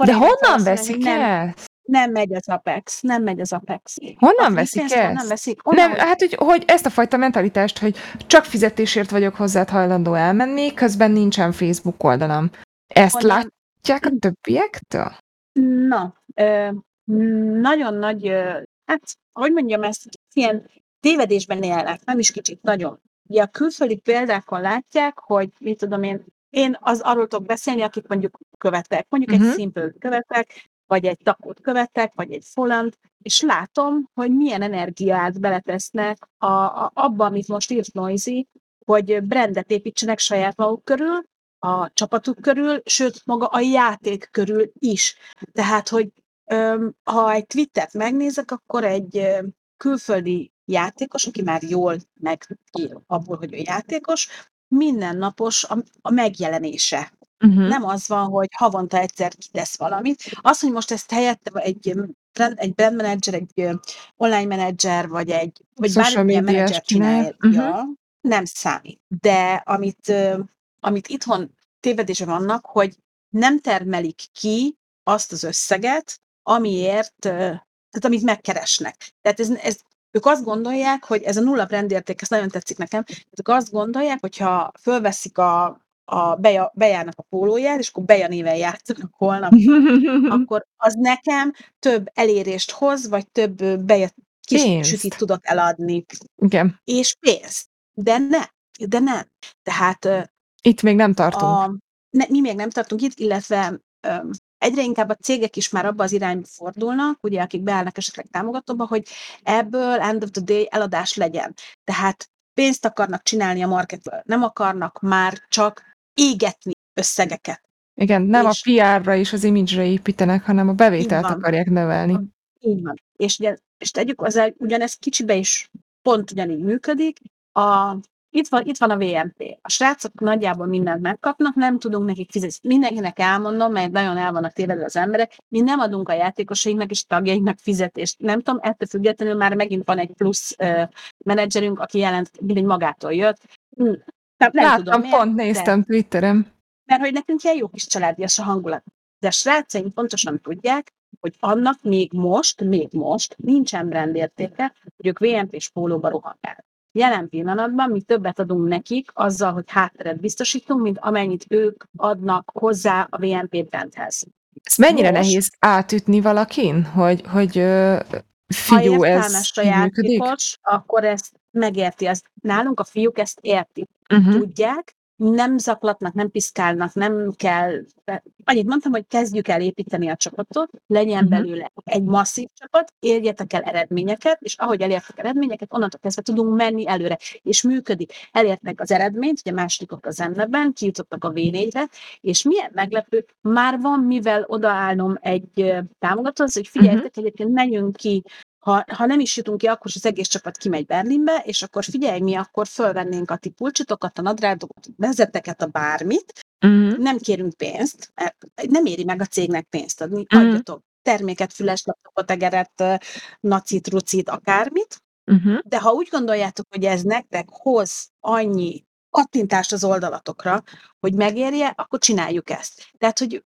De 0.05 0.15
honnan 0.15 0.63
veszik 0.65 0.97
nem, 0.97 1.55
Nem 1.83 2.11
megy 2.11 2.35
az 2.35 2.49
Apex, 2.49 3.01
nem 3.01 3.23
megy 3.23 3.41
az 3.41 3.53
Apex. 3.53 3.97
Honnan 4.19 4.53
a 4.53 4.55
veszik 4.55 4.83
ezt? 4.83 5.13
Nem 5.13 5.29
veszik. 5.29 5.61
Honnan? 5.63 5.91
Nem, 5.91 5.99
hát, 5.99 6.19
hogy, 6.19 6.35
hogy 6.35 6.65
ezt 6.67 6.87
a 6.87 6.91
fajta 6.91 7.17
mentalitást, 7.17 7.79
hogy 7.79 7.97
csak 8.27 8.45
fizetésért 8.45 9.11
vagyok 9.11 9.35
hozzád 9.35 9.69
hajlandó 9.69 10.15
elmenni, 10.15 10.75
közben 10.75 11.11
nincsen 11.11 11.53
Facebook 11.53 12.05
oldalam. 12.05 12.51
Ezt 12.87 13.13
Honnan? 13.13 13.37
látják 13.37 13.59
a 13.83 14.13
többiektől? 14.19 15.17
Na, 15.89 16.23
ö, 16.35 16.69
nagyon 17.61 17.95
nagy, 17.95 18.29
ö, 18.29 18.63
hát, 18.85 19.03
hogy 19.33 19.53
mondjam 19.53 19.83
ezt, 19.83 20.09
ilyen 20.33 20.71
tévedésben 21.01 21.63
élnek, 21.63 22.05
nem 22.05 22.19
is 22.19 22.31
kicsit, 22.31 22.63
nagyon. 22.63 23.01
Ugye 23.29 23.43
a 23.43 23.47
külföldi 23.47 23.97
példákon 23.97 24.61
látják, 24.61 25.19
hogy 25.19 25.51
mit 25.59 25.79
tudom 25.79 26.03
én, 26.03 26.25
én 26.51 26.77
az 26.81 27.01
arról 27.01 27.27
tudok 27.27 27.47
beszélni, 27.47 27.83
akik 27.83 28.07
mondjuk 28.07 28.39
követek, 28.59 29.07
mondjuk 29.09 29.33
uh-huh. 29.33 29.47
egy 29.47 29.53
mhm. 29.55 29.63
simple 29.63 29.93
követek, 29.99 30.71
vagy 30.87 31.05
egy 31.05 31.19
takot 31.23 31.61
követek, 31.61 32.13
vagy 32.15 32.33
egy 32.33 32.45
folant, 32.45 32.99
és 33.23 33.41
látom, 33.41 34.09
hogy 34.15 34.37
milyen 34.37 34.63
energiát 34.63 35.41
beletesznek 35.41 36.29
a, 36.39 36.47
a, 36.47 36.91
abba, 36.95 37.25
amit 37.25 37.49
most 37.49 37.71
írt 37.71 37.93
Noisy, 37.93 38.49
hogy 38.85 39.23
brandet 39.23 39.71
építsenek 39.71 40.19
saját 40.19 40.57
maguk 40.57 40.85
körül, 40.85 41.25
a 41.61 41.91
csapatuk 41.93 42.41
körül, 42.41 42.83
sőt, 42.85 43.23
maga 43.25 43.47
a 43.47 43.61
játék 43.61 44.29
körül 44.31 44.71
is. 44.79 45.17
Tehát, 45.53 45.89
hogy 45.89 46.09
öm, 46.45 46.95
ha 47.05 47.33
egy 47.33 47.47
Twittert 47.47 47.93
megnézek, 47.93 48.51
akkor 48.51 48.85
egy 48.85 49.29
külföldi 49.77 50.53
játékos, 50.65 51.27
aki 51.27 51.43
már 51.43 51.63
jól 51.63 51.97
megír 52.21 52.97
abból, 53.07 53.37
hogy 53.37 53.55
ő 53.55 53.57
játékos, 53.57 54.29
mindennapos 54.69 55.65
a, 55.65 55.77
a 56.01 56.11
megjelenése. 56.11 57.13
Uh-huh. 57.45 57.69
Nem 57.69 57.85
az 57.85 58.09
van, 58.09 58.27
hogy 58.27 58.49
havonta 58.57 58.99
egyszer 58.99 59.35
kitesz 59.35 59.79
valamit. 59.79 60.23
Az, 60.41 60.61
hogy 60.61 60.73
most 60.73 60.91
ezt 60.91 61.11
helyette 61.11 61.61
egy, 61.61 61.95
brand- 62.33 62.59
egy 62.59 62.75
brand 62.75 62.97
manager, 62.97 63.35
egy 63.35 63.79
online 64.17 64.45
menedzser, 64.57 65.09
vagy 65.09 65.31
egy 65.31 65.65
vagy 65.75 65.93
bármilyen 65.93 66.45
menedzser 66.45 66.83
csinálja. 66.83 67.35
Mhm. 67.39 67.59
nem 68.21 68.45
számít. 68.45 69.01
De 69.21 69.63
amit, 69.67 70.13
amit 70.81 71.09
itthon 71.09 71.55
tévedése 71.81 72.25
vannak, 72.25 72.67
hogy 72.67 72.97
nem 73.29 73.61
termelik 73.61 74.23
ki 74.33 74.79
azt 75.03 75.33
az 75.33 75.43
összeget, 75.43 76.21
amiért, 76.43 77.15
tehát 77.19 78.05
amit 78.05 78.23
megkeresnek. 78.23 79.13
Tehát 79.21 79.41
ez, 79.41 79.51
ez 79.51 79.79
ők 80.11 80.27
azt 80.27 80.45
gondolják, 80.45 81.05
hogy 81.05 81.23
ez 81.23 81.37
a 81.37 81.41
nulla 81.41 81.65
brandérték, 81.65 82.23
ez 82.23 82.29
nagyon 82.29 82.49
tetszik 82.49 82.79
nekem, 82.79 83.05
ők 83.39 83.49
azt 83.49 83.71
gondolják, 83.71 84.21
hogyha 84.21 84.73
fölveszik 84.81 85.39
a, 85.39 85.81
a 86.05 86.35
beja, 86.35 86.73
bejárnak 86.75 87.19
a 87.19 87.23
pólóját, 87.23 87.79
és 87.79 87.89
akkor 87.89 88.05
Beja 88.05 88.29
néven 88.29 88.57
játszanak 88.57 89.15
holnap, 89.17 89.53
akkor 90.41 90.67
az 90.77 90.95
nekem 90.95 91.53
több 91.79 92.11
elérést 92.15 92.71
hoz, 92.71 93.09
vagy 93.09 93.29
több 93.29 93.65
beja 93.79 94.09
kis 94.41 94.89
sütit 94.89 95.17
tudok 95.17 95.47
eladni, 95.47 96.05
Igen. 96.37 96.81
és 96.85 97.17
pénzt. 97.21 97.67
De 97.93 98.19
nem, 98.19 98.45
de 98.89 98.99
nem. 98.99 99.27
Tehát 99.63 100.31
Itt 100.63 100.83
még 100.83 100.97
nem 100.97 101.13
tartunk. 101.13 101.43
a, 101.53 101.77
ne, 102.11 102.25
mi 102.29 102.41
még 102.41 102.55
nem 102.57 102.71
tartunk 102.71 103.03
itt, 103.03 103.19
illetve 103.19 103.81
öm, 104.01 104.31
egyre 104.59 104.83
inkább 104.83 105.09
a 105.09 105.15
cégek 105.15 105.57
is 105.57 105.69
már 105.69 105.87
abba 105.87 106.03
az 106.03 106.13
irányba 106.13 106.47
fordulnak, 106.47 107.19
ugye, 107.23 107.43
akik 107.43 107.63
beállnak 107.63 107.97
esetleg 107.97 108.27
támogatóba, 108.31 108.87
hogy 108.87 109.07
ebből 109.43 110.01
end 110.01 110.23
of 110.23 110.31
the 110.31 110.43
day 110.43 110.69
eladás 110.71 111.15
legyen. 111.15 111.55
Tehát 111.85 112.31
pénzt 112.55 112.85
akarnak 112.85 113.23
csinálni 113.23 113.63
a 113.63 113.67
marketből, 113.67 114.23
nem 114.25 114.43
akarnak 114.43 115.01
már 115.01 115.39
csak 115.49 115.83
égetni 116.15 116.73
összegeket. 116.95 117.61
Igen, 118.01 118.23
nem 118.23 118.47
és- 118.47 118.63
a 118.65 118.71
PR-ra 118.99 119.15
és 119.15 119.33
az 119.33 119.45
image-re 119.45 119.85
építenek, 119.85 120.45
hanem 120.45 120.69
a 120.69 120.73
bevételt 120.73 121.25
akarják 121.25 121.67
növelni. 121.71 122.19
Így 122.59 122.83
van. 122.83 122.95
És, 123.17 123.39
ugye, 123.39 123.57
és 123.79 123.91
tegyük 123.91 124.21
hozzá, 124.21 124.49
ugyanez 124.57 124.95
kicsibe 124.95 125.35
is 125.35 125.71
pont 126.03 126.31
ugyanígy 126.31 126.63
működik. 126.63 127.19
A, 127.53 127.97
itt, 128.31 128.49
van, 128.49 128.65
itt 128.65 128.79
van 128.79 128.91
a 128.91 128.97
VMP. 128.97 129.59
A 129.63 129.71
srácok 129.71 130.21
nagyjából 130.21 130.67
mindent 130.67 131.01
megkapnak, 131.01 131.55
nem 131.55 131.79
tudunk 131.79 132.07
nekik 132.07 132.31
fizetni. 132.31 132.69
Mindenkinek 132.69 133.19
elmondom, 133.19 133.73
mert 133.73 133.93
nagyon 133.93 134.17
el 134.17 134.33
vannak 134.33 134.53
tévedve 134.53 134.85
az 134.85 134.97
emberek, 134.97 135.39
mi 135.49 135.61
nem 135.61 135.81
adunk 135.81 136.09
a 136.09 136.13
játékosainknak 136.13 136.91
és 136.91 137.05
tagjainknak 137.05 137.59
fizetést. 137.59 138.19
Nem 138.19 138.41
tudom, 138.41 138.61
ettől 138.63 138.89
függetlenül 138.89 139.35
már 139.35 139.55
megint 139.55 139.87
van 139.87 139.99
egy 139.99 140.13
plusz 140.13 140.57
uh, 140.59 140.89
menedzserünk, 141.25 141.79
aki 141.79 141.99
jelent, 141.99 142.41
mindegy 142.41 142.65
magától 142.65 143.13
jött. 143.13 143.39
Hm. 143.77 143.85
Nem, 144.37 144.51
nem 144.53 144.65
Láttam, 144.65 144.85
tudom, 144.85 145.01
miért, 145.01 145.17
pont 145.17 145.35
néztem 145.35 145.85
Twitteren. 145.85 146.53
mert 146.85 147.01
hogy 147.01 147.13
nekünk 147.13 147.43
ilyen 147.43 147.57
jó 147.57 147.69
kis 147.69 147.87
családias 147.87 148.39
a 148.39 148.43
hangulat. 148.43 148.85
De 149.19 149.27
a 149.27 149.31
srácaink 149.31 149.95
pontosan 149.95 150.41
tudják, 150.41 150.93
hogy 151.21 151.35
annak 151.41 151.83
még 151.83 152.13
most, 152.13 152.61
még 152.61 152.89
most 152.93 153.37
nincsen 153.39 153.89
brandértéke, 153.89 154.75
hogy 154.97 155.07
ők 155.07 155.19
VMP-s 155.19 155.71
pólóba 155.71 156.09
rohangál. 156.09 156.65
Jelen 156.93 157.29
pillanatban 157.29 157.91
mi 157.91 158.01
többet 158.03 158.39
adunk 158.39 158.69
nekik 158.69 159.11
azzal, 159.15 159.53
hogy 159.53 159.65
hátteret 159.67 160.21
biztosítunk, 160.21 160.83
mint 160.83 160.99
amennyit 161.01 161.45
ők 161.49 161.85
adnak 161.97 162.51
hozzá 162.53 163.07
a 163.11 163.19
VMP 163.19 163.65
brandhez. 163.69 164.27
Ez 164.63 164.77
mennyire 164.77 165.11
Most- 165.11 165.23
nehéz 165.23 165.51
átütni 165.59 166.21
valakin, 166.21 166.85
hogy, 166.85 167.23
hogy 167.27 167.59
ö, 167.59 167.99
Ha 168.69 168.77
figyú, 168.79 169.03
ez 169.03 169.35
a 169.35 169.63
működik? 169.63 169.71
játékos, 169.71 170.59
akkor 170.63 171.05
ezt 171.05 171.33
megérti. 171.51 172.07
Az, 172.07 172.23
nálunk 172.43 172.81
a 172.81 172.85
fiúk 172.85 173.19
ezt 173.19 173.39
értik. 173.41 173.89
Uh-huh. 174.15 174.33
tudják, 174.39 174.95
nem 175.21 175.59
zaklatnak, 175.59 176.13
nem 176.15 176.31
piszkálnak, 176.31 176.95
nem 176.95 177.33
kell. 177.37 177.73
Annyit 178.45 178.67
mondtam, 178.67 178.93
hogy 178.93 179.07
kezdjük 179.09 179.49
el 179.49 179.61
építeni 179.61 180.09
a 180.09 180.17
csapatot, 180.17 180.71
legyen 180.87 181.23
Mhm. 181.25 181.31
belőle 181.31 181.73
egy 181.85 182.03
masszív 182.03 182.49
csapat, 182.55 182.93
érjetek 183.01 183.53
el 183.53 183.63
eredményeket, 183.63 184.39
és 184.41 184.55
ahogy 184.59 184.81
elértek 184.81 185.19
eredményeket, 185.19 185.69
onnantól 185.73 186.01
kezdve 186.03 186.23
tudunk 186.23 186.57
menni 186.57 186.89
előre, 186.89 187.19
és 187.43 187.63
működik. 187.63 188.13
Elértek 188.33 188.81
az 188.81 188.91
eredményt, 188.91 189.41
ugye 189.41 189.53
másodikok 189.53 190.07
az 190.07 190.21
emleben, 190.21 190.73
kijutottak 190.73 191.25
a 191.25 191.33
V4-re, 191.33 191.89
és 192.21 192.43
milyen 192.43 192.71
meglepő, 192.75 193.25
már 193.41 193.79
van 193.81 194.01
mivel 194.01 194.45
odaállnom 194.47 195.19
egy 195.21 195.75
támogatóhoz, 195.99 196.55
hogy 196.55 196.69
figyeljetek, 196.69 197.17
egyébként 197.17 197.53
menjünk 197.53 197.97
ki 197.97 198.25
ha, 198.61 198.85
ha 198.93 199.07
nem 199.07 199.21
is 199.21 199.37
jutunk 199.37 199.59
ki, 199.59 199.67
akkor 199.67 199.87
is 199.87 199.95
az 199.97 200.07
egész 200.07 200.29
csapat 200.29 200.57
kimegy 200.57 200.87
Berlinbe, 200.87 201.43
és 201.45 201.63
akkor 201.63 201.85
figyelj, 201.85 202.21
mi 202.21 202.35
akkor 202.35 202.67
fölvennénk 202.67 203.31
a 203.31 203.37
ti 203.37 203.49
pulcsitokat, 203.49 204.19
a 204.19 204.23
nadrágokat, 204.23 204.87
a 204.87 204.91
vezeteket, 204.97 205.63
a 205.63 205.67
bármit, 205.67 206.33
Uh-huh. 206.67 206.97
nem 206.99 207.19
kérünk 207.19 207.55
pénzt, 207.57 208.13
nem 208.69 208.85
éri 208.85 209.05
meg 209.05 209.21
a 209.21 209.25
cégnek 209.25 209.67
pénzt 209.69 210.01
adni, 210.01 210.27
Mhm. 210.35 210.45
adjatok 210.47 210.83
terméket, 211.03 211.53
füles 211.53 211.83
laptopot, 211.85 212.31
egeret, 212.31 212.83
nacit, 213.41 213.89
rucit, 213.89 214.29
akármit, 214.29 215.03
Uh-huh. 215.31 215.59
de 215.65 215.81
ha 215.81 215.93
úgy 215.93 216.09
gondoljátok, 216.11 216.67
hogy 216.71 216.85
ez 216.85 217.03
nektek 217.03 217.49
hoz 217.51 218.09
annyi 218.21 218.85
kattintást 219.11 219.73
az 219.73 219.85
oldalatokra, 219.85 220.63
hogy 221.01 221.15
megérje, 221.15 221.67
akkor 221.77 221.99
csináljuk 221.99 222.51
ezt. 222.51 222.91
Tehát, 222.99 223.19
hogy 223.19 223.45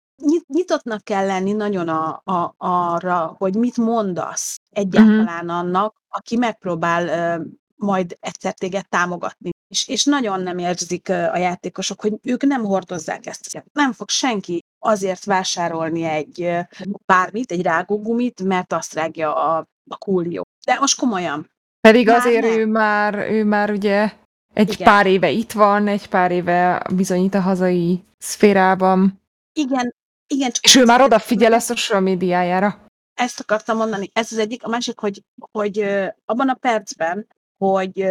nyitottnak 0.46 1.04
kell 1.04 1.26
lenni 1.26 1.52
nagyon 1.52 1.88
a, 1.88 2.22
a, 2.24 2.54
arra, 2.56 3.34
hogy 3.38 3.54
mit 3.54 3.76
mondasz 3.76 4.56
egyáltalán 4.70 5.48
annak, 5.48 5.96
aki 6.08 6.36
megpróbál 6.36 7.08
ö, 7.08 7.44
majd 7.76 8.16
egyszer 8.20 8.54
téged 8.54 8.88
támogatni. 8.88 9.50
És, 9.68 9.88
és 9.88 10.04
nagyon 10.04 10.40
nem 10.40 10.58
érzik 10.58 11.08
ö, 11.08 11.14
a 11.14 11.36
játékosok, 11.36 12.00
hogy 12.00 12.12
ők 12.22 12.42
nem 12.42 12.64
hordozzák 12.64 13.26
ezt. 13.26 13.64
Nem 13.72 13.92
fog 13.92 14.08
senki 14.08 14.60
azért 14.78 15.24
vásárolni 15.24 16.02
egy 16.02 16.42
ö, 16.42 16.60
bármit, 17.06 17.50
egy 17.50 17.62
rágógumit, 17.62 18.42
mert 18.42 18.72
azt 18.72 18.94
rágja 18.94 19.34
a, 19.34 19.66
a 19.90 19.96
kúlió. 19.96 20.42
De 20.66 20.76
most 20.80 20.98
komolyan, 20.98 21.50
Pedig 21.88 22.06
Már 22.06 22.16
azért 22.16 22.42
nem. 22.42 22.58
ő 22.58 22.66
már, 22.66 23.14
ő 23.14 23.44
már 23.44 23.70
ugye 23.70 24.12
egy 24.54 24.72
Igen. 24.72 24.86
pár 24.86 25.06
éve 25.06 25.30
itt 25.30 25.52
van, 25.52 25.86
egy 25.86 26.08
pár 26.08 26.30
éve 26.30 26.82
bizonyít 26.94 27.34
a 27.34 27.40
hazai 27.40 28.04
szférában, 28.18 29.20
igen, 29.52 29.94
igen, 30.32 30.50
csak 30.50 30.64
és 30.64 30.74
ő 30.76 30.84
már 30.84 31.00
odafigyel 31.00 31.52
a 31.52 31.58
social 31.58 32.00
médiájára. 32.00 32.86
ezt 33.14 33.40
akartam 33.40 33.76
mondani. 33.76 34.10
Ez 34.12 34.32
az 34.32 34.38
egyik. 34.38 34.64
A 34.64 34.68
másik, 34.68 34.98
hogy, 34.98 35.22
hogy 35.52 35.78
abban 36.24 36.48
a 36.48 36.54
percben, 36.54 37.26
hogy 37.58 38.06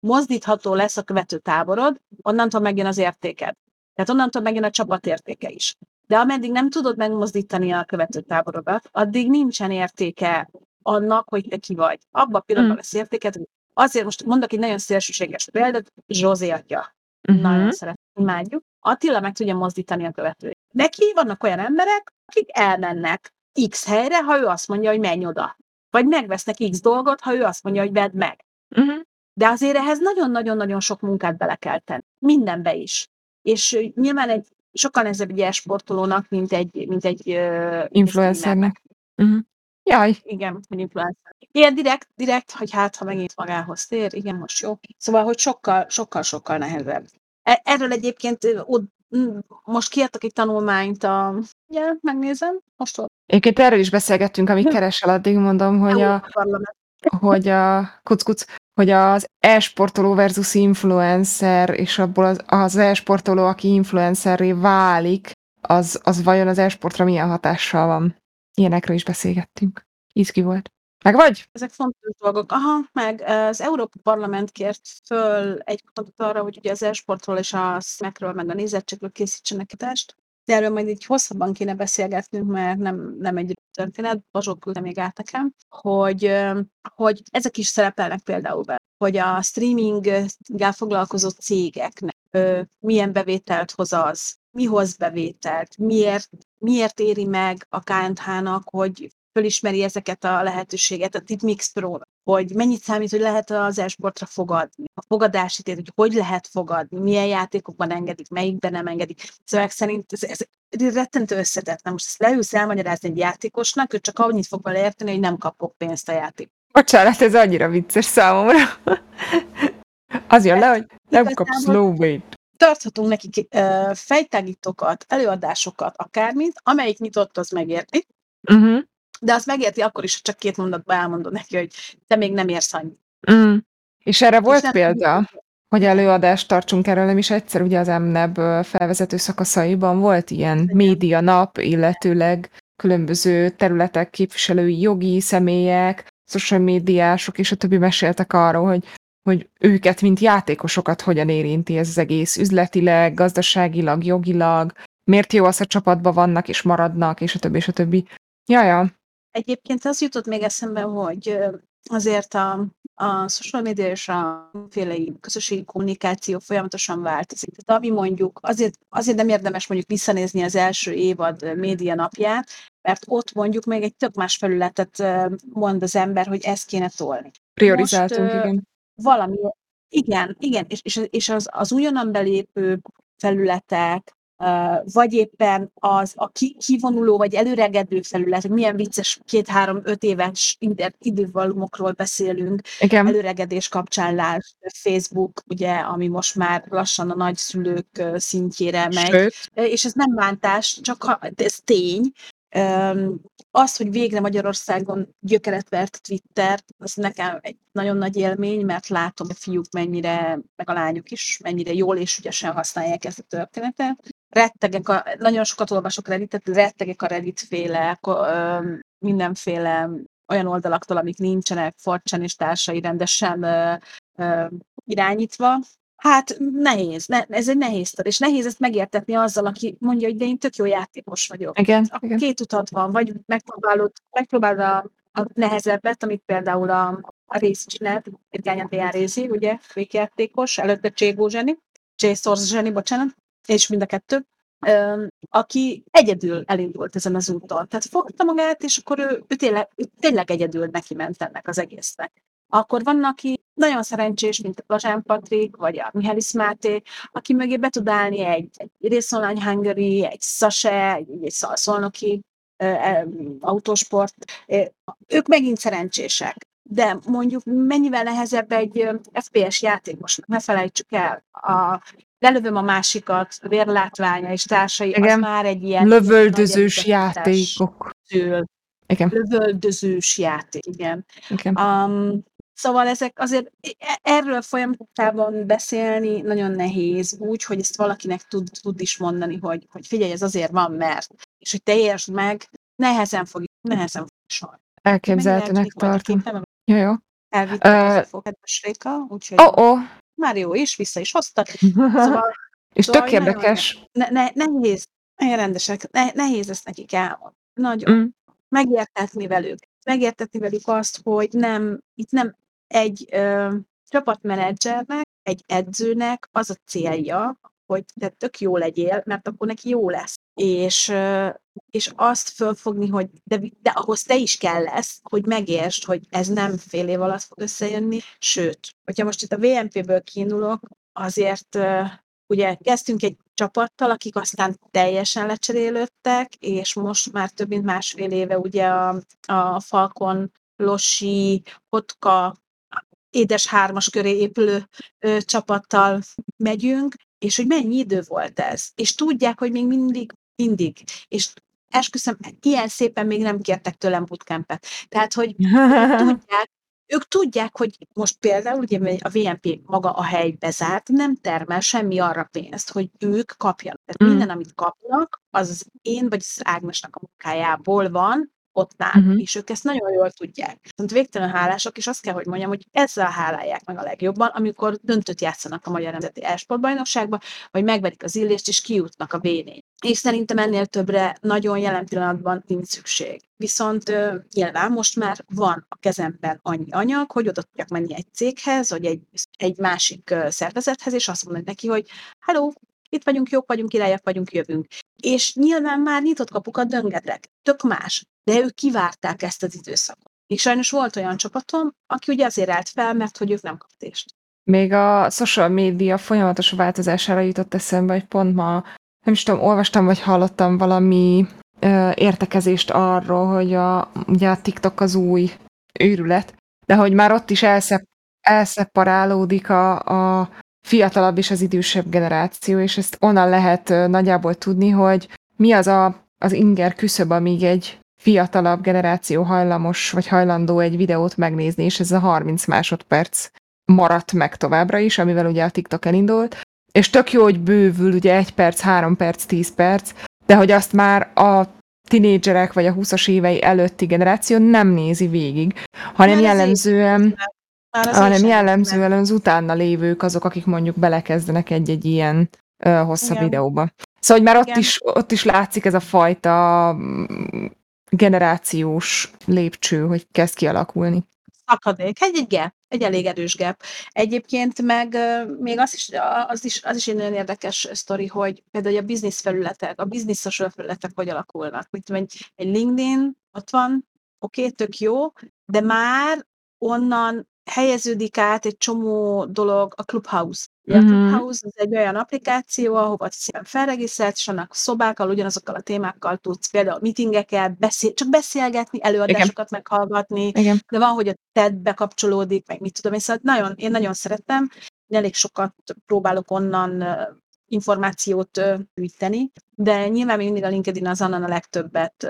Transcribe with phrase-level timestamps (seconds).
[0.00, 3.54] mozdítható lesz a követő táborod, onnantól megjön az értéked.
[3.94, 5.74] Tehát onnantól megjön a csapat értéke is.
[6.06, 10.50] De ameddig nem tudod megmozdítani a követő táborodat, addig nincsen értéke
[10.82, 11.98] annak, hogy te ki vagy.
[12.10, 12.80] Abban a pillanatban Mm.
[12.80, 13.34] lesz értéked.
[13.34, 16.94] hogy Azért most mondok egy nagyon szélsőséges példát, Zsózé atya.
[17.28, 17.42] Uh-huh.
[17.44, 18.62] Nagyon szeretem, imádjuk.
[18.84, 20.58] Attila meg tudja mozdítani a követőit.
[20.70, 23.34] Neki vannak olyan emberek, akik elmennek
[23.68, 25.56] X helyre, ha ő azt mondja, hogy menj oda.
[25.90, 28.44] Vagy megvesznek X dolgot, ha ő azt mondja, hogy vedd meg.
[28.76, 29.00] Uh-huh.
[29.34, 32.02] De azért ehhez nagyon-nagyon-nagyon sok munkát bele kell tenni.
[32.18, 33.08] Mindenbe is.
[33.42, 37.88] És nyilván egy sokkal nehezebb egy e-sportolónak, mint egy, mint egy streamernek.
[37.92, 38.82] Influencernek.
[39.16, 39.38] Uh-huh.
[39.82, 41.34] Jaj, Igen, hogy influencer.
[41.52, 44.78] Ilyen direkt, direkt, hogy hát, ha megint magához tér, igen, most jó.
[44.98, 47.06] Szóval, hogy sokkal, sokkal, sokkal nehezebb.
[47.42, 48.90] E- Erről egyébként ott,
[49.64, 51.34] most kiadtak egy tanulmányt a...
[51.68, 53.12] Ja, megnézem, most ott.
[53.26, 56.28] egyébként erről is beszélgettünk, amíg keresel, addig mondom, hogy a,
[57.18, 64.52] hogy a kuc-kuc, hogy az e-sportoló versus influencer, és abból az, az e-sportoló, aki influencerré
[64.52, 65.30] válik,
[65.60, 68.16] az, az vajon az e-sportra milyen hatással van.
[68.54, 69.82] Ilyenekről is beszélgettünk.
[70.12, 70.70] Izgi volt.
[71.02, 71.48] Meg vagy?
[71.52, 72.52] Ezek fontos dolgok.
[72.52, 77.52] Aha, meg az Európa Parlament kért föl egy kutatót arra, hogy ugye az e-sportról és
[77.52, 80.16] a szmekről, meg a nézettségről készítsenek kitást.
[80.44, 84.98] De erről majd így hosszabban kéne beszélgetnünk, mert nem, nem egy történet, Bazsó küldte még
[84.98, 86.40] át nekem, hogy,
[86.94, 92.16] hogy ezek is szerepelnek például be, hogy a streaminggel foglalkozó cégeknek
[92.78, 96.28] milyen bevételt hoz az, mi hoz bevételt, miért,
[96.58, 102.82] miért éri meg a KNH-nak, hogy fölismeri ezeket a lehetőséget, a Tipmix pro hogy mennyit
[102.82, 107.90] számít, hogy lehet az esportra fogadni, a fogadási tét, hogy hogy lehet fogadni, milyen játékokban
[107.90, 109.32] engedik, melyikben nem engedik.
[109.44, 111.82] Szóval szerint ez, ez, rettentő összetett.
[111.82, 115.38] Na most ezt leülsz elmagyarázni egy játékosnak, ő csak annyit fog vele érteni, hogy nem
[115.38, 116.50] kapok pénzt a játék.
[116.72, 118.58] Bocsánat, ez annyira vicces számomra.
[120.28, 122.36] Az jön le, hogy nem kapsz low weight.
[122.56, 128.06] tarthatunk nekik ö, fejtágítókat, előadásokat, akármit, amelyik nyitott, az megérti,
[128.50, 128.82] Uh-huh.
[129.24, 132.48] De azt megérti akkor is, ha csak két mondatban elmondod neki, hogy te még nem
[132.48, 132.98] érsz annyit.
[133.32, 133.56] Mm.
[134.04, 135.30] És erre volt És nem- példa,
[135.68, 141.20] hogy előadást tartsunk erről, nem is egyszer, ugye az MNEB felvezető szakaszaiban volt ilyen média
[141.20, 148.84] nap, illetőleg különböző területek képviselői, jogi személyek, social médiások, és a többi meséltek arról, hogy,
[149.22, 154.72] hogy őket, mint játékosokat hogyan érinti ez az egész üzletileg, gazdaságilag, jogilag,
[155.04, 158.06] miért jó az, ha csapatban vannak és maradnak, és a többi, és a többi.
[158.46, 159.01] Jaja,
[159.32, 161.38] Egyébként az jutott még eszembe, hogy
[161.84, 167.50] azért a, a social media és a féle közösségi kommunikáció folyamatosan változik.
[167.56, 172.48] Tehát ami mondjuk, azért, azért nem érdemes mondjuk visszanézni az első évad média napját,
[172.82, 175.02] mert ott mondjuk még egy tök más felületet
[175.52, 177.30] mond az ember, hogy ezt kéne tolni.
[177.54, 178.68] priorizáltunk, ö, igen.
[178.94, 179.36] valami,
[179.88, 182.80] igen, igen, és, és, és az, az újonnan belépő
[183.16, 184.16] felületek,
[184.84, 190.56] vagy éppen az a ki, kivonuló vagy előregedő felület, hogy milyen vicces két-három-öt éves
[190.98, 198.88] idővalumokról beszélünk, Igen, előregedés kapcsán lásd Facebook, ugye, ami most már lassan a nagyszülők szintjére
[198.94, 202.12] megy, sőt, és ez nem bántás, csak ha, ez tény.
[203.50, 209.26] Az, hogy végre Magyarországon gyökeret vert Twitter, az nekem egy nagyon nagy élmény, mert látom,
[209.30, 214.11] a fiúk mennyire, meg a lányok is, mennyire jól és ügyesen használják ezt a történetet.
[214.32, 218.00] Rettegek, a, nagyon sokat olvasok Redditet, rettegek a Reddit féle,
[218.98, 219.90] mindenféle
[220.28, 223.74] olyan oldalaktól, amik nincsenek, Forcsan és társai rendesen ö,
[224.16, 224.46] ö,
[224.84, 225.58] irányítva,
[226.02, 230.16] Hát nehéz, ne, ez egy nehéz sztori, és nehéz ezt megértetni azzal, aki mondja, hogy
[230.16, 231.58] de én tök jó játékos vagyok.
[231.58, 232.18] igen, igen.
[232.18, 238.10] két utat van, vagy megpróbálod, megpróbálod a, a nehezebbet, amit például a, a rész csinált,
[238.30, 241.58] Irgány Andrea Rézi, ugye, végjátékos, előtte Cségó Zseni,
[241.96, 242.12] J.
[242.12, 243.14] Source Zseni, bocsánat,
[243.46, 244.26] és mind a kettő,
[245.30, 247.68] aki egyedül elindult ezen az úton.
[247.68, 251.58] Tehát fogta magát, és akkor ő, ő, tényleg, ő tényleg egyedül neki ment ennek az
[251.58, 252.22] egésznek.
[252.48, 256.82] Akkor van, aki nagyon szerencsés, mint a Plazsán Patrik, vagy a Mihális Máté,
[257.12, 262.20] aki mögé be tud állni egy, egy Race Online Hungary, egy Sase, egy, egy Szalszolnoki
[263.40, 264.14] autósport.
[265.06, 266.36] Ők megint szerencsések.
[266.62, 271.82] De mondjuk mennyivel nehezebb egy FPS játékosnak, ne felejtsük el, a,
[272.22, 275.02] lelövöm a másikat, vérlátványa és társai, Igen.
[275.02, 277.92] az már egy ilyen Lövöldözős játékok.
[278.02, 278.44] erőfeszítéstől.
[278.86, 281.04] Igen, Lövöldözős játék, igen.
[281.28, 281.56] igen.
[281.58, 282.22] Um,
[282.54, 288.80] szóval ezek azért e- erről folyamatában beszélni nagyon nehéz, úgy, hogy ezt valakinek tud, tud
[288.80, 291.08] is mondani, hogy, hogy figyelj, ez azért van, mert,
[291.38, 292.44] és hogy te értsd meg,
[292.76, 294.60] nehezen fog, nehezen fog sor.
[294.82, 296.22] Elképzelhetőnek tartom.
[296.64, 296.92] Jó, jó.
[297.28, 299.76] Elvitte uh, a Réka, úgyhogy Ó, ó.
[300.22, 301.42] Már jó is, vissza is hozta.
[301.94, 302.34] Szóval
[302.72, 303.78] És szóval tök érdekes.
[303.92, 307.36] ne, ne, nehéz, nagyon rendesek, ne, nehéz ezt nekik elmondani.
[307.54, 307.94] Nagyon.
[307.94, 308.06] Mm.
[308.48, 309.58] megértetni velük.
[309.84, 313.54] Megértetni velük azt, hogy nem, itt nem egy ö,
[313.88, 319.88] csapatmenedzsernek, egy edzőnek az a célja, hogy te tök jó legyél, mert akkor neki jó
[319.90, 320.16] lesz.
[320.34, 320.92] És,
[321.70, 326.28] és azt fölfogni, hogy de, de ahhoz te is kell lesz, hogy megértsd, hogy ez
[326.28, 330.60] nem fél év alatt fog összejönni, sőt, hogyha most itt a VMP-ből kiindulok,
[330.92, 331.58] azért
[332.26, 338.38] ugye kezdtünk egy csapattal, akik aztán teljesen lecserélődtek, és most már több mint másfél éve
[338.38, 342.36] ugye a, a Falcon, Losi, Hotka,
[343.10, 344.68] édes hármas köré épülő
[344.98, 346.00] ö, csapattal
[346.36, 348.68] megyünk, és hogy mennyi idő volt ez.
[348.74, 350.12] És tudják, hogy még mindig,
[350.44, 350.76] mindig.
[351.08, 351.32] És
[351.68, 354.66] esküszöm, ilyen szépen még nem kértek tőlem bootcampet.
[354.88, 355.34] Tehát, hogy
[356.06, 356.50] tudják,
[356.86, 361.98] ők tudják, hogy most például ugye a VMP maga a hely bezárt, nem termel semmi
[361.98, 363.80] arra pénzt, hogy ők kapjanak.
[363.84, 364.16] Tehát Mm.
[364.16, 369.18] minden, amit kapnak, az az én vagy az Ágnesnak a munkájából van, ott nál, Mhm.
[369.18, 370.68] és ők ezt nagyon jól tudják.
[370.76, 374.78] Tehát végtelen hálások, és azt kell, hogy mondjam, hogy ezzel hálálják meg a legjobban, amikor
[374.82, 379.26] döntőt játszanak a Magyar Nemzeti Esportbajnokságba, vagy megverik az illést, és kijutnak a v
[379.84, 383.20] És szerintem ennél többre nagyon jelen pillanatban nincs szükség.
[383.36, 388.06] Viszont ö, nyilván most már van a kezemben annyi anyag, hogy oda tudjak menni egy
[388.12, 389.00] céghez, vagy egy,
[389.38, 391.86] egy másik ö, szervezethez, és azt mondani neki, hogy
[392.20, 392.50] hello,
[392.92, 394.66] itt vagyunk, jók vagyunk, királyak vagyunk, jövünk.
[395.02, 400.10] És nyilván már nyitott kapukat döngetek, tök más, de ők kivárták ezt az időszakot.
[400.26, 404.14] És sajnos volt olyan csapatom, aki ugye azért állt fel, mert hogy ők nem kaptést.
[404.44, 408.64] Még a social média folyamatos változására jutott eszembe, hogy pont ma,
[409.04, 411.26] nem is tudom, olvastam vagy hallottam valami
[411.58, 415.30] ö, értekezést arról, hogy a, ugye a TikTok az új
[415.80, 416.34] őrület,
[416.66, 417.82] de hogy már ott is elszep,
[418.20, 420.30] elszeparálódik a, a
[420.66, 426.06] fiatalabb és az idősebb generáció, és ezt onnan lehet nagyjából tudni, hogy mi az a,
[426.18, 431.92] az inger küszöb, amíg egy fiatalabb generáció hajlamos vagy hajlandó egy videót megnézni, és ez
[431.92, 433.30] a 30 másodperc
[433.64, 436.40] maradt meg továbbra is, amivel ugye a TikTok elindult,
[436.72, 439.92] és tök jó, hogy bővül ugye egy perc, három perc, tíz perc,
[440.26, 441.46] de hogy azt már a
[441.88, 445.54] tinédzserek vagy a 20-as évei előtti generáció nem nézi végig,
[445.94, 447.18] hanem Már jellemzően,
[447.72, 452.28] Már az hanem jellemzően az utána lévők azok, akik mondjuk belekezdenek egy-egy ilyen
[452.64, 453.24] ö, hosszabb Igen.
[453.24, 453.68] videóba.
[454.00, 457.46] Szóval, hogy már ott is, ott is látszik ez a fajta mm,
[457.90, 461.06] generációs lépcső, hogy kezd kialakulni.
[461.46, 463.62] szakadék, egy, egy gap, egy elég erős gap.
[463.88, 464.96] Egyébként meg
[465.38, 465.90] még az is,
[466.26, 470.20] az is, az is egy nagyon érdekes sztori, hogy például a biznisz felületek, a biznisz
[470.20, 471.68] social felületek hogy alakulnak.
[471.70, 475.12] Tudom, egy, egy LinkedIn ott van, oké, okay, tök jó,
[475.44, 476.26] de már
[476.58, 480.46] onnan helyeződik át egy csomó dolog a Clubhouse.
[480.64, 480.92] Ugye Mhm.
[480.92, 486.16] A Clubhouse az egy olyan applikáció, ahova szépen felregisztrálsz, és annak szobákkal, ugyanazokkal a témákkal
[486.16, 490.60] tudsz például meetingekkel beszél, csak beszélgetni, előadásokat meghallgatni, Igen.
[490.70, 494.50] de van, hogy a TED bekapcsolódik, meg mit tudom én, szóval nagyon, én nagyon szeretem,
[494.86, 495.54] én elég sokat
[495.86, 496.84] próbálok onnan
[497.46, 498.40] információt
[498.74, 502.06] gyűjteni, de nyilván még mindig a LinkedIn az onnan a legtöbbet,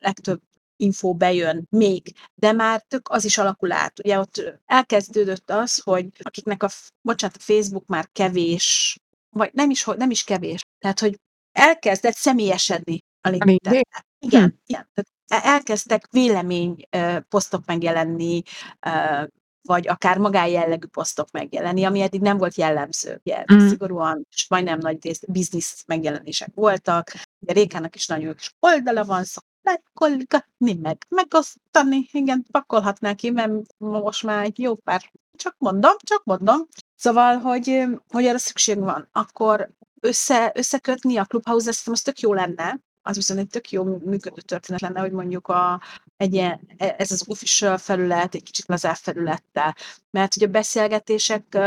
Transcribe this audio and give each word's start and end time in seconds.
legtöbb 0.00 0.40
info 0.76 1.14
bejön 1.14 1.66
még, 1.70 2.14
de 2.34 2.52
már 2.52 2.82
tök 2.88 3.08
az 3.08 3.24
is 3.24 3.38
alakul 3.38 3.72
át. 3.72 3.98
Ugye 3.98 4.18
ott 4.18 4.60
elkezdődött 4.66 5.50
az, 5.50 5.80
hogy 5.82 6.06
akiknek 6.22 6.62
a, 6.62 6.68
bocsánat, 7.02 7.36
a 7.36 7.40
Facebook 7.42 7.86
már 7.86 8.08
kevés, 8.12 8.96
vagy 9.30 9.50
nem 9.52 9.70
is, 9.70 9.84
nem 9.84 10.10
is 10.10 10.24
kevés, 10.24 10.60
tehát, 10.78 11.00
hogy 11.00 11.18
elkezdett 11.52 12.14
személyesedni 12.14 12.98
a 13.20 13.28
LinkedIn. 13.28 13.80
Igen, 14.18 14.42
Hm. 14.42 14.56
igen. 14.66 14.90
Tehát 14.94 15.10
el- 15.44 15.52
elkezdtek 15.54 16.06
vélemény 16.10 16.76
posztok 17.28 17.64
megjelenni, 17.66 18.42
vagy 19.68 19.88
akár 19.88 20.18
magánjellegű 20.18 20.86
posztok 20.86 21.30
megjelenni, 21.30 21.84
ami 21.84 22.00
eddig 22.00 22.20
nem 22.20 22.38
volt 22.38 22.54
jellemző. 22.54 23.20
Ugye, 23.24 23.44
Mm. 23.52 23.68
szigorúan, 23.68 24.26
és 24.30 24.46
majdnem 24.48 24.78
nagy 24.78 25.04
rész 25.04 25.22
biznisz 25.28 25.82
megjelenések 25.86 26.48
voltak. 26.54 27.12
Ugye 27.40 27.52
Rékának 27.52 27.94
is 27.94 28.06
nagyon 28.06 28.26
jó 28.26 28.32
kis 28.34 28.54
oldala 28.60 29.04
van, 29.04 29.24
szokott 29.24 29.50
lájkolgatni, 29.62 30.74
meg 30.74 31.06
megosztani. 31.08 32.08
Igen, 32.12 32.46
pakolhatná 32.50 33.14
ki, 33.14 33.30
mert 33.30 33.52
most 33.78 34.22
már 34.22 34.44
egy 34.44 34.58
jó 34.58 34.74
pár. 34.74 35.12
Csak 35.36 35.54
mondom, 35.58 35.92
csak 35.98 36.24
mondom. 36.24 36.66
Szóval, 36.96 37.36
hogy, 37.36 37.84
hogy 38.08 38.24
erre 38.24 38.38
szükség 38.38 38.78
van. 38.78 39.08
Akkor 39.12 39.70
össze, 40.00 40.52
összekötni 40.54 41.16
a 41.16 41.24
Clubhouse, 41.24 41.68
ezt 41.68 41.88
az 41.88 42.02
tök 42.02 42.20
jó 42.20 42.32
lenne, 42.32 42.80
az 43.02 43.16
viszont 43.16 43.40
egy 43.40 43.48
tök 43.48 43.70
jó 43.70 43.84
működő 43.84 44.40
történet 44.40 44.80
lenne, 44.80 45.00
hogy 45.00 45.12
mondjuk 45.12 45.48
a, 45.48 45.80
egy 46.16 46.34
ilyen, 46.34 46.60
e- 46.76 46.94
ez 46.98 47.10
az 47.10 47.24
official 47.28 47.78
felület, 47.78 48.34
egy 48.34 48.42
kicsit 48.42 48.66
lazább 48.66 48.94
felülettel, 48.94 49.76
mert 50.10 50.36
ugye 50.36 50.46
a 50.46 50.50
beszélgetések 50.50 51.58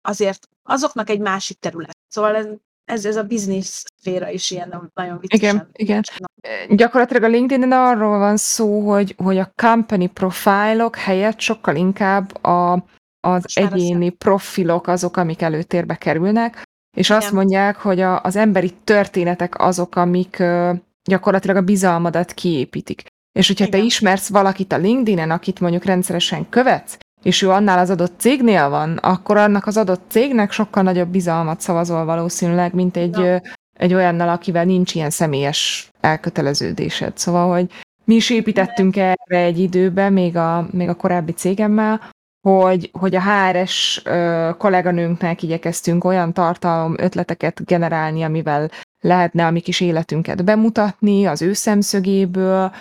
azért 0.00 0.48
azoknak 0.62 1.10
egy 1.10 1.20
másik 1.20 1.58
terület. 1.58 1.98
Szóval 2.08 2.36
ez, 2.36 2.46
ez, 2.84 3.04
ez 3.04 3.16
a 3.16 3.22
business 3.22 3.82
szféra 3.96 4.30
is 4.30 4.50
ilyen 4.50 4.90
nagyon 4.94 5.18
viccesen. 5.20 5.68
Igen, 5.72 6.02
igen. 6.42 6.76
Gyakorlatilag 6.76 7.22
a 7.22 7.28
LinkedIn 7.28 7.72
arról 7.72 8.18
van 8.18 8.36
szó, 8.36 8.90
hogy, 8.90 9.14
hogy 9.16 9.38
a 9.38 9.52
company 9.56 10.12
profilok 10.12 10.96
helyett 10.96 11.40
sokkal 11.40 11.76
inkább 11.76 12.44
a, 12.44 12.72
az 13.20 13.42
Most 13.42 13.58
egyéni 13.58 14.10
profilok 14.10 14.86
azok, 14.86 15.16
amik 15.16 15.42
előtérbe 15.42 15.94
kerülnek, 15.94 16.62
és 16.96 17.10
azt 17.10 17.22
Igen. 17.22 17.34
mondják, 17.34 17.76
hogy 17.76 18.00
a, 18.00 18.22
az 18.22 18.36
emberi 18.36 18.72
történetek 18.84 19.58
azok, 19.58 19.96
amik 19.96 20.38
ö, 20.38 20.72
gyakorlatilag 21.04 21.56
a 21.56 21.62
bizalmadat 21.62 22.32
kiépítik. 22.32 23.02
És 23.38 23.46
hogyha 23.46 23.68
te 23.68 23.76
Igen. 23.76 23.86
ismersz 23.86 24.28
valakit 24.28 24.72
a 24.72 24.76
LinkedIn-en, 24.76 25.30
akit 25.30 25.60
mondjuk 25.60 25.84
rendszeresen 25.84 26.48
követsz, 26.48 26.98
és 27.24 27.42
ő 27.42 27.50
annál 27.50 27.78
az 27.78 27.90
adott 27.90 28.20
cégnél 28.20 28.68
van, 28.68 28.96
akkor 28.96 29.36
annak 29.36 29.66
az 29.66 29.76
adott 29.76 30.02
cégnek 30.08 30.52
sokkal 30.52 30.82
nagyobb 30.82 31.08
bizalmat 31.08 31.60
szavazol 31.60 32.04
valószínűleg, 32.04 32.74
mint 32.74 32.96
egy, 32.96 33.18
Ja. 33.18 33.40
egy 33.78 33.94
olyannal, 33.94 34.28
akivel 34.28 34.64
nincs 34.64 34.94
ilyen 34.94 35.10
személyes 35.10 35.90
elköteleződésed. 36.00 37.18
Szóval, 37.18 37.52
hogy 37.52 37.66
mi 38.04 38.14
is 38.14 38.30
építettünk 38.30 38.96
erre 38.96 39.38
egy 39.38 39.58
időben, 39.58 40.12
még 40.12 40.36
a, 40.36 40.66
még 40.70 40.88
a 40.88 40.94
korábbi 40.94 41.32
cégemmel, 41.32 42.00
hogy, 42.48 42.90
hogy 42.92 43.14
a 43.14 43.22
HRS 43.22 44.02
ö, 44.04 44.50
kolléganőnknek 44.58 45.42
igyekeztünk 45.42 46.04
olyan 46.04 46.32
tartalom 46.32 46.94
ötleteket 46.98 47.64
generálni, 47.64 48.22
amivel 48.22 48.70
lehetne 49.00 49.46
a 49.46 49.50
mi 49.50 49.60
kis 49.60 49.80
életünket 49.80 50.44
bemutatni 50.44 51.26
az 51.26 51.42
ő 51.42 51.52
szemszögéből. 51.52 52.72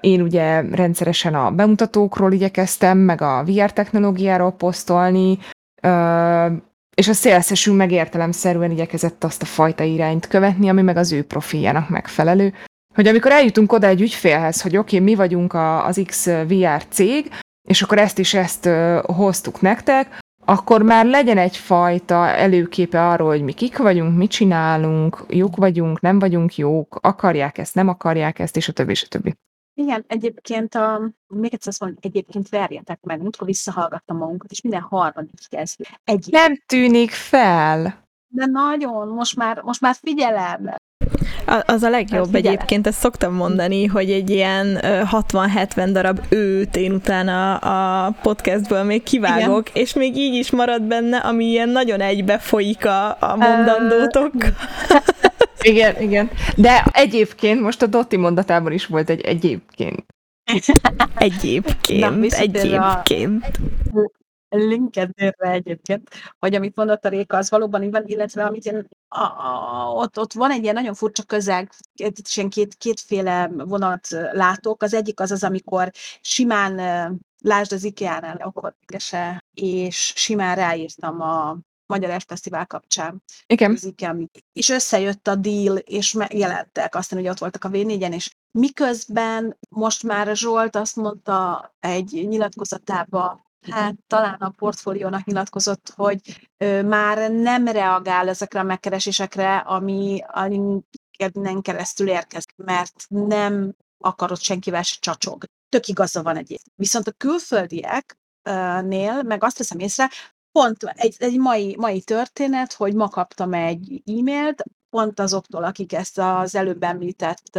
Én 0.00 0.20
ugye 0.20 0.60
rendszeresen 0.60 1.34
a 1.34 1.50
bemutatókról 1.50 2.32
igyekeztem, 2.32 2.98
meg 2.98 3.22
a 3.22 3.44
VR 3.46 3.72
technológiáról 3.72 4.52
posztolni, 4.52 5.38
és 6.94 7.08
a 7.08 7.12
szélszesünk 7.12 7.76
meg 7.76 7.92
értelemszerűen 7.92 8.70
igyekezett 8.70 9.24
azt 9.24 9.42
a 9.42 9.46
fajta 9.46 9.84
irányt 9.84 10.26
követni, 10.26 10.68
ami 10.68 10.82
meg 10.82 10.96
az 10.96 11.12
ő 11.12 11.24
profiljának 11.24 11.88
megfelelő. 11.88 12.54
Hogy 12.94 13.06
amikor 13.06 13.30
eljutunk 13.30 13.72
oda 13.72 13.86
egy 13.86 14.00
ügyfélhez, 14.00 14.62
hogy 14.62 14.76
oké, 14.76 14.96
okay, 14.96 15.08
mi 15.08 15.14
vagyunk 15.14 15.52
a, 15.52 15.86
az 15.86 16.30
VR 16.48 16.84
cég, 16.88 17.30
és 17.68 17.82
akkor 17.82 17.98
ezt 17.98 18.18
is 18.18 18.34
ezt 18.34 18.68
hoztuk 19.02 19.60
nektek, 19.60 20.18
akkor 20.44 20.82
már 20.82 21.06
legyen 21.06 21.38
egyfajta 21.38 22.26
előképe 22.26 23.08
arról, 23.08 23.28
hogy 23.28 23.42
mi 23.42 23.52
kik 23.52 23.78
vagyunk, 23.78 24.16
mit 24.16 24.30
csinálunk, 24.30 25.24
jók 25.28 25.56
vagyunk, 25.56 26.00
nem 26.00 26.18
vagyunk 26.18 26.56
jók, 26.56 26.98
akarják 27.02 27.58
ezt, 27.58 27.74
nem 27.74 27.88
akarják 27.88 28.38
ezt, 28.38 28.56
és 28.56 28.68
a 28.68 28.72
többi, 28.72 28.90
és 28.90 29.02
a 29.02 29.08
többi. 29.08 29.34
Igen, 29.80 30.04
egyébként, 30.06 30.74
a, 30.74 31.10
még 31.28 31.54
egyszer 31.54 31.72
mondom, 31.80 31.98
egyébként 32.02 32.48
verjetek 32.48 32.98
meg, 33.02 33.20
múltkor 33.20 33.46
visszahallgattam 33.46 34.16
magunkat, 34.16 34.50
és 34.50 34.60
minden 34.60 34.80
harmadik 34.80 35.48
kezdő. 35.48 35.84
Egy. 36.04 36.28
Nem 36.30 36.62
tűnik 36.66 37.10
fel. 37.10 38.08
De 38.28 38.46
nagyon, 38.46 39.08
most 39.08 39.36
már, 39.36 39.60
most 39.62 39.80
már 39.80 39.94
figyelem. 40.02 40.74
A- 41.46 41.62
Az 41.66 41.82
a 41.82 41.88
legjobb 41.90 42.24
Hát 42.26 42.34
egyébként, 42.34 42.86
ezt 42.86 42.98
szoktam 42.98 43.34
mondani, 43.34 43.86
hogy 43.86 44.10
egy 44.10 44.30
ilyen 44.30 44.84
ö, 44.84 45.02
60-70 45.10 45.88
darab 45.92 46.20
őt 46.28 46.76
én 46.76 46.92
utána 46.92 47.56
a 47.56 48.10
podcastből 48.22 48.82
még 48.82 49.02
kivágok, 49.02 49.68
Igen. 49.68 49.82
és 49.82 49.92
még 49.94 50.16
így 50.16 50.34
is 50.34 50.50
marad 50.50 50.82
benne, 50.82 51.16
ami 51.16 51.44
ilyen 51.44 51.68
nagyon 51.68 52.00
egybe 52.00 52.38
folyik 52.38 52.86
a, 52.86 53.08
a 53.20 53.36
mondandótok. 53.36 54.32
Igen, 55.62 56.00
igen. 56.02 56.30
De 56.56 56.84
egyébként 56.92 57.60
most 57.60 57.82
a 57.82 57.86
Dotti 57.86 58.16
mondatában 58.16 58.72
is 58.72 58.86
volt 58.86 59.10
egy 59.10 59.20
egyébként. 59.20 60.04
Egyébként, 61.14 62.00
Na, 62.00 62.10
visszatérve 62.10 62.78
a- 62.80 63.02
egyébként. 63.04 63.58
LinkedInre 64.48 65.50
egyébként, 65.50 66.10
hogy 66.38 66.54
amit 66.54 66.76
mondott 66.76 67.04
a 67.04 67.08
Réka, 67.08 67.36
az 67.36 67.50
valóban 67.50 67.82
így 67.82 67.90
van, 67.90 68.02
illetve 68.06 68.44
amit 68.44 68.64
én, 68.64 68.86
a, 69.08 69.22
a, 69.22 69.92
ott, 69.94 70.18
ott 70.18 70.32
van 70.32 70.50
egy 70.50 70.62
ilyen 70.62 70.74
nagyon 70.74 70.94
furcsa 70.94 71.22
közeg, 71.22 71.70
itt 71.94 72.18
is 72.18 72.36
ilyen 72.36 72.48
két, 72.48 72.74
kétféle 72.74 73.50
vonat 73.54 74.08
látok. 74.32 74.82
Az 74.82 74.94
egyik 74.94 75.20
az 75.20 75.30
az, 75.30 75.44
amikor 75.44 75.90
simán, 76.20 76.74
lásd 77.42 77.72
az 77.72 77.84
IKEA-nál, 77.84 78.36
akkor 78.36 78.74
se, 78.98 79.44
és 79.54 80.12
simán 80.16 80.56
ráírtam 80.56 81.20
a, 81.20 81.58
Magyar 81.90 82.22
Fesztivál 82.26 82.66
kapcsán. 82.66 83.22
Igen. 83.46 83.72
Az 83.72 83.84
IKEM. 83.84 84.30
És 84.52 84.68
összejött 84.68 85.28
a 85.28 85.34
deal, 85.34 85.76
és 85.76 86.16
jelentek, 86.28 86.94
aztán 86.94 87.18
ugye 87.18 87.30
ott 87.30 87.38
voltak 87.38 87.64
a 87.64 87.68
V4-en, 87.68 88.14
és 88.14 88.30
miközben 88.50 89.58
most 89.68 90.02
már 90.02 90.36
Zsolt 90.36 90.76
azt 90.76 90.96
mondta 90.96 91.70
egy 91.80 92.26
nyilatkozatában, 92.28 93.48
hát 93.70 93.94
talán 94.06 94.40
a 94.40 94.50
portfóliónak 94.50 95.24
nyilatkozott, 95.24 95.92
hogy 95.96 96.48
ö, 96.56 96.82
már 96.82 97.30
nem 97.30 97.66
reagál 97.66 98.28
ezekre 98.28 98.60
a 98.60 98.62
megkeresésekre, 98.62 99.56
ami 99.56 100.20
a 100.26 100.44
LinkedIn 100.44 101.62
keresztül 101.62 102.08
érkezik, 102.08 102.56
mert 102.56 103.04
nem 103.08 103.74
akarod 103.98 104.40
senkivel 104.40 104.82
se 104.82 104.96
csacsog. 105.00 105.44
Tök 105.68 105.86
igaza 105.86 106.22
van 106.22 106.36
egyébként. 106.36 106.76
Viszont 106.76 107.08
a 107.08 107.12
külföldieknél, 107.12 109.22
meg 109.22 109.44
azt 109.44 109.58
veszem 109.58 109.78
észre, 109.78 110.10
pont 110.52 110.82
egy, 110.84 111.16
egy 111.18 111.38
mai, 111.38 111.76
mai 111.78 112.02
történet, 112.02 112.72
hogy 112.72 112.94
ma 112.94 113.08
kaptam 113.08 113.52
egy 113.52 114.02
e-mailt, 114.06 114.62
pont 114.90 115.20
azoktól, 115.20 115.64
akik 115.64 115.92
ezt 115.92 116.18
az 116.18 116.54
előbb 116.54 116.82
említett, 116.82 117.58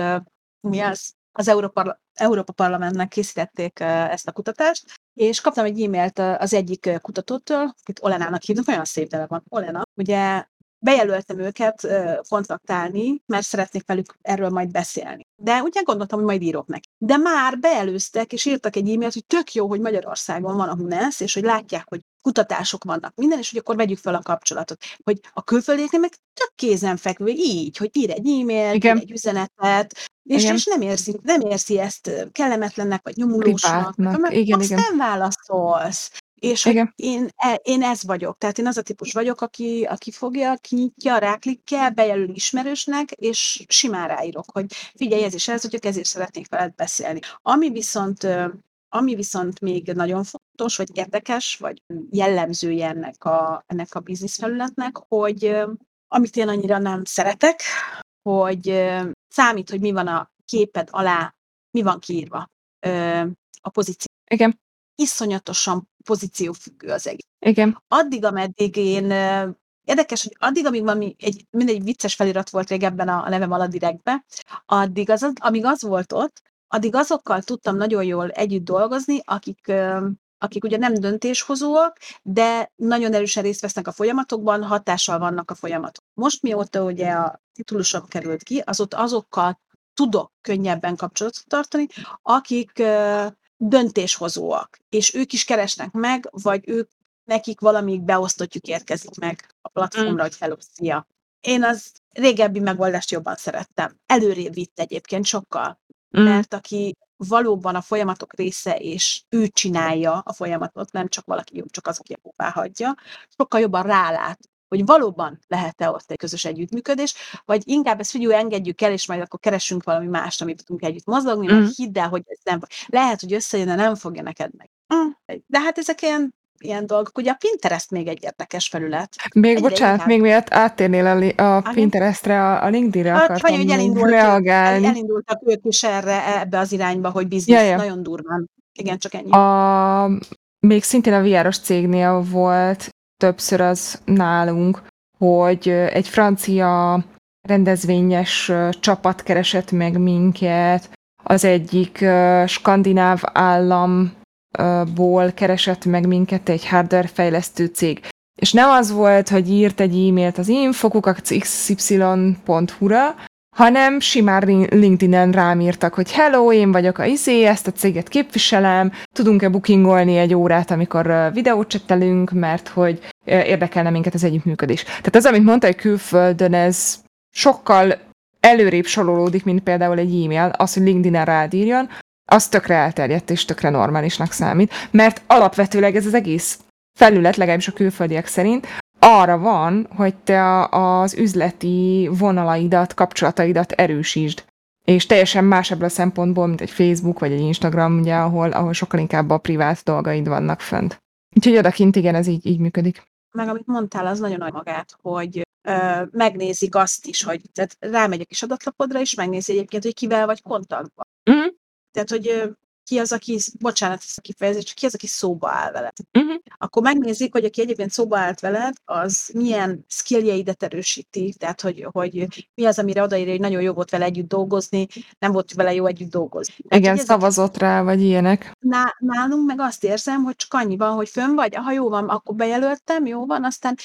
mi 0.59 0.79
az, 0.79 1.13
az 1.31 1.47
Európa, 1.47 1.99
Európa 2.13 2.53
Parlamentnek 2.53 3.07
készítették 3.07 3.79
ezt 3.79 4.27
a 4.27 4.31
kutatást, 4.31 4.85
és 5.13 5.41
kaptam 5.41 5.65
egy 5.65 5.81
e-mailt 5.81 6.19
az 6.19 6.53
egyik 6.53 6.99
kutatótól, 7.01 7.75
akit 7.81 7.99
Olenának 8.01 8.41
hívnak, 8.41 8.67
olyan 8.67 8.85
szép 8.85 9.11
neve 9.11 9.25
van, 9.25 9.43
Olena. 9.49 9.81
Ugye 9.95 10.45
bejelöltem 10.79 11.39
őket 11.39 11.87
kontaktálni, 12.29 13.21
mert 13.25 13.45
szeretnék 13.45 13.87
velük 13.87 14.17
erről 14.21 14.49
majd 14.49 14.71
beszélni. 14.71 15.27
De 15.35 15.61
ugye 15.61 15.81
gondoltam, 15.81 16.17
hogy 16.17 16.27
majd 16.27 16.41
írok 16.41 16.67
neki. 16.67 16.87
De 16.97 17.17
már 17.17 17.59
beelőztek, 17.59 18.33
és 18.33 18.45
írtak 18.45 18.75
egy 18.75 18.89
e-mailt, 18.89 19.13
hogy 19.13 19.25
tök 19.25 19.53
jó, 19.53 19.67
hogy 19.67 19.79
Magyarországon 19.79 20.55
van 20.55 20.69
a 20.69 20.75
HUNESZ, 20.75 21.19
és 21.19 21.33
hogy 21.33 21.43
látják, 21.43 21.85
hogy 21.89 22.01
kutatások 22.21 22.83
vannak 22.83 23.15
minden, 23.15 23.39
és 23.39 23.49
hogy 23.49 23.59
akkor 23.59 23.75
vegyük 23.75 23.97
fel 23.97 24.15
a 24.15 24.21
kapcsolatot. 24.21 24.83
Hogy 25.03 25.19
a 25.33 25.43
külföldieknél 25.43 25.99
meg 25.99 26.13
tök 26.33 26.51
kézenfekvő, 26.55 27.27
így, 27.27 27.77
hogy 27.77 27.89
ír 27.93 28.09
egy 28.09 28.27
e-mailt, 28.27 28.83
ír 28.83 28.91
egy 28.91 29.11
üzenetet, 29.11 30.09
és, 30.23 30.43
és 30.43 30.65
nem, 30.65 30.81
érzi, 30.81 31.19
nem 31.23 31.41
érzi 31.41 31.79
ezt 31.79 32.11
kellemetlennek, 32.31 33.03
vagy 33.03 33.15
nyomulósnak, 33.15 33.95
mert 33.95 34.33
igen, 34.33 34.59
azt 34.59 34.71
igen. 34.71 34.83
nem 34.89 34.97
válaszolsz. 34.97 36.11
És 36.41 36.63
hogy 36.63 36.81
én, 36.95 37.29
e, 37.35 37.59
én 37.63 37.83
ez 37.83 38.03
vagyok, 38.03 38.37
tehát 38.37 38.57
én 38.57 38.67
az 38.67 38.77
a 38.77 38.81
típus 38.81 39.13
vagyok, 39.13 39.41
aki, 39.41 39.87
aki 39.89 40.11
fogja, 40.11 40.55
kinyitja, 40.55 41.17
ráklikkel, 41.17 41.89
bejelöl 41.89 42.29
ismerősnek, 42.29 43.11
és 43.11 43.63
simán 43.67 44.07
ráírok, 44.07 44.45
hogy 44.53 44.65
figyelj, 44.95 45.23
ez 45.23 45.33
is 45.33 45.47
ez, 45.47 45.61
hogy 45.61 45.79
ezért 45.81 46.05
szeretnék 46.05 46.49
veled 46.49 46.75
beszélni. 46.75 47.19
Ami 47.41 47.69
viszont 47.69 48.27
ami 48.93 49.15
viszont 49.15 49.59
még 49.59 49.91
nagyon 49.93 50.23
fontos, 50.23 50.77
vagy 50.77 50.97
érdekes, 50.97 51.55
vagy 51.55 51.81
jellemzője 52.09 52.87
ennek 52.87 53.23
a, 53.23 53.63
ennek 53.67 53.95
a 53.95 53.99
bizniszfelületnek, 53.99 54.97
hogy 55.07 55.55
amit 56.07 56.35
én 56.35 56.47
annyira 56.47 56.77
nem 56.77 57.03
szeretek, 57.03 57.61
hogy 58.29 58.89
számít, 59.27 59.69
hogy 59.69 59.79
mi 59.79 59.91
van 59.91 60.07
a 60.07 60.31
képed 60.45 60.87
alá, 60.91 61.33
mi 61.71 61.81
van 61.81 61.99
kiírva 61.99 62.47
a 63.61 63.69
pozíció. 63.69 64.13
Igen. 64.31 64.59
Iszonyatosan 64.95 65.89
pozíciófüggő 66.03 66.87
az 66.87 67.07
egész. 67.07 67.27
Igen. 67.39 67.83
Addig, 67.87 68.25
ameddig 68.25 68.75
én 68.75 69.11
Érdekes, 69.83 70.23
hogy 70.23 70.35
addig, 70.39 70.65
amíg 70.65 70.81
valami, 70.81 71.15
egy, 71.19 71.45
mindegy 71.49 71.83
vicces 71.83 72.15
felirat 72.15 72.49
volt 72.49 72.69
régebben 72.69 73.07
a, 73.07 73.23
a 73.23 73.29
nevem 73.29 73.51
alatt 73.51 73.69
direktbe, 73.69 74.25
addig 74.65 75.09
az, 75.09 75.31
amíg 75.35 75.65
az 75.65 75.81
volt 75.81 76.13
ott, 76.13 76.41
addig 76.71 76.95
azokkal 76.95 77.41
tudtam 77.41 77.75
nagyon 77.75 78.03
jól 78.03 78.29
együtt 78.29 78.63
dolgozni, 78.63 79.21
akik, 79.25 79.71
akik 80.37 80.63
ugye 80.63 80.77
nem 80.77 80.93
döntéshozóak, 80.93 81.97
de 82.21 82.71
nagyon 82.75 83.13
erősen 83.13 83.43
részt 83.43 83.61
vesznek 83.61 83.87
a 83.87 83.91
folyamatokban, 83.91 84.63
hatással 84.63 85.19
vannak 85.19 85.51
a 85.51 85.55
folyamatok. 85.55 86.03
Most 86.13 86.41
mióta 86.41 86.83
ugye 86.83 87.11
a 87.11 87.41
titulusom 87.53 88.07
került 88.07 88.43
ki, 88.43 88.61
azóta 88.65 88.97
azokkal 88.97 89.59
tudok 89.93 90.31
könnyebben 90.41 90.95
kapcsolatot 90.95 91.43
tartani, 91.47 91.87
akik 92.21 92.83
döntéshozóak, 93.57 94.77
és 94.89 95.13
ők 95.13 95.33
is 95.33 95.43
keresnek 95.43 95.91
meg, 95.91 96.29
vagy 96.31 96.69
ők 96.69 96.89
nekik 97.23 97.59
valamik 97.59 98.01
beosztottjuk 98.01 98.67
érkezik 98.67 99.15
meg 99.19 99.55
a 99.61 99.69
platformra, 99.69 100.13
mm. 100.13 100.17
hogy 100.17 100.37
hello, 100.39 100.55
szia. 100.59 101.07
Én 101.41 101.63
az 101.63 101.91
régebbi 102.09 102.59
megoldást 102.59 103.11
jobban 103.11 103.35
szerettem. 103.35 103.99
Előrébb 104.05 104.53
vitt 104.53 104.79
egyébként 104.79 105.25
sokkal. 105.25 105.80
Mm. 106.19 106.23
Mert 106.23 106.53
aki 106.53 106.95
valóban 107.27 107.75
a 107.75 107.81
folyamatok 107.81 108.33
része, 108.33 108.75
és 108.75 109.23
ő 109.29 109.47
csinálja 109.47 110.19
a 110.19 110.33
folyamatot, 110.33 110.91
nem 110.91 111.07
csak 111.07 111.25
valaki, 111.25 111.63
csak 111.69 111.87
az, 111.87 111.99
aki 111.99 112.17
a 112.35 112.43
hagyja, 112.43 112.95
sokkal 113.37 113.59
jobban 113.59 113.83
rálát, 113.83 114.39
hogy 114.67 114.85
valóban 114.85 115.39
lehet-e 115.47 115.89
ott 115.89 116.11
egy 116.11 116.17
közös 116.17 116.45
együttműködés, 116.45 117.13
vagy 117.45 117.61
inkább 117.65 117.99
ezt 117.99 118.11
figyelj, 118.11 118.33
engedjük 118.33 118.81
el, 118.81 118.91
és 118.91 119.07
majd 119.07 119.21
akkor 119.21 119.39
keresünk 119.39 119.83
valami 119.83 120.07
mást, 120.07 120.41
amit 120.41 120.63
tudunk 120.65 120.83
együtt 120.83 121.05
mozogni, 121.05 121.53
mm. 121.53 121.59
mert 121.59 121.75
hidd 121.75 121.97
el, 121.97 122.09
hogy 122.09 122.23
ez 122.25 122.37
nem, 122.43 122.59
lehet, 122.87 123.19
hogy 123.19 123.33
összejön, 123.33 123.67
de 123.67 123.75
nem 123.75 123.95
fogja 123.95 124.21
neked 124.21 124.51
meg. 124.57 124.69
Mm. 124.93 125.37
De 125.47 125.59
hát 125.59 125.77
ezek 125.77 126.01
ilyen 126.01 126.35
ilyen 126.63 126.85
dolgok. 126.85 127.17
Ugye 127.17 127.31
a 127.31 127.37
Pinterest 127.39 127.91
még 127.91 128.07
egy 128.07 128.23
érdekes 128.23 128.67
felület. 128.67 129.15
Még 129.33 129.55
Egyre 129.55 129.69
bocsánat, 129.69 129.93
inkább... 129.93 130.07
még 130.07 130.21
miatt 130.21 130.53
áttérnél 130.53 131.33
a, 131.37 131.55
a 131.55 131.61
Pinterestre, 131.73 132.43
a, 132.43 132.63
a 132.63 132.69
LinkedIn-re 132.69 133.11
hát, 133.11 133.23
akartam 133.29 133.57
hogy 133.57 133.69
elindult, 133.69 134.09
reagálni. 134.09 134.85
Elindultak 134.85 135.41
ők 135.45 135.65
is 135.65 135.83
erre, 135.83 136.39
ebbe 136.39 136.59
az 136.59 136.71
irányba, 136.71 137.09
hogy 137.09 137.27
biznisz, 137.27 137.55
ja, 137.55 137.63
ja. 137.63 137.75
nagyon 137.75 138.03
durván. 138.03 138.49
Igen, 138.79 138.97
csak 138.97 139.13
ennyi. 139.13 139.31
A, 139.31 140.09
még 140.59 140.83
szintén 140.83 141.13
a 141.13 141.21
VR-os 141.21 141.59
cégnél 141.59 142.21
volt 142.21 142.89
többször 143.17 143.61
az 143.61 144.01
nálunk, 144.05 144.81
hogy 145.17 145.69
egy 145.69 146.07
francia 146.07 147.03
rendezvényes 147.47 148.51
csapat 148.79 149.23
keresett 149.23 149.71
meg 149.71 149.97
minket, 149.97 150.89
az 151.23 151.43
egyik 151.43 152.05
skandináv 152.45 153.21
állam 153.23 154.13
ból 154.95 155.31
keresett 155.31 155.85
meg 155.85 156.07
minket 156.07 156.49
egy 156.49 156.67
hardware 156.67 157.07
fejlesztő 157.07 157.65
cég. 157.65 158.01
És 158.41 158.51
nem 158.51 158.69
az 158.69 158.91
volt, 158.91 159.29
hogy 159.29 159.49
írt 159.49 159.79
egy 159.79 160.07
e-mailt 160.07 160.37
az 160.37 160.47
infokukacxy.hu-ra, 160.47 163.15
hanem 163.55 163.99
simán 163.99 164.67
LinkedIn-en 164.69 165.31
rám 165.31 165.59
írtak, 165.59 165.93
hogy 165.93 166.11
hello, 166.11 166.53
én 166.53 166.71
vagyok 166.71 166.97
a 166.97 167.05
izé, 167.05 167.43
ezt 167.43 167.67
a 167.67 167.71
céget 167.71 168.07
képviselem, 168.07 168.91
tudunk-e 169.13 169.49
bookingolni 169.49 170.17
egy 170.17 170.33
órát, 170.33 170.71
amikor 170.71 171.29
videót 171.33 171.67
csettelünk, 171.67 172.31
mert 172.31 172.67
hogy 172.67 172.99
érdekelne 173.25 173.89
minket 173.89 174.13
az 174.13 174.23
együttműködés. 174.23 174.83
Tehát 174.83 175.15
az, 175.15 175.25
amit 175.25 175.43
mondta, 175.43 175.65
hogy 175.65 175.75
külföldön 175.75 176.53
ez 176.53 176.99
sokkal 177.33 177.99
előrébb 178.39 178.85
sorolódik, 178.85 179.43
mint 179.43 179.63
például 179.63 179.97
egy 179.97 180.23
e-mail, 180.23 180.51
az, 180.57 180.73
hogy 180.73 180.83
LinkedIn-en 180.83 181.25
rád 181.25 181.53
írjon, 181.53 181.89
az 182.31 182.47
tökre 182.47 182.75
elterjedt 182.75 183.29
és 183.29 183.45
tökre 183.45 183.69
normálisnak 183.69 184.31
számít, 184.31 184.73
mert 184.91 185.21
alapvetőleg 185.27 185.95
ez 185.95 186.05
az 186.05 186.13
egész 186.13 186.59
felület, 186.97 187.35
legalábbis 187.35 187.67
a 187.67 187.73
külföldiek 187.73 188.27
szerint, 188.27 188.67
arra 188.99 189.37
van, 189.37 189.87
hogy 189.95 190.15
te 190.15 190.67
az 190.69 191.13
üzleti 191.13 192.09
vonalaidat, 192.11 192.93
kapcsolataidat 192.93 193.71
erősítsd. 193.71 194.43
És 194.83 195.05
teljesen 195.05 195.43
más 195.43 195.71
ebből 195.71 195.85
a 195.85 195.89
szempontból, 195.89 196.47
mint 196.47 196.61
egy 196.61 196.71
Facebook 196.71 197.19
vagy 197.19 197.31
egy 197.31 197.39
Instagram, 197.39 197.99
ugye, 197.99 198.15
ahol, 198.15 198.51
ahol 198.51 198.73
sokkal 198.73 198.99
inkább 198.99 199.29
a 199.29 199.37
privát 199.37 199.83
dolgaid 199.83 200.27
vannak 200.27 200.59
fönt. 200.59 200.97
Úgyhogy 201.35 201.57
odakint 201.57 201.95
igen, 201.95 202.15
ez 202.15 202.27
így, 202.27 202.45
így 202.45 202.59
működik. 202.59 203.03
Meg 203.31 203.47
amit 203.47 203.67
mondtál, 203.67 204.07
az 204.07 204.19
nagyon 204.19 204.37
nagy 204.37 204.53
magát, 204.53 204.95
hogy 205.01 205.41
ö, 205.61 206.03
megnézik 206.11 206.75
azt 206.75 207.05
is, 207.05 207.23
hogy 207.23 207.41
tehát 207.53 207.75
rámegy 207.79 208.21
a 208.21 208.25
kis 208.25 208.43
adatlapodra, 208.43 208.99
és 208.99 209.15
megnézi 209.15 209.51
egyébként, 209.51 209.83
hogy 209.83 209.93
kivel 209.93 210.25
vagy 210.25 210.41
kontaktban. 210.41 211.05
Mm. 211.31 211.47
Tehát, 211.91 212.09
hogy 212.09 212.53
ki 212.91 212.99
az, 212.99 213.11
aki, 213.11 213.39
bocsánat, 213.59 214.01
ez 214.07 214.13
a 214.15 214.21
kifejezés, 214.21 214.73
ki 214.73 214.85
az, 214.85 214.93
aki 214.93 215.07
szóba 215.07 215.49
áll 215.49 215.71
veled. 215.71 215.93
Uh-huh. 216.13 216.35
Akkor 216.57 216.83
megnézik, 216.83 217.33
hogy 217.33 217.45
aki 217.45 217.61
egyébként 217.61 217.91
szóba 217.91 218.17
állt 218.17 218.39
veled, 218.39 218.73
az 218.85 219.29
milyen 219.33 219.85
skilljeidet 219.87 220.63
erősíti, 220.63 221.35
tehát 221.39 221.61
hogy, 221.61 221.87
hogy 221.91 222.27
mi 222.55 222.65
az, 222.65 222.79
amire 222.79 223.01
odaírja, 223.03 223.31
hogy 223.31 223.39
nagyon 223.39 223.61
jó 223.61 223.73
volt 223.73 223.89
vele 223.89 224.05
együtt 224.05 224.27
dolgozni, 224.27 224.87
nem 225.19 225.31
volt 225.31 225.53
vele 225.53 225.73
jó 225.73 225.85
együtt 225.85 226.11
dolgozni. 226.11 226.53
Tehát, 226.67 226.83
Igen, 226.83 226.97
szavazott 226.97 227.57
rá, 227.57 227.81
vagy 227.81 228.01
ilyenek. 228.01 228.57
Ná, 228.59 228.95
nálunk 228.99 229.45
meg 229.45 229.59
azt 229.59 229.83
érzem, 229.83 230.23
hogy 230.23 230.35
csak 230.35 230.53
annyi 230.53 230.77
van, 230.77 230.93
hogy 230.93 231.09
fönn 231.09 231.35
vagy, 231.35 231.55
ha 231.55 231.71
jó 231.71 231.89
van, 231.89 232.09
akkor 232.09 232.35
bejelöltem, 232.35 233.05
jó 233.05 233.25
van, 233.25 233.45
aztán 233.45 233.75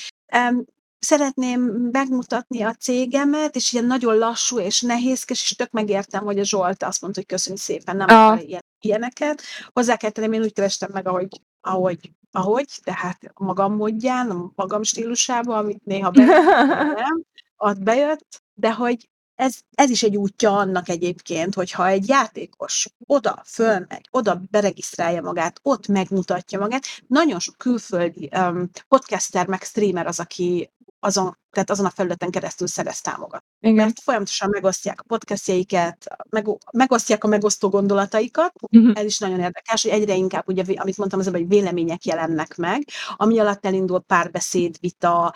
um, 0.50 0.64
szeretném 1.06 1.60
megmutatni 1.92 2.62
a 2.62 2.74
cégemet, 2.74 3.56
és 3.56 3.72
ilyen 3.72 3.84
nagyon 3.84 4.18
lassú 4.18 4.58
és 4.58 4.80
nehézkes, 4.80 5.42
és 5.42 5.56
tök 5.56 5.70
megértem, 5.70 6.24
hogy 6.24 6.38
a 6.38 6.44
Zsolt 6.44 6.82
azt 6.82 7.00
mondta, 7.00 7.20
hogy 7.20 7.28
köszönjük 7.28 7.62
szépen, 7.62 7.96
nem 7.96 8.08
ah. 8.08 8.48
ilyen, 8.48 8.64
ilyeneket. 8.80 9.42
Hozzá 9.72 9.96
kell 9.96 10.10
tennem, 10.10 10.32
én 10.32 10.42
úgy 10.42 10.52
kerestem 10.52 10.90
meg, 10.92 11.08
ahogy, 11.08 11.28
ahogy, 11.60 12.10
ahogy, 12.30 12.68
tehát 12.82 13.18
a 13.34 13.44
magam 13.44 13.74
módján, 13.74 14.30
a 14.30 14.50
magam 14.54 14.82
stílusában, 14.82 15.56
amit 15.56 15.84
néha 15.84 16.10
nem, 17.02 17.22
ott 17.56 17.82
bejött, 17.82 18.42
de 18.54 18.72
hogy 18.72 19.08
ez, 19.34 19.58
ez 19.74 19.90
is 19.90 20.02
egy 20.02 20.16
útja 20.16 20.56
annak 20.56 20.88
egyébként, 20.88 21.54
hogyha 21.54 21.86
egy 21.86 22.08
játékos 22.08 22.88
oda 23.06 23.42
fölmegy, 23.44 24.08
oda 24.10 24.40
beregisztrálja 24.50 25.22
magát, 25.22 25.60
ott 25.62 25.86
megmutatja 25.86 26.58
magát, 26.58 26.84
nagyon 27.06 27.38
sok 27.38 27.54
külföldi 27.58 28.30
um, 28.36 28.70
podcaster 28.88 29.46
meg 29.46 29.62
streamer 29.62 30.06
az, 30.06 30.20
aki 30.20 30.70
azon, 31.00 31.38
tehát 31.50 31.70
azon 31.70 31.86
a 31.86 31.90
felületen 31.90 32.30
keresztül 32.30 32.66
szerez 32.66 33.00
támogat. 33.00 33.44
Igen. 33.60 33.74
Mert 33.74 34.00
folyamatosan 34.00 34.48
megosztják 34.48 35.00
a 35.00 35.04
podcastjeiket, 35.06 36.06
meg, 36.30 36.46
megosztják 36.72 37.24
a 37.24 37.28
megosztó 37.28 37.68
gondolataikat, 37.68 38.52
Mhm. 38.70 38.90
ez 38.94 39.04
is 39.04 39.18
nagyon 39.18 39.40
érdekes, 39.40 39.82
hogy 39.82 39.90
egyre 39.90 40.14
inkább, 40.14 40.48
ugye, 40.48 40.62
amit 40.76 40.96
mondtam 40.96 41.18
az 41.20 41.28
hogy 41.28 41.48
vélemények 41.48 42.04
jelennek 42.04 42.56
meg, 42.56 42.82
ami 43.16 43.38
alatt 43.38 43.66
elindul 43.66 44.00
párbeszéd, 44.00 44.76
vita, 44.80 45.34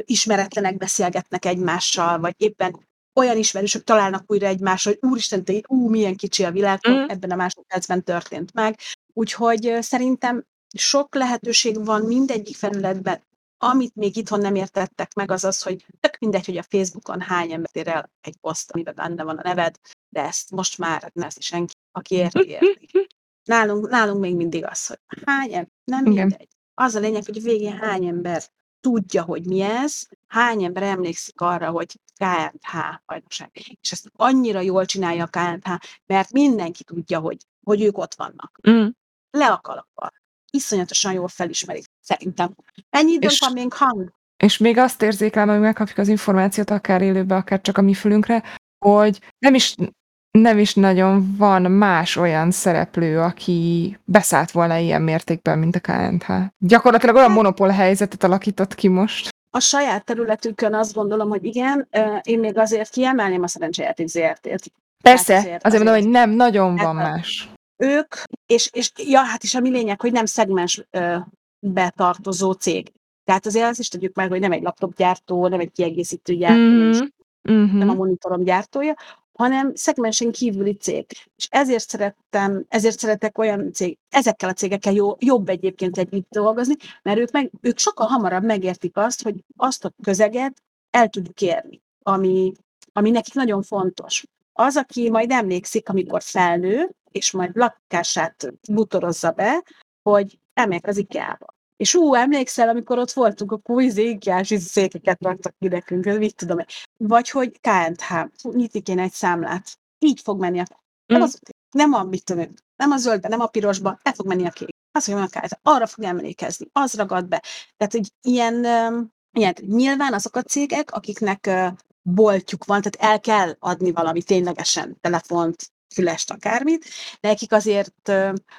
ismeretlenek 0.00 0.76
beszélgetnek 0.76 1.44
egymással, 1.44 2.18
vagy 2.18 2.34
éppen 2.36 2.86
olyan 3.14 3.36
ismerősök 3.36 3.84
találnak 3.84 4.24
újra 4.26 4.46
egymással, 4.46 4.96
hogy 5.00 5.10
úristen, 5.10 5.44
te, 5.44 5.52
ú, 5.66 5.88
milyen 5.88 6.16
kicsi 6.16 6.44
a 6.44 6.50
világ, 6.50 6.78
Mhm. 6.88 7.10
ebben 7.10 7.30
a 7.30 7.36
másodpercben 7.36 8.04
történt 8.04 8.52
meg. 8.54 8.78
Úgyhogy 9.12 9.76
szerintem 9.80 10.44
sok 10.76 11.14
lehetőség 11.14 11.84
van 11.84 12.02
mindegyik 12.02 12.56
felületben, 12.56 13.22
amit 13.58 13.94
még 13.94 14.16
itthon 14.16 14.40
nem 14.40 14.54
értettek 14.54 15.14
meg, 15.14 15.30
az 15.30 15.44
az, 15.44 15.62
hogy 15.62 15.86
tök 16.00 16.18
mindegy, 16.18 16.46
hogy 16.46 16.56
a 16.56 16.62
Facebookon 16.62 17.20
hány 17.20 17.52
ember 17.52 17.70
ér 17.72 17.88
el 17.88 18.10
egy 18.20 18.36
poszt, 18.36 18.70
amiben 18.70 18.94
benne 18.94 19.22
van 19.22 19.36
a 19.38 19.42
neved, 19.42 19.76
de 20.08 20.22
ezt 20.22 20.50
most 20.50 20.78
már 20.78 21.10
nem 21.14 21.26
eszi 21.26 21.40
senki, 21.40 21.74
aki 21.92 22.14
érti, 22.14 22.48
érti. 22.48 23.06
Nálunk, 23.44 23.88
nálunk 23.88 24.20
még 24.20 24.36
mindig 24.36 24.64
az, 24.64 24.86
hogy 24.86 24.98
hány 25.24 25.52
ember, 25.52 25.70
nem 25.84 26.06
Igen. 26.06 26.26
mindegy. 26.26 26.48
Az 26.74 26.94
a 26.94 27.00
lényeg, 27.00 27.24
hogy 27.24 27.42
végén 27.42 27.78
hány 27.78 28.06
ember 28.06 28.42
tudja, 28.80 29.22
hogy 29.22 29.46
mi 29.46 29.60
ez, 29.60 30.06
hány 30.26 30.64
ember 30.64 30.82
emlékszik 30.82 31.40
arra, 31.40 31.70
hogy 31.70 32.00
KNH 32.14 32.78
bajnokság. 33.06 33.50
És 33.80 33.92
ezt 33.92 34.10
annyira 34.12 34.60
jól 34.60 34.84
csinálja 34.84 35.24
a 35.24 35.26
KNH, 35.26 35.72
mert 36.06 36.32
mindenki 36.32 36.84
tudja, 36.84 37.18
hogy, 37.18 37.36
hogy 37.64 37.82
ők 37.82 37.98
ott 37.98 38.14
vannak. 38.14 38.60
Mm. 38.70 38.86
Le 39.30 39.52
a 39.52 39.60
kalappal. 39.60 40.12
Iszonyatosan 40.50 41.12
jól 41.12 41.28
felismerik, 41.28 41.86
szerintem. 42.08 42.54
Ennyi 42.90 43.12
időnk 43.12 43.32
És- 43.32 43.38
van 43.40 43.52
még 43.52 43.72
hang. 43.72 44.12
És 44.42 44.56
még 44.58 44.78
azt 44.78 45.02
érzékelem, 45.02 45.48
hogy 45.48 45.60
megkapjuk 45.60 45.98
az 45.98 46.08
információt 46.08 46.70
akár 46.70 47.02
élőbe, 47.02 47.34
akár 47.34 47.60
csak 47.60 47.78
a 47.78 47.82
mi 47.82 47.94
fülünkre, 47.94 48.42
hogy 48.84 49.20
nem 49.38 49.54
is, 49.54 49.74
nem 50.30 50.58
is 50.58 50.74
nagyon 50.74 51.34
van 51.36 51.62
más 51.62 52.16
olyan 52.16 52.50
szereplő, 52.50 53.20
aki 53.20 53.98
beszállt 54.04 54.50
volna 54.50 54.76
ilyen 54.76 55.02
mértékben, 55.02 55.58
mint 55.58 55.76
a 55.76 55.80
KNH. 55.80 56.32
Gyakorlatilag 56.58 57.14
olyan 57.16 57.30
monopól 57.32 57.68
helyzetet 57.68 58.24
alakított 58.24 58.74
ki 58.74 58.88
most. 58.88 59.28
A 59.50 59.60
saját 59.60 60.04
területükön 60.04 60.74
azt 60.74 60.94
gondolom, 60.94 61.28
hogy 61.28 61.44
igen, 61.44 61.88
én 62.22 62.38
még 62.38 62.58
azért 62.58 62.90
kiemelném 62.90 63.42
a 63.42 63.48
szerencsejáték 63.48 64.06
ZRT-t. 64.06 64.72
Persze, 65.02 65.34
Hát 65.34 65.42
azért- 65.44 65.66
azért 65.66 65.84
mondom, 65.84 66.02
hogy 66.02 66.12
nem 66.12 66.30
nagyon 66.30 66.76
van 66.76 66.96
Hát, 66.96 67.10
más. 67.10 67.48
Ők, 67.76 68.14
és, 68.46 68.70
és 68.72 68.90
ja, 68.96 69.20
hát 69.20 69.42
is 69.42 69.54
a 69.54 69.60
mi 69.60 69.70
lényeg, 69.70 70.00
hogy 70.00 70.12
nem 70.12 70.26
szegmens 70.26 70.86
ö, 70.90 71.16
betartozó 71.60 72.52
cég. 72.52 72.92
Tehát 73.24 73.46
azért 73.46 73.68
azt 73.68 73.78
is 73.78 73.88
tegyük 73.88 74.14
meg, 74.14 74.28
hogy 74.28 74.40
nem 74.40 74.52
egy 74.52 74.62
laptopgyártó, 74.62 75.48
nem 75.48 75.60
egy 75.60 75.72
kiegészítő 75.72 76.34
gyártó, 76.34 77.06
Mm, 77.50 77.62
és 77.62 77.72
nem 77.72 77.88
a 77.88 77.92
mhm. 77.92 77.96
monitorom 77.96 78.44
gyártója, 78.44 78.94
hanem 79.32 79.74
szegmensen 79.74 80.32
kívüli 80.32 80.72
cég. 80.72 81.06
És 81.36 81.46
ezért 81.50 81.88
szerettem, 81.88 82.64
ezért 82.68 82.98
szeretek 82.98 83.38
olyan 83.38 83.72
cég, 83.72 83.98
ezekkel 84.08 84.48
a 84.48 84.52
cégekkel 84.52 84.92
jó, 84.92 85.16
jobb 85.18 85.48
egyébként 85.48 85.98
együtt 85.98 86.30
dolgozni, 86.30 86.74
mert 87.02 87.18
ők, 87.18 87.30
meg, 87.30 87.50
ők 87.60 87.78
sokkal 87.78 88.06
hamarabb 88.06 88.44
megértik 88.44 88.96
azt, 88.96 89.22
hogy 89.22 89.44
azt 89.56 89.84
a 89.84 89.92
közeget 90.02 90.62
el 90.90 91.08
tudjuk 91.08 91.40
érni, 91.40 91.80
ami, 92.02 92.52
ami 92.92 93.10
nekik 93.10 93.34
nagyon 93.34 93.62
fontos. 93.62 94.24
Az, 94.52 94.76
aki 94.76 95.10
majd 95.10 95.30
emlékszik, 95.30 95.88
amikor 95.88 96.22
felnő, 96.22 96.90
és 97.10 97.30
majd 97.30 97.56
lakását 97.56 98.52
butorozza 98.70 99.30
be, 99.30 99.62
hogy 100.02 100.38
elmegyek 100.58 100.86
az 100.86 100.96
IKEA-ba. 100.96 101.56
És 101.76 101.94
ú, 101.94 102.14
emlékszel, 102.14 102.68
amikor 102.68 102.98
ott 102.98 103.12
voltunk, 103.12 103.52
akkor 103.52 103.82
izé 103.82 104.08
IKEA-s 104.08 104.54
székeket 104.58 105.22
raktak 105.22 105.54
ki 105.58 105.68
nekünk, 105.68 106.04
mit 106.04 106.36
tudom 106.36 106.58
én. 106.58 106.66
Vagy 106.96 107.30
hogy 107.30 107.60
KNH, 107.60 108.28
Fú, 108.38 108.52
nyitni 108.52 108.80
kéne 108.80 109.02
egy 109.02 109.12
számlát. 109.12 109.78
Így 109.98 110.20
fog 110.20 110.40
menni 110.40 110.58
a... 110.58 110.64
Nem, 111.06 111.20
Mm. 111.20 111.22
az, 111.22 111.40
nem 111.70 111.92
a, 111.92 112.02
mit 112.02 112.24
tudom 112.24 112.42
én, 112.42 112.54
nem 112.76 112.90
a 112.90 112.96
zöldbe, 112.96 113.28
nem 113.28 113.40
a 113.40 113.46
pirosba, 113.46 113.98
el 114.02 114.12
fog 114.12 114.26
menni 114.26 114.46
a 114.46 114.50
kék. 114.50 114.76
Az, 114.92 115.04
hogy 115.04 115.14
a 115.14 115.26
KNH, 115.26 115.50
arra 115.62 115.86
fog 115.86 116.04
emlékezni, 116.04 116.66
az 116.72 116.94
ragad 116.94 117.28
be. 117.28 117.42
Tehát, 117.76 117.92
hogy 117.92 118.12
ilyen, 118.22 118.54
ilyen 119.32 119.54
nyilván 119.60 120.12
azok 120.12 120.36
a 120.36 120.42
cégek, 120.42 120.90
akiknek 120.90 121.50
boltjuk 122.02 122.64
van, 122.64 122.82
tehát 122.82 123.12
el 123.12 123.20
kell 123.20 123.56
adni 123.58 123.92
valami 123.92 124.22
ténylegesen, 124.22 124.96
telefont, 125.00 125.72
fülest, 125.94 126.30
akármit, 126.30 126.84
nekik 127.20 127.52
azért 127.52 128.10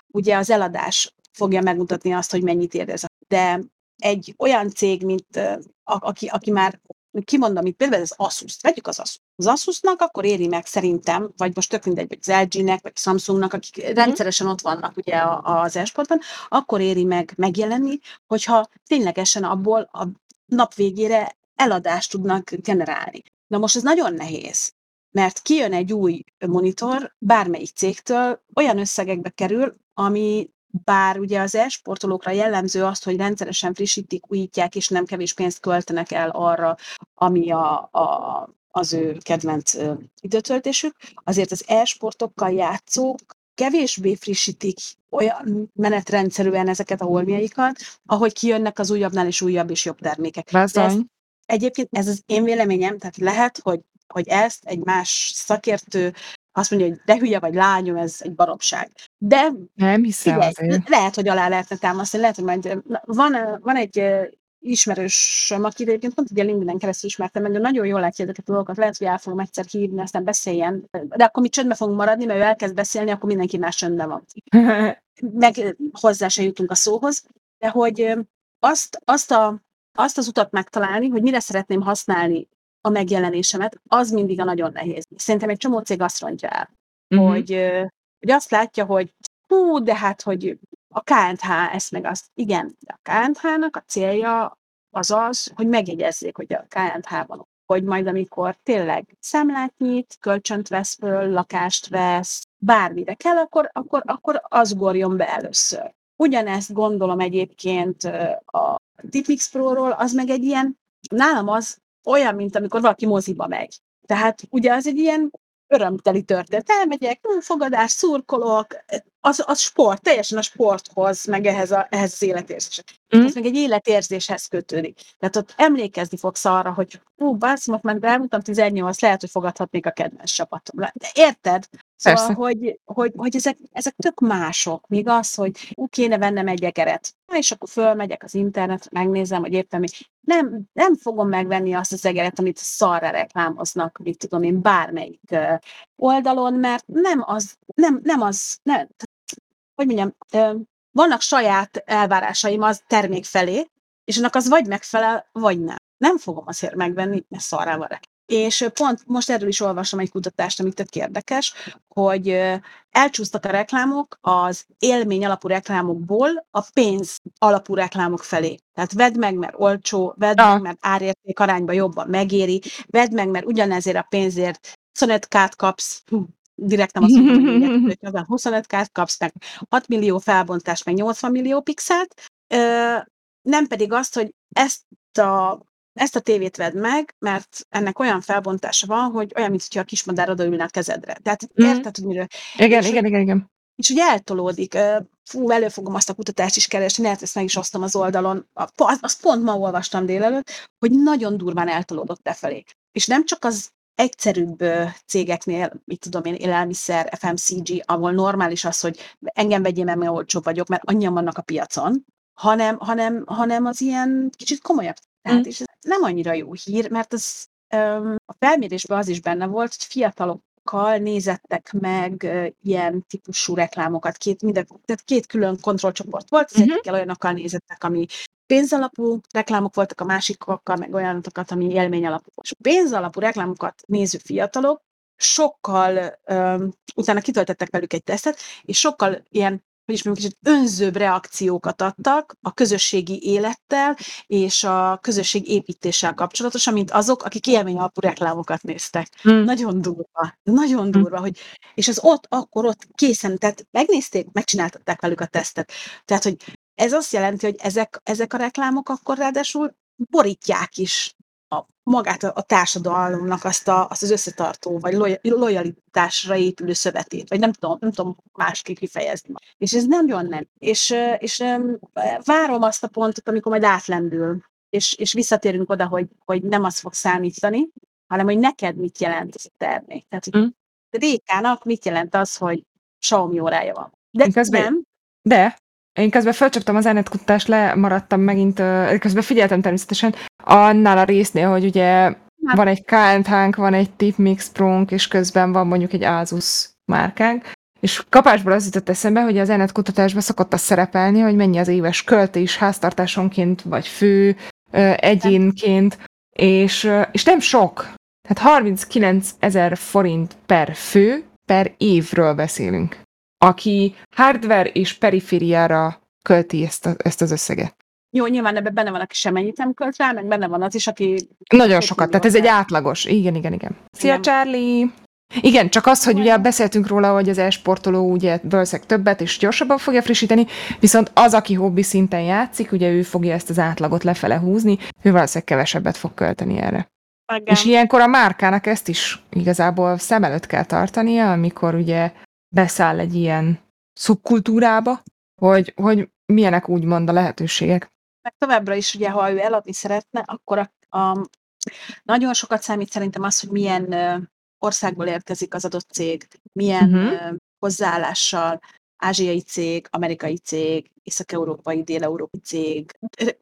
ugye 0.07 0.37
az 0.37 0.49
eladás 0.49 1.13
fogja 1.31 1.61
megmutatni 1.61 2.11
azt, 2.11 2.31
hogy 2.31 2.43
mennyit 2.43 2.73
ér 2.73 2.89
ez. 2.89 3.03
De 3.27 3.59
egy 3.97 4.33
olyan 4.37 4.69
cég, 4.69 5.03
mint 5.03 5.39
aki, 5.83 6.27
aki 6.27 6.51
már 6.51 6.79
kimondom, 7.23 7.65
itt 7.65 7.75
például 7.75 8.01
az 8.01 8.13
Asus, 8.17 8.57
vegyük 8.61 8.87
az 8.87 8.99
Asus. 8.99 9.19
Az 9.35 9.47
Asusnak 9.47 10.01
akkor 10.01 10.25
éri 10.25 10.47
meg 10.47 10.65
szerintem, 10.65 11.33
vagy 11.37 11.55
most 11.55 11.69
tök 11.69 11.85
mindegy, 11.85 12.07
vagy 12.07 12.17
az 12.21 12.41
LG-nek, 12.41 12.81
vagy 12.81 12.97
Samsungnak, 12.97 13.53
akik 13.53 13.93
rendszeresen 13.93 14.47
ott 14.47 14.61
vannak 14.61 14.97
ugye 14.97 15.21
az 15.43 15.75
esportban, 15.75 16.19
akkor 16.47 16.81
éri 16.81 17.03
meg 17.03 17.33
megjelenni, 17.35 17.99
hogyha 18.27 18.69
ténylegesen 18.87 19.43
abból 19.43 19.89
a 19.91 20.07
nap 20.45 20.73
végére 20.73 21.37
eladást 21.55 22.11
tudnak 22.11 22.51
generálni. 22.51 23.21
Na 23.47 23.57
most 23.57 23.75
ez 23.75 23.83
nagyon 23.83 24.13
nehéz, 24.13 24.73
mert 25.11 25.41
kijön 25.41 25.73
egy 25.73 25.93
új 25.93 26.23
monitor 26.47 27.15
bármelyik 27.17 27.75
cégtől, 27.75 28.43
olyan 28.55 28.79
összegekbe 28.79 29.29
kerül, 29.29 29.75
ami 29.93 30.49
bár 30.71 31.19
ugye 31.19 31.41
az 31.41 31.55
e-sportolókra 31.55 32.31
jellemző 32.31 32.83
azt, 32.83 33.03
hogy 33.03 33.15
rendszeresen 33.15 33.73
frissítik, 33.73 34.31
újítják, 34.31 34.75
és 34.75 34.87
nem 34.87 35.05
kevés 35.05 35.33
pénzt 35.33 35.59
költenek 35.59 36.11
el 36.11 36.29
arra, 36.29 36.75
ami 37.15 37.51
a, 37.51 37.89
a, 37.91 38.49
az 38.71 38.93
ő 38.93 39.17
kedvenc 39.21 39.73
időtöltésük, 40.21 40.95
azért 41.23 41.51
az 41.51 41.63
e-sportokkal 41.67 42.51
játszók 42.51 43.19
kevésbé 43.55 44.15
frissítik 44.15 44.77
olyan 45.09 45.71
menetrendszerűen 45.73 46.67
ezeket 46.67 47.01
a 47.01 47.05
holmiaikat, 47.05 47.79
ahogy 48.05 48.33
kijönnek 48.33 48.79
az 48.79 48.89
újabbnál 48.89 49.27
is 49.27 49.41
újabb 49.41 49.69
és 49.69 49.85
jobb 49.85 49.99
termékek. 49.99 50.49
Ez, 50.85 50.97
egyébként 51.45 51.87
ez 51.91 52.07
az 52.07 52.23
én 52.25 52.43
véleményem, 52.43 52.97
tehát 52.97 53.17
lehet, 53.17 53.59
hogy, 53.63 53.79
hogy 54.07 54.27
ezt 54.27 54.65
egy 54.65 54.79
más 54.79 55.31
szakértő 55.35 56.13
azt 56.51 56.71
mondja, 56.71 56.89
hogy 56.89 56.99
de 57.05 57.17
hülye 57.17 57.39
vagy 57.39 57.53
lányom, 57.53 57.95
ez 57.95 58.15
egy 58.19 58.35
baromság. 58.35 58.91
De 59.17 59.51
Nem 59.73 60.03
hiszem 60.03 60.33
Figyelj, 60.33 60.53
azért. 60.57 60.89
lehet, 60.89 61.15
hogy 61.15 61.27
alá 61.27 61.47
lehetne 61.47 61.75
támasztani, 61.75 62.21
lehet, 62.21 62.37
hogy 62.37 62.45
majd 62.45 62.83
van, 63.05 63.59
van 63.61 63.75
egy 63.75 64.03
ismerősöm, 64.59 65.63
aki 65.63 65.83
egyébként 65.83 66.13
pont 66.13 66.31
ugye 66.31 66.43
LinkedIn 66.43 66.77
keresztül 66.77 67.09
ismertem 67.09 67.41
meg, 67.41 67.51
de 67.51 67.59
nagyon 67.59 67.85
jól 67.85 67.99
látja 67.99 68.23
ezeket 68.23 68.49
a 68.49 68.51
dolgokat, 68.51 68.77
lehet, 68.77 68.97
hogy 68.97 69.07
el 69.07 69.17
fogom 69.17 69.39
egyszer 69.39 69.65
hívni, 69.65 70.01
aztán 70.01 70.23
beszéljen, 70.23 70.89
de 70.91 71.23
akkor 71.23 71.43
mi 71.43 71.49
csöndbe 71.49 71.75
fogunk 71.75 71.97
maradni, 71.97 72.25
mert 72.25 72.39
ő 72.39 72.43
elkezd 72.43 72.73
beszélni, 72.73 73.11
akkor 73.11 73.29
mindenki 73.29 73.57
más 73.57 73.75
csöndben 73.75 74.09
van. 74.09 74.25
Meg 75.33 75.75
hozzá 75.91 76.27
se 76.27 76.43
jutunk 76.43 76.71
a 76.71 76.75
szóhoz, 76.75 77.23
de 77.57 77.69
hogy 77.69 78.13
azt, 78.59 79.01
azt, 79.05 79.31
a, 79.31 79.61
azt 79.93 80.17
az 80.17 80.27
utat 80.27 80.51
megtalálni, 80.51 81.07
hogy 81.07 81.21
mire 81.21 81.39
szeretném 81.39 81.81
használni 81.81 82.47
a 82.81 82.89
megjelenésemet, 82.89 83.79
az 83.87 84.11
mindig 84.11 84.39
a 84.39 84.43
nagyon 84.43 84.71
nehéz. 84.71 85.05
Szerintem 85.15 85.49
egy 85.49 85.57
csomó 85.57 85.79
cég 85.79 86.01
azt 86.01 86.19
rontja 86.19 86.49
el 86.49 86.77
Mhm. 87.15 87.23
hogy, 87.23 87.49
hogy 88.19 88.31
azt 88.31 88.51
látja, 88.51 88.85
hogy 88.85 89.13
hú, 89.47 89.83
de 89.83 89.95
hát, 89.95 90.21
hogy 90.21 90.59
a 90.93 91.01
KNH 91.01 91.75
ezt 91.75 91.91
meg 91.91 92.05
azt. 92.05 92.25
Igen, 92.33 92.75
de 92.79 92.99
a 93.01 93.09
KNH-nak 93.09 93.75
a 93.75 93.83
célja 93.87 94.57
az 94.89 95.11
az, 95.11 95.51
hogy 95.55 95.67
megjegyezzék, 95.67 96.35
hogy 96.35 96.53
a 96.53 96.65
KNH-ban 96.67 97.47
hogy 97.65 97.83
majd 97.83 98.07
amikor 98.07 98.55
tényleg 98.63 99.17
számlát 99.19 99.73
nyit, 99.77 100.17
kölcsönt 100.19 100.67
vesz 100.67 100.95
föl, 100.95 101.29
lakást 101.31 101.87
vesz, 101.87 102.43
bármire 102.57 103.13
kell, 103.13 103.37
akkor, 103.37 103.69
akkor, 103.73 104.03
akkor 104.05 104.41
az 104.43 104.73
gorjon 104.73 105.17
be 105.17 105.33
először. 105.33 105.93
Ugyanezt 106.15 106.73
gondolom 106.73 107.19
egyébként 107.19 108.03
a 108.45 108.75
Tipmix 109.09 109.49
Pro-ról, 109.49 109.91
az 109.91 110.13
meg 110.13 110.29
egy 110.29 110.43
ilyen, 110.43 110.77
nálam 111.11 111.47
az 111.47 111.77
olyan, 112.05 112.35
mint 112.35 112.55
amikor 112.55 112.81
valaki 112.81 113.05
moziba 113.05 113.47
megy. 113.47 113.81
Tehát 114.05 114.41
ugye 114.49 114.73
az 114.73 114.87
egy 114.87 114.97
ilyen 114.97 115.31
örömteli 115.67 116.23
történet. 116.23 116.69
Elmegyek, 116.69 117.19
ú, 117.23 117.39
fogadás, 117.39 117.91
szurkolok, 117.91 118.67
az, 119.21 119.43
az 119.45 119.59
sport, 119.59 120.01
teljesen 120.01 120.37
a 120.37 120.41
sporthoz, 120.41 121.25
meg 121.25 121.45
ehhez, 121.45 121.71
a, 121.71 121.87
ehhez 121.89 122.13
az 122.13 122.21
életérzéshez. 122.21 122.85
Mm. 123.17 123.25
Ez 123.25 123.33
meg 123.33 123.45
egy 123.45 123.55
életérzéshez 123.55 124.45
kötődik. 124.45 125.01
Tehát 125.17 125.35
ott 125.35 125.53
emlékezni 125.57 126.17
fogsz 126.17 126.45
arra, 126.45 126.73
hogy 126.73 127.01
ú, 127.15 127.35
bászimok, 127.35 127.81
meg 127.81 128.05
elmúltam 128.05 128.41
18, 128.41 129.01
lehet, 129.01 129.19
hogy 129.19 129.29
fogadhatnék 129.29 129.85
a 129.85 129.91
kedvenc 129.91 130.31
csapatom. 130.31 130.79
De 130.93 131.09
érted? 131.13 131.65
Szóval, 131.95 132.25
Persze. 132.25 132.33
hogy, 132.33 132.79
hogy, 132.85 133.11
hogy 133.15 133.35
ezek, 133.35 133.57
ezek 133.71 133.95
tök 133.95 134.19
mások. 134.19 134.87
Míg 134.87 135.07
az, 135.07 135.33
hogy 135.33 135.73
ú, 135.75 135.87
kéne 135.87 136.17
vennem 136.17 136.47
egy 136.47 136.63
egeret. 136.63 137.13
Na, 137.25 137.37
és 137.37 137.51
akkor 137.51 137.69
fölmegyek 137.69 138.23
az 138.23 138.33
internetre, 138.33 138.89
megnézem, 138.93 139.41
hogy 139.41 139.53
éppen 139.53 139.79
mi. 139.79 139.87
Nem, 140.29 140.61
nem 140.73 140.95
fogom 140.95 141.29
megvenni 141.29 141.73
azt 141.73 141.93
az 141.93 142.05
egeret, 142.05 142.39
amit 142.39 142.57
szarra 142.57 143.09
reklámoznak, 143.09 143.97
mit 143.97 144.17
tudom 144.17 144.43
én, 144.43 144.61
bármelyik 144.61 145.35
oldalon, 145.95 146.53
mert 146.53 146.87
nem 146.87 147.21
az, 147.25 147.57
nem, 147.75 147.99
nem 148.03 148.21
az, 148.21 148.59
nem, 148.63 148.87
hogy 149.75 149.85
mondjam, 149.85 150.15
vannak 150.91 151.21
saját 151.21 151.77
elvárásaim 151.85 152.61
az 152.61 152.83
termék 152.87 153.25
felé, 153.25 153.69
és 154.03 154.17
annak 154.17 154.35
az 154.35 154.49
vagy 154.49 154.67
megfelel, 154.67 155.29
vagy 155.31 155.59
nem. 155.59 155.77
Nem 155.97 156.17
fogom 156.17 156.43
azért 156.47 156.75
megvenni, 156.75 157.25
mert 157.29 157.43
szarrá 157.43 157.77
van. 157.77 157.99
És 158.29 158.65
pont 158.73 159.01
most 159.05 159.29
erről 159.29 159.47
is 159.47 159.59
olvasom 159.59 159.99
egy 159.99 160.11
kutatást, 160.11 160.59
amit 160.59 160.75
tök 160.75 160.95
érdekes, 160.95 161.53
hogy 161.87 162.37
elcsúsztak 162.91 163.45
a 163.45 163.49
reklámok 163.49 164.17
az 164.21 164.65
élmény 164.79 165.25
alapú 165.25 165.47
reklámokból 165.47 166.47
a 166.51 166.61
pénz 166.73 167.17
alapú 167.37 167.73
reklámok 167.73 168.23
felé. 168.23 168.57
Tehát 168.73 168.93
vedd 168.93 169.17
meg, 169.19 169.35
mert 169.35 169.53
olcsó, 169.57 170.13
vedd 170.17 170.39
Ah. 170.39 170.53
meg, 170.53 170.61
mert 170.61 170.77
árérték 170.81 171.39
arányban 171.39 171.75
jobban 171.75 172.07
megéri, 172.09 172.61
vedd 172.87 173.13
meg, 173.13 173.29
mert 173.29 173.45
ugyanezért 173.45 173.97
a 173.97 174.05
pénzért 174.09 174.73
25 174.99 175.27
kát 175.27 175.55
kapsz, 175.55 176.03
direkt 176.55 176.93
nem 176.93 177.03
azt 177.03 177.13
mondom, 177.13 177.45
hogy 177.45 177.55
ilyet, 177.55 177.81
hogy 177.81 177.97
azon 178.01 178.25
25 178.25 178.67
kát 178.67 178.91
kapsz, 178.91 179.19
meg 179.19 179.33
6 179.69 179.87
millió 179.87 180.17
felbontást, 180.17 180.85
meg 180.85 180.95
80 180.95 181.31
millió 181.31 181.61
pixelt, 181.61 182.13
nem 183.41 183.67
pedig 183.67 183.93
azt, 183.93 184.15
hogy 184.15 184.33
ezt 184.49 184.83
a 185.17 185.59
ezt 185.99 186.15
a 186.15 186.19
tévét 186.19 186.57
vedd 186.57 186.77
meg, 186.77 187.15
mert 187.19 187.65
ennek 187.69 187.99
olyan 187.99 188.21
felbontása 188.21 188.87
van, 188.87 189.11
hogy 189.11 189.33
olyan, 189.35 189.49
mint 189.49 189.61
hogyha 189.61 189.79
a 189.79 189.83
kismadár 189.83 190.29
odaülne 190.29 190.63
a 190.63 190.67
kezedre. 190.67 191.13
Tehát 191.23 191.47
Mhm. 191.53 191.67
érted, 191.67 191.95
hogy 191.95 192.05
miről? 192.05 192.27
Igen, 192.57 192.81
És 192.81 192.87
igen, 192.89 193.05
igen, 193.05 193.21
igen. 193.21 193.51
És 193.75 193.89
ugye 193.89 194.03
eltolódik. 194.03 194.77
Fú, 195.23 195.49
elő 195.49 195.67
fogom 195.67 195.95
azt 195.95 196.09
a 196.09 196.13
kutatást 196.13 196.55
is 196.55 196.67
keresni, 196.67 197.03
lehet 197.03 197.21
ezt 197.21 197.35
meg 197.35 197.43
is 197.43 197.55
osztom 197.55 197.81
az 197.81 197.95
oldalon. 197.95 198.47
Azt 198.53 198.73
azt 199.01 199.21
pont 199.21 199.43
ma 199.43 199.57
olvastam 199.57 200.05
délelőtt, 200.05 200.69
hogy 200.79 200.91
nagyon 200.91 201.37
durván 201.37 201.67
eltolódott 201.67 202.19
lefelé. 202.23 202.63
És 202.91 203.07
nem 203.07 203.25
csak 203.25 203.45
az 203.45 203.69
egyszerűbb 203.95 204.63
cégeknél, 205.07 205.81
mit 205.85 205.99
tudom 205.99 206.23
én, 206.23 206.33
élelmiszer, 206.33 207.17
FMCG, 207.19 207.83
ahol 207.85 208.11
normális 208.11 208.65
az, 208.65 208.79
hogy 208.79 208.99
engem 209.19 209.61
vegyél, 209.61 209.83
mert 209.83 210.11
olcsóbb 210.11 210.43
vagyok, 210.43 210.67
mert 210.67 210.83
annyian 210.85 211.13
vannak 211.13 211.37
a 211.37 211.41
piacon, 211.41 212.05
hanem, 212.39 212.77
hanem, 212.79 213.23
hanem 213.27 213.65
az 213.65 213.81
ilyen 213.81 214.31
kicsit 214.37 214.61
komolyabb. 214.61 214.95
Tehát, 215.21 215.39
Mm. 215.39 215.43
és 215.43 215.63
nem 215.81 216.03
annyira 216.03 216.33
jó 216.33 216.53
hír, 216.63 216.91
mert 216.91 217.13
az, 217.13 217.47
öm, 217.69 218.15
a 218.25 218.33
felmérésben 218.39 218.97
az 218.97 219.07
is 219.07 219.21
benne 219.21 219.45
volt, 219.47 219.75
hogy 219.75 219.83
fiatalokkal 219.85 220.97
nézettek 220.97 221.71
meg 221.79 222.23
ö, 222.23 222.47
ilyen 222.61 223.05
típusú 223.07 223.55
reklámokat. 223.55 224.17
Két, 224.17 224.41
minden, 224.41 224.67
tehát 224.85 225.03
két 225.05 225.25
külön 225.25 225.57
kontrollcsoport 225.61 226.29
volt, 226.29 226.49
az 226.51 226.59
Mhm. 226.59 226.69
egyikkel 226.71 226.93
olyanokkal 226.93 227.31
nézettek, 227.31 227.83
ami 227.83 228.05
pénzalapú 228.45 229.19
reklámok 229.33 229.75
voltak, 229.75 230.01
a 230.01 230.05
másikokkal 230.05 230.75
meg 230.75 230.93
olyanokat, 230.93 231.51
ami 231.51 231.69
élmény 231.71 232.05
alapú. 232.05 232.31
És 232.41 232.53
pénzalapú 232.61 233.19
reklámokat 233.19 233.81
néző 233.85 234.17
fiatalok 234.17 234.81
sokkal, 235.15 236.19
öm, 236.25 236.71
utána 236.95 237.19
kitöltettek 237.21 237.69
velük 237.71 237.93
egy 237.93 238.03
tesztet, 238.03 238.39
és 238.61 238.79
sokkal 238.79 239.23
ilyen 239.29 239.63
hogy 239.89 239.97
is 239.97 240.03
mondjuk, 240.03 240.27
kicsit 240.27 240.55
önzőbb 240.55 240.95
reakciókat 240.95 241.81
adtak 241.81 242.35
a 242.41 242.53
közösségi 242.53 243.19
élettel 243.23 243.97
és 244.25 244.63
a 244.63 244.99
közösség 245.01 245.49
építéssel 245.49 246.13
kapcsolatosan, 246.13 246.73
mint 246.73 246.91
azok, 246.91 247.23
akik 247.23 247.47
élmény 247.47 247.77
alapú 247.77 248.01
reklámokat 248.01 248.63
néztek. 248.63 249.07
Mm. 249.29 249.43
Nagyon 249.43 249.81
durva, 249.81 250.37
nagyon 250.43 250.91
durva, 250.91 251.19
hogy, 251.19 251.37
és 251.73 251.87
az 251.87 251.99
ott, 252.03 252.25
akkor 252.29 252.65
ott 252.65 252.87
készen, 252.95 253.37
tehát 253.37 253.67
megnézték, 253.71 254.27
megcsináltatták 254.31 255.01
velük 255.01 255.21
a 255.21 255.25
tesztet. 255.25 255.71
Tehát, 256.05 256.23
hogy 256.23 256.35
ez 256.75 256.93
azt 256.93 257.13
jelenti, 257.13 257.45
hogy 257.45 257.55
ezek, 257.59 258.01
ezek 258.03 258.33
a 258.33 258.37
reklámok 258.37 258.89
akkor 258.89 259.17
ráadásul 259.17 259.75
borítják 259.95 260.77
is 260.77 261.15
a, 261.49 261.65
magát 261.83 262.23
a, 262.23 262.31
a 262.35 262.41
társadalomnak 262.41 263.43
azt, 263.43 263.67
a, 263.67 263.87
azt 263.87 264.03
az 264.03 264.11
összetartó, 264.11 264.79
vagy 264.79 264.93
loja- 264.93 265.19
lojalitásra 265.21 266.35
épülő 266.35 266.73
szövetét, 266.73 267.29
vagy 267.29 267.39
nem 267.39 267.51
tudom, 267.51 267.77
nem 267.79 267.91
tudom 267.91 268.17
másképp 268.33 268.77
kifejezni. 268.77 269.33
És 269.57 269.73
ez 269.73 269.85
nem 269.85 270.07
jön 270.07 270.25
nem. 270.25 270.47
És, 270.57 270.95
és 271.17 271.43
várom 272.23 272.61
azt 272.61 272.83
a 272.83 272.87
pontot, 272.87 273.27
amikor 273.27 273.51
majd 273.51 273.63
átlendül, 273.63 274.43
és, 274.69 274.93
és 274.93 275.13
visszatérünk 275.13 275.69
oda, 275.69 275.87
hogy, 275.87 276.07
hogy 276.25 276.43
nem 276.43 276.63
az 276.63 276.79
fog 276.79 276.93
számítani, 276.93 277.67
hanem 278.07 278.25
hogy 278.25 278.37
neked 278.39 278.75
mit 278.75 278.99
jelent 278.99 279.35
ez 279.35 279.45
a 279.45 279.53
termék. 279.57 280.07
Tehát, 280.07 280.25
hogy 280.25 280.37
Mm. 280.37 280.47
Rékának 280.89 281.63
mit 281.63 281.85
jelent 281.85 282.15
az, 282.15 282.35
hogy 282.37 282.63
Xiaomi 282.99 283.39
órája 283.39 283.73
van. 283.73 283.91
De 284.11 284.29
közben- 284.31 284.63
nem, 284.63 284.81
De 285.21 285.57
én 285.99 286.09
közben 286.09 286.33
felcsaptam 286.33 286.75
az 286.75 286.85
elnetkutatást, 286.85 287.47
lemaradtam 287.47 288.21
megint, 288.21 288.61
közben 288.99 289.23
figyeltem 289.23 289.61
természetesen 289.61 290.15
annál 290.43 290.97
a 290.97 291.03
résznél, 291.03 291.49
hogy 291.49 291.65
ugye 291.65 292.13
Hát- 292.45 292.57
van 292.57 292.67
egy 292.67 292.85
KNT-nk, 292.85 293.55
van 293.55 293.73
egy 293.73 293.91
Tipmix 293.91 294.49
Pro-nk, 294.49 294.91
és 294.91 295.07
közben 295.07 295.51
van 295.51 295.67
mondjuk 295.67 295.93
egy 295.93 296.03
Asus 296.03 296.69
márkánk, 296.85 297.51
és 297.79 298.03
kapásból 298.09 298.51
az 298.51 298.65
jutott 298.65 298.89
eszembe, 298.89 299.21
hogy 299.21 299.37
az 299.37 299.49
elnet 299.49 299.71
kutatásban 299.71 300.21
szokott 300.21 300.53
az 300.53 300.61
szerepelni, 300.61 301.19
hogy 301.19 301.35
mennyi 301.35 301.57
az 301.57 301.67
éves 301.67 302.03
költés 302.03 302.57
háztartásonként, 302.57 303.61
vagy 303.61 303.87
fő, 303.87 304.35
egyénként, 304.95 305.97
és, 306.35 306.91
és 307.11 307.23
nem 307.23 307.39
sok. 307.39 307.93
Tehát 308.27 308.53
39 308.53 309.29
ezer 309.39 309.77
forint 309.77 310.37
per 310.45 310.75
fő, 310.75 311.23
per 311.45 311.73
évről 311.77 312.33
beszélünk 312.33 312.97
aki 313.45 313.95
hardware 314.15 314.69
és 314.69 314.93
perifériára 314.93 316.01
költi 316.21 316.65
ezt, 316.65 316.85
a, 316.85 316.95
ezt 316.97 317.21
az 317.21 317.31
összeget. 317.31 317.75
jó, 318.09 318.25
nyilván 318.25 318.55
ebben 318.55 318.73
benne 318.73 318.91
van, 318.91 319.01
aki 319.01 319.15
semennyit 319.15 319.57
nem 319.57 319.73
költ 319.73 319.97
rá, 319.97 320.11
meg 320.11 320.25
benne 320.27 320.47
van 320.47 320.61
az 320.61 320.75
is, 320.75 320.87
aki 320.87 321.27
Nagyon 321.55 321.81
sokat, 321.81 322.09
tehát 322.09 322.25
ez 322.25 322.35
egy 322.35 322.47
átlagos. 322.47 323.05
Igen, 323.05 323.35
igen, 323.35 323.53
igen. 323.53 323.75
Szia, 323.91 324.09
Igen. 324.09 324.21
Charlie! 324.21 324.91
Igen, 325.41 325.69
csak 325.69 325.85
az, 325.85 326.03
hogy 326.03 326.19
ugye 326.19 326.37
beszéltünk 326.37 326.87
róla, 326.87 327.13
hogy 327.13 327.29
az 327.29 327.37
e-sportoló 327.37 328.11
ugye 328.11 328.39
valószínűleg 328.43 328.87
többet 328.87 329.21
és 329.21 329.37
gyorsabban 329.37 329.77
fogja 329.77 330.01
frissíteni, 330.01 330.45
viszont 330.79 331.11
az, 331.13 331.33
aki 331.33 331.53
hobbi 331.53 331.81
szinten 331.81 332.21
játszik, 332.21 332.71
ugye 332.71 332.89
ő 332.89 333.01
fogja 333.01 333.33
ezt 333.33 333.49
az 333.49 333.59
átlagot 333.59 334.03
lefele 334.03 334.37
húzni, 334.39 334.77
ő 335.01 335.11
valószínűleg 335.11 335.43
kevesebbet 335.43 335.97
fog 335.97 336.13
költeni 336.13 336.57
erre. 336.57 336.87
Igen. 337.35 337.53
És 337.53 337.65
ilyenkor 337.65 338.01
a 338.01 338.07
márkának 338.07 338.65
ezt 338.65 338.87
is 338.87 339.23
igazából 339.29 339.97
szem 339.97 340.23
előtt 340.23 340.45
kell 340.45 340.63
tartania, 340.65 341.31
amikor 341.31 341.75
ugye 341.75 342.11
beszáll 342.49 342.99
egy 342.99 343.15
ilyen 343.15 343.59
szubkultúrába, 343.93 345.01
hogy, 345.41 345.73
hogy 345.75 346.09
milyenek 346.25 346.69
úgymond 346.69 347.09
a 347.09 347.13
lehetőségek. 347.13 347.91
meg 348.21 348.33
továbbra 348.37 348.73
is, 348.75 348.93
ugye, 348.93 349.09
ha 349.09 349.31
ő 349.31 349.39
eladni 349.39 349.73
szeretne, 349.73 350.23
akkor 350.25 350.57
a, 350.57 350.97
a, 350.97 351.27
nagyon 352.03 352.33
sokat 352.33 352.61
számít 352.61 352.91
szerintem 352.91 353.23
az, 353.23 353.39
hogy 353.39 353.49
milyen 353.49 353.93
országból 354.59 355.05
érkezik 355.05 355.53
az 355.53 355.65
adott 355.65 355.89
cég, 355.89 356.27
milyen 356.53 356.89
Mhm. 356.89 356.97
uh-huh. 356.97 357.37
hozzáállással, 357.59 358.59
ázsiai 358.97 359.41
cég, 359.41 359.87
amerikai 359.89 360.37
cég, 360.37 360.91
észak-európai, 361.03 361.83
dél-európai 361.83 362.39
cég, 362.43 362.91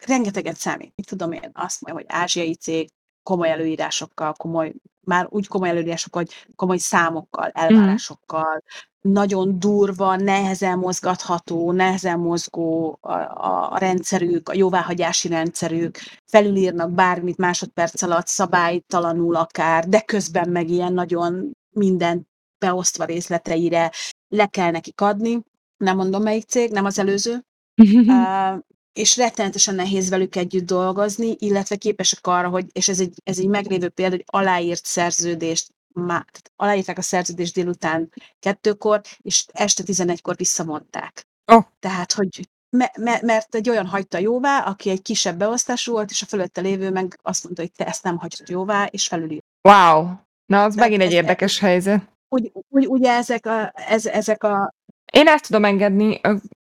rengeteget 0.05 0.55
számít. 0.55 0.93
Mit 0.95 1.07
tudom 1.07 1.31
én, 1.31 1.49
azt 1.53 1.81
mondja, 1.81 2.05
hogy 2.05 2.19
ázsiai 2.19 2.55
cég, 2.55 2.89
komoly 3.23 3.49
előírásokkal, 3.49 4.33
komoly, 4.33 4.73
már 5.05 5.27
úgy 5.29 5.47
komoly 5.47 5.69
előírásokkal, 5.69 6.23
hogy 6.23 6.53
komoly 6.55 6.77
számokkal, 6.77 7.49
elvárásokkal, 7.49 8.63
nagyon 9.01 9.59
durva, 9.59 10.15
nehezen 10.15 10.77
mozgatható, 10.77 11.71
nehezen 11.71 12.19
mozgó 12.19 12.97
a, 13.01 13.11
a, 13.11 13.71
a 13.71 13.77
rendszerük, 13.77 14.49
a 14.49 14.53
jóváhagyási 14.53 15.27
rendszerük, 15.27 15.97
felülírnak 16.25 16.91
bármit 16.91 17.37
másodperc 17.37 18.01
alatt, 18.01 18.27
szabálytalanul 18.27 19.35
akár, 19.35 19.87
de 19.87 20.01
közben 20.01 20.49
meg 20.49 20.69
ilyen 20.69 20.93
nagyon 20.93 21.51
minden 21.69 22.27
beosztva 22.57 23.05
részleteire 23.05 23.91
le 24.27 24.45
kell 24.45 24.71
nekik 24.71 25.01
adni. 25.01 25.43
Nem 25.77 25.95
mondom 25.95 26.23
melyik 26.23 26.45
cég, 26.45 26.71
nem 26.71 26.85
az 26.85 26.99
előző. 26.99 27.41
Uh, 28.07 28.57
és 28.93 29.17
rettenetesen 29.17 29.75
nehéz 29.75 30.09
velük 30.09 30.35
együtt 30.35 30.65
dolgozni, 30.65 31.35
illetve 31.39 31.75
képesek 31.75 32.27
arra, 32.27 32.49
hogy, 32.49 32.65
és 32.71 32.87
ez 32.87 32.99
egy, 32.99 33.13
ez 33.23 33.39
egy 33.39 33.47
meglévő 33.47 33.89
példa, 33.89 34.15
hogy 34.15 34.23
aláírt 34.25 34.85
szerződést, 34.85 35.73
má, 36.05 36.25
aláírták 36.55 36.97
a 36.97 37.01
szerződést 37.01 37.53
délután 37.53 38.13
kettőkor, 38.39 39.01
és 39.21 39.45
este 39.53 39.83
11-kor 39.85 40.35
visszamondták. 40.35 41.21
Ó. 41.51 41.59
Tehát, 41.79 42.13
hogy 42.13 42.49
me, 42.69 42.91
me, 42.99 43.19
mert 43.21 43.55
egy 43.55 43.69
olyan 43.69 43.85
hagyta 43.85 44.17
jóvá, 44.17 44.59
aki 44.59 44.89
egy 44.89 45.01
kisebb 45.01 45.37
beosztású 45.37 45.91
volt, 45.91 46.09
és 46.09 46.21
a 46.21 46.25
fölötte 46.25 46.61
lévő 46.61 46.91
meg 46.91 47.19
azt 47.21 47.43
mondta, 47.43 47.61
hogy 47.61 47.71
te 47.71 47.85
ezt 47.85 48.03
nem 48.03 48.17
hagytad 48.17 48.49
jóvá, 48.49 48.85
és 48.85 49.07
felülír. 49.07 49.41
Wow! 49.67 50.09
Na, 50.45 50.63
az 50.63 50.75
De 50.75 50.81
megint 50.81 51.01
egy 51.01 51.11
érdekes 51.11 51.59
helyzet. 51.59 52.15
Úgy, 52.29 52.51
úgy, 52.69 52.87
ugye 52.87 53.11
ezek 53.11 53.45
a, 53.45 53.73
ez, 53.75 54.05
ezek 54.05 54.43
a 54.43 54.73
Én 55.11 55.27
ezt 55.27 55.45
tudom 55.45 55.65
engedni, 55.65 56.19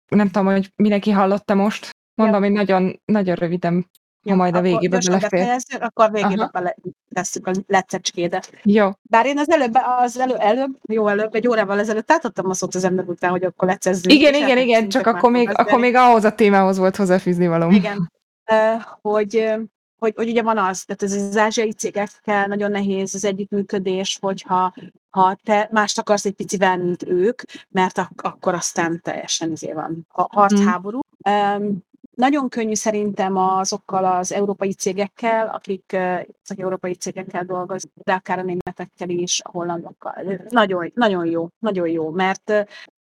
nem 0.07 0.29
tudom, 0.31 0.45
hogy 0.45 0.71
mindenki 0.75 1.11
hallotta 1.11 1.55
most. 1.55 1.89
Mondom, 2.15 2.41
hogy 2.41 2.51
nagyon, 2.51 3.01
nagyon 3.05 3.35
röviden, 3.35 3.89
ha 4.29 4.35
majd 4.35 4.55
a 4.55 4.61
végébe 4.61 4.99
belefér. 5.05 5.57
akkor 5.79 6.11
végébe 6.11 6.49
bele 6.53 6.75
tesszük 7.13 7.47
a 7.47 7.51
leccecskédet. 7.67 8.51
Jó. 8.63 8.89
Bár 9.01 9.25
én 9.25 9.37
az 9.37 9.49
előbb, 9.49 9.73
az 9.99 10.19
elő, 10.19 10.35
előbb, 10.35 10.77
jó 10.87 11.07
előbb, 11.07 11.35
egy 11.35 11.47
órával 11.47 11.79
ezelőtt 11.79 12.11
átadtam 12.11 12.49
a 12.49 12.53
szót 12.53 12.75
az 12.75 12.83
ember 12.83 13.05
után, 13.07 13.31
hogy 13.31 13.43
akkor 13.43 13.67
leccezzünk. 13.67 14.13
Igen, 14.13 14.33
igen, 14.33 14.57
igen, 14.57 14.89
csak 14.89 15.07
akkor 15.07 15.31
még, 15.31 15.49
akkor 15.49 15.63
beszélni. 15.63 15.83
még 15.83 15.95
ahhoz 15.95 16.23
a 16.23 16.35
témához 16.35 16.77
volt 16.77 16.95
hozzáfűzni 16.95 17.47
való. 17.47 17.69
Igen. 17.69 18.11
Ö, 18.51 18.73
hogy, 19.01 19.53
hogy, 19.97 20.13
hogy 20.15 20.29
ugye 20.29 20.41
van 20.41 20.57
az, 20.57 20.83
tehát 20.83 21.03
ez 21.03 21.13
az 21.13 21.37
ázsiai 21.37 21.71
cégekkel 21.73 22.45
nagyon 22.45 22.71
nehéz 22.71 23.15
az 23.15 23.25
együttműködés, 23.25 24.17
hogyha 24.21 24.73
ha 25.09 25.37
te 25.43 25.69
mást 25.71 25.99
akarsz 25.99 26.25
egy 26.25 26.33
picivel, 26.33 26.77
mint 26.77 27.03
ők, 27.07 27.41
mert 27.69 27.97
ak- 27.97 28.21
akkor 28.21 28.53
aztán 28.53 28.99
teljesen 29.03 29.51
izé 29.51 29.71
van 29.71 30.07
a 30.09 30.27
harcháború. 30.29 30.99
Um, 31.29 31.83
nagyon 32.15 32.49
könnyű 32.49 32.73
szerintem 32.73 33.37
azokkal 33.37 34.05
az 34.05 34.31
európai 34.31 34.73
cégekkel, 34.73 35.47
akik 35.47 35.97
az 36.43 36.55
európai 36.57 36.93
cégekkel 36.93 37.43
dolgoznak, 37.43 37.93
de 38.03 38.13
akár 38.13 38.39
a 38.39 38.43
németekkel 38.43 39.09
is, 39.09 39.41
a 39.43 39.49
hollandokkal. 39.51 40.13
Nagyon, 40.49 40.91
nagyon 40.93 41.25
jó, 41.25 41.47
nagyon 41.59 41.87
jó, 41.87 42.09
mert 42.09 42.51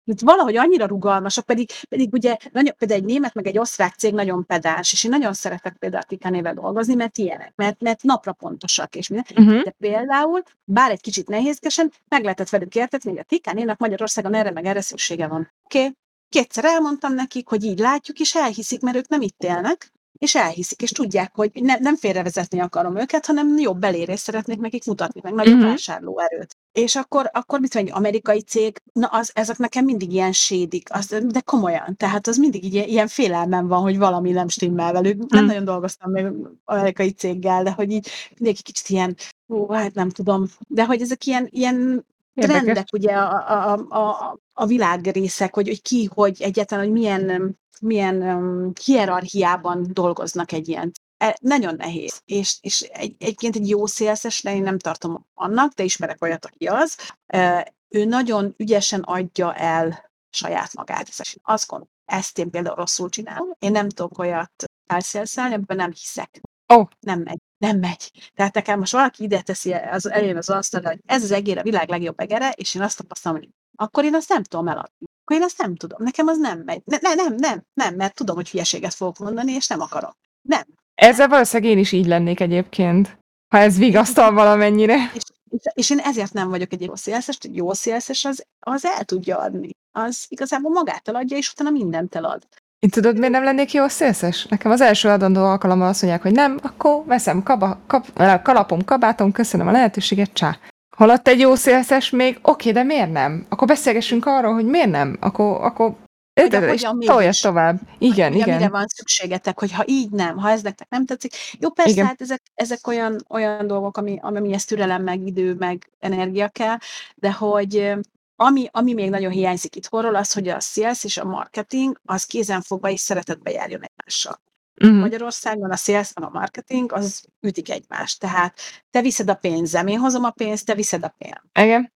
itt 0.06 0.20
valahogy 0.20 0.56
annyira 0.56 0.86
rugalmasak, 0.86 1.44
pedig, 1.44 1.70
pedig 1.88 2.12
ugye 2.12 2.36
nagyon, 2.52 2.74
például 2.78 3.00
egy 3.00 3.06
német, 3.06 3.34
meg 3.34 3.46
egy 3.46 3.58
osztrák 3.58 3.94
cég 3.94 4.14
nagyon 4.14 4.46
pedáns, 4.46 4.92
és 4.92 5.04
én 5.04 5.10
nagyon 5.10 5.32
szeretek 5.32 5.76
például 5.76 6.02
a 6.02 6.06
Tikánével 6.06 6.54
dolgozni, 6.54 6.94
mert 6.94 7.18
ilyenek, 7.18 7.52
mert, 7.56 7.80
mert 7.80 8.02
napra 8.02 8.32
pontosak, 8.32 8.94
és 8.94 9.08
minden. 9.08 9.46
Uh-huh. 9.46 9.62
De 9.62 9.74
például, 9.78 10.42
bár 10.64 10.90
egy 10.90 11.00
kicsit 11.00 11.28
nehézkesen, 11.28 11.92
meg 12.08 12.22
lehetett 12.22 12.48
velük 12.48 12.74
értetni, 12.74 13.10
hogy 13.10 13.18
a 13.18 13.22
Tikánének 13.22 13.78
Magyarországon 13.78 14.34
erre 14.34 14.50
meg 14.50 14.64
erre 14.64 14.80
szüksége 14.80 15.26
van. 15.26 15.50
Oké, 15.64 15.78
okay? 15.78 15.96
Kétszer 16.34 16.64
elmondtam 16.64 17.14
nekik, 17.14 17.48
hogy 17.48 17.64
így 17.64 17.78
látjuk, 17.78 18.18
és 18.18 18.34
elhiszik, 18.34 18.80
mert 18.80 18.96
ők 18.96 19.08
nem 19.08 19.20
itt 19.20 19.42
élnek, 19.42 19.92
és 20.18 20.34
elhiszik, 20.34 20.82
és 20.82 20.90
tudják, 20.90 21.34
hogy 21.34 21.50
ne, 21.54 21.76
nem 21.78 21.96
félrevezetni 21.96 22.60
akarom 22.60 22.96
őket, 22.96 23.26
hanem 23.26 23.58
jobb 23.58 23.78
belérést 23.78 24.22
szeretnék 24.22 24.58
nekik 24.58 24.84
mutatni, 24.84 25.20
meg 25.22 25.32
nagyobb 25.34 25.54
uh-huh. 25.54 25.70
vásárlóerőt. 25.70 26.56
És 26.72 26.96
akkor, 26.96 27.30
akkor 27.32 27.60
mit 27.60 27.74
mondja, 27.74 27.92
egy 27.92 27.98
amerikai 27.98 28.40
cég, 28.40 28.82
na 28.92 29.06
az, 29.06 29.30
ezek 29.34 29.56
nekem 29.56 29.84
mindig 29.84 30.12
ilyen 30.12 30.32
sédik, 30.32 30.88
az, 30.92 31.06
de 31.26 31.40
komolyan, 31.40 31.96
tehát 31.96 32.26
az 32.26 32.36
mindig 32.36 32.64
így, 32.64 32.74
ilyen 32.74 33.08
félelmem 33.08 33.66
van, 33.66 33.80
hogy 33.80 33.98
valami 33.98 34.30
nem 34.30 34.48
stimmel 34.48 34.92
velük. 34.92 35.30
Nem 35.30 35.44
Mm. 35.44 35.46
nagyon 35.46 35.64
dolgoztam 35.64 36.10
még 36.10 36.26
amerikai 36.64 37.10
céggel, 37.10 37.62
de 37.62 37.70
hogy 37.70 37.90
így 37.90 38.08
mindenki 38.36 38.62
kicsit 38.62 38.88
ilyen, 38.88 39.16
ó, 39.48 39.72
hát 39.72 39.94
nem 39.94 40.10
tudom, 40.10 40.46
de 40.68 40.84
hogy 40.84 41.00
ezek 41.00 41.26
ilyen, 41.26 41.48
ilyen 41.50 42.06
Érdekes. 42.34 42.62
trendek 42.62 42.86
ugye 42.92 43.12
a, 43.12 43.72
a, 43.72 43.86
a, 43.88 44.38
a, 44.52 44.66
világrészek, 44.66 45.54
hogy, 45.54 45.68
hogy 45.68 45.82
ki, 45.82 46.10
hogy 46.14 46.42
egyáltalán, 46.42 46.84
hogy 46.84 46.92
milyen, 46.92 47.58
milyen 47.80 48.22
um, 48.22 48.72
hierarchiában 48.84 49.86
dolgoznak 49.92 50.52
egy 50.52 50.68
ilyen. 50.68 50.92
E, 51.16 51.36
nagyon 51.40 51.74
nehéz. 51.76 52.20
És, 52.24 52.56
és 52.60 52.80
egy, 52.80 53.14
egyébként 53.18 53.56
egy 53.56 53.68
jó 53.68 53.86
szélszesre 53.86 54.54
én 54.54 54.62
nem 54.62 54.78
tartom 54.78 55.26
annak, 55.34 55.72
de 55.72 55.82
ismerek 55.82 56.22
olyat, 56.22 56.44
aki 56.44 56.66
az. 56.66 56.96
E, 57.26 57.74
ő 57.88 58.04
nagyon 58.04 58.54
ügyesen 58.56 59.00
adja 59.00 59.54
el 59.54 60.10
saját 60.30 60.74
magát. 60.74 61.08
Azt 61.42 61.66
gondolom, 61.68 61.92
ezt 62.04 62.38
én 62.38 62.50
például 62.50 62.74
rosszul 62.74 63.08
csinálom. 63.08 63.48
Én 63.58 63.70
nem 63.70 63.88
tudok 63.88 64.18
olyat 64.18 64.64
elszélszelni, 64.86 65.54
ebben 65.54 65.76
nem 65.76 65.90
hiszek. 65.90 66.40
Ó. 66.74 66.84
Nem 67.00 67.20
megy. 67.20 67.38
Nem 67.58 67.78
megy. 67.78 68.30
Tehát 68.34 68.54
nekem 68.54 68.78
most 68.78 68.92
valaki 68.92 69.22
ide 69.22 69.40
teszi 69.40 69.72
az 69.72 70.10
elém 70.10 70.36
az 70.36 70.50
asztalra, 70.50 70.88
hogy 70.88 71.00
ez 71.06 71.22
az 71.22 71.30
egér 71.30 71.58
a 71.58 71.62
világ 71.62 71.88
legjobb 71.88 72.20
egere, 72.20 72.50
és 72.50 72.74
én 72.74 72.82
azt 72.82 72.96
tapasztalom, 72.96 73.38
hogy 73.38 73.48
akkor 73.76 74.04
én 74.04 74.14
azt 74.14 74.28
nem 74.28 74.42
tudom 74.42 74.68
eladni. 74.68 75.06
Akkor 75.24 75.36
én 75.36 75.42
azt 75.42 75.58
nem 75.58 75.76
tudom. 75.76 76.02
Nekem 76.02 76.26
az 76.26 76.38
nem 76.38 76.58
megy. 76.64 76.82
Ne, 76.84 76.96
ne, 77.00 77.14
nem, 77.14 77.34
nem, 77.34 77.62
nem, 77.74 77.94
mert 77.94 78.14
tudom, 78.14 78.36
hogy 78.36 78.50
hülyeséget 78.50 78.94
fogok 78.94 79.18
mondani, 79.18 79.52
és 79.52 79.66
nem 79.66 79.80
akarom. 79.80 80.12
Nem. 80.42 80.62
Ezzel 80.94 81.28
valószínűleg 81.28 81.72
én 81.72 81.78
is 81.78 81.92
így 81.92 82.06
lennék 82.06 82.40
egyébként, 82.40 83.18
ha 83.48 83.58
ez 83.58 83.78
vigasztal 83.78 84.32
valamennyire. 84.32 85.10
És, 85.14 85.22
és, 85.74 85.90
én 85.90 85.98
ezért 85.98 86.32
nem 86.32 86.48
vagyok 86.48 86.72
egy 86.72 86.80
jó 86.80 86.94
szélszes, 86.94 87.38
egy 87.40 87.56
jó 87.56 87.72
szélszes 87.72 88.24
az, 88.24 88.44
az 88.60 88.84
el 88.84 89.04
tudja 89.04 89.38
adni. 89.38 89.70
Az 89.92 90.24
igazából 90.28 90.70
magát 90.70 91.08
eladja, 91.08 91.36
és 91.36 91.50
utána 91.50 91.70
mindent 91.70 92.14
elad. 92.14 92.46
Én 92.84 92.90
tudod, 92.90 93.18
miért 93.18 93.32
nem 93.32 93.44
lennék 93.44 93.72
jó 93.72 93.88
szélszes? 93.88 94.46
Nekem 94.46 94.70
az 94.70 94.80
első 94.80 95.08
adandó 95.08 95.44
alkalommal 95.44 95.88
azt 95.88 96.02
mondják, 96.02 96.22
hogy 96.22 96.32
nem, 96.32 96.58
akkor 96.62 97.04
veszem 97.04 97.42
kaba, 97.42 97.80
kap, 97.86 98.06
kalapom, 98.42 98.84
kabátom, 98.84 99.32
köszönöm 99.32 99.66
a 99.66 99.70
lehetőséget, 99.70 100.32
csá. 100.32 100.58
Holott 100.96 101.28
egy 101.28 101.38
jó 101.38 101.54
szélszes 101.54 102.10
még, 102.10 102.38
oké, 102.42 102.70
de 102.70 102.82
miért 102.82 103.12
nem? 103.12 103.46
Akkor 103.48 103.66
beszélgessünk 103.66 104.26
arról, 104.26 104.52
hogy 104.54 104.64
miért 104.66 104.90
nem? 104.90 105.16
Akkor, 105.20 105.64
akkor 105.64 105.94
Hogy 106.40 106.50
de, 106.50 106.58
a- 106.58 106.72
és 106.72 106.86
tolja 106.98 107.30
tovább. 107.40 107.80
Igen, 107.98 108.32
mire 108.32 108.56
igen. 108.56 108.70
van 108.70 108.86
szükségetek, 108.86 109.58
hogy 109.58 109.72
ha 109.72 109.82
így 109.86 110.10
nem, 110.10 110.36
ha 110.36 110.50
ez 110.50 110.62
nektek 110.62 110.88
nem 110.88 111.06
tetszik. 111.06 111.32
Jó, 111.58 111.70
persze, 111.70 111.90
Igen. 111.92 112.06
hát 112.06 112.20
ezek, 112.20 112.42
ezek 112.54 112.86
olyan, 112.86 113.24
olyan 113.28 113.66
dolgok, 113.66 113.96
ami, 113.96 114.18
ami 114.22 114.52
ezt 114.52 114.68
türelem, 114.68 115.02
meg 115.02 115.26
idő, 115.26 115.54
meg 115.54 115.90
energia 116.00 116.48
kell, 116.48 116.76
de 117.14 117.32
hogy 117.32 117.94
ami, 118.36 118.68
ami 118.70 118.92
még 118.92 119.10
nagyon 119.10 119.30
hiányzik 119.30 119.76
itthonról, 119.76 120.14
az, 120.14 120.32
hogy 120.32 120.48
a 120.48 120.60
sales 120.60 121.04
és 121.04 121.16
a 121.16 121.24
marketing 121.24 122.00
az 122.04 122.24
kézenfogva 122.24 122.90
és 122.90 123.00
szeretetbe 123.00 123.50
járjon 123.50 123.80
egymással. 123.82 124.40
Mhm. 124.74 124.94
Magyarországon 124.94 125.70
a 125.70 125.76
sales 125.76 126.10
a 126.14 126.30
marketing, 126.30 126.92
az 126.92 127.24
ütik 127.40 127.70
egymást. 127.70 128.20
Tehát 128.20 128.58
te 128.90 129.00
viszed 129.00 129.28
a 129.28 129.34
pénzem, 129.34 129.86
én 129.86 129.98
hozom 129.98 130.24
a 130.24 130.30
pénzt, 130.30 130.66
te 130.66 130.74
viszed 130.74 131.04
a 131.04 131.14
pénzt. 131.18 131.40
Igen. 131.58 131.92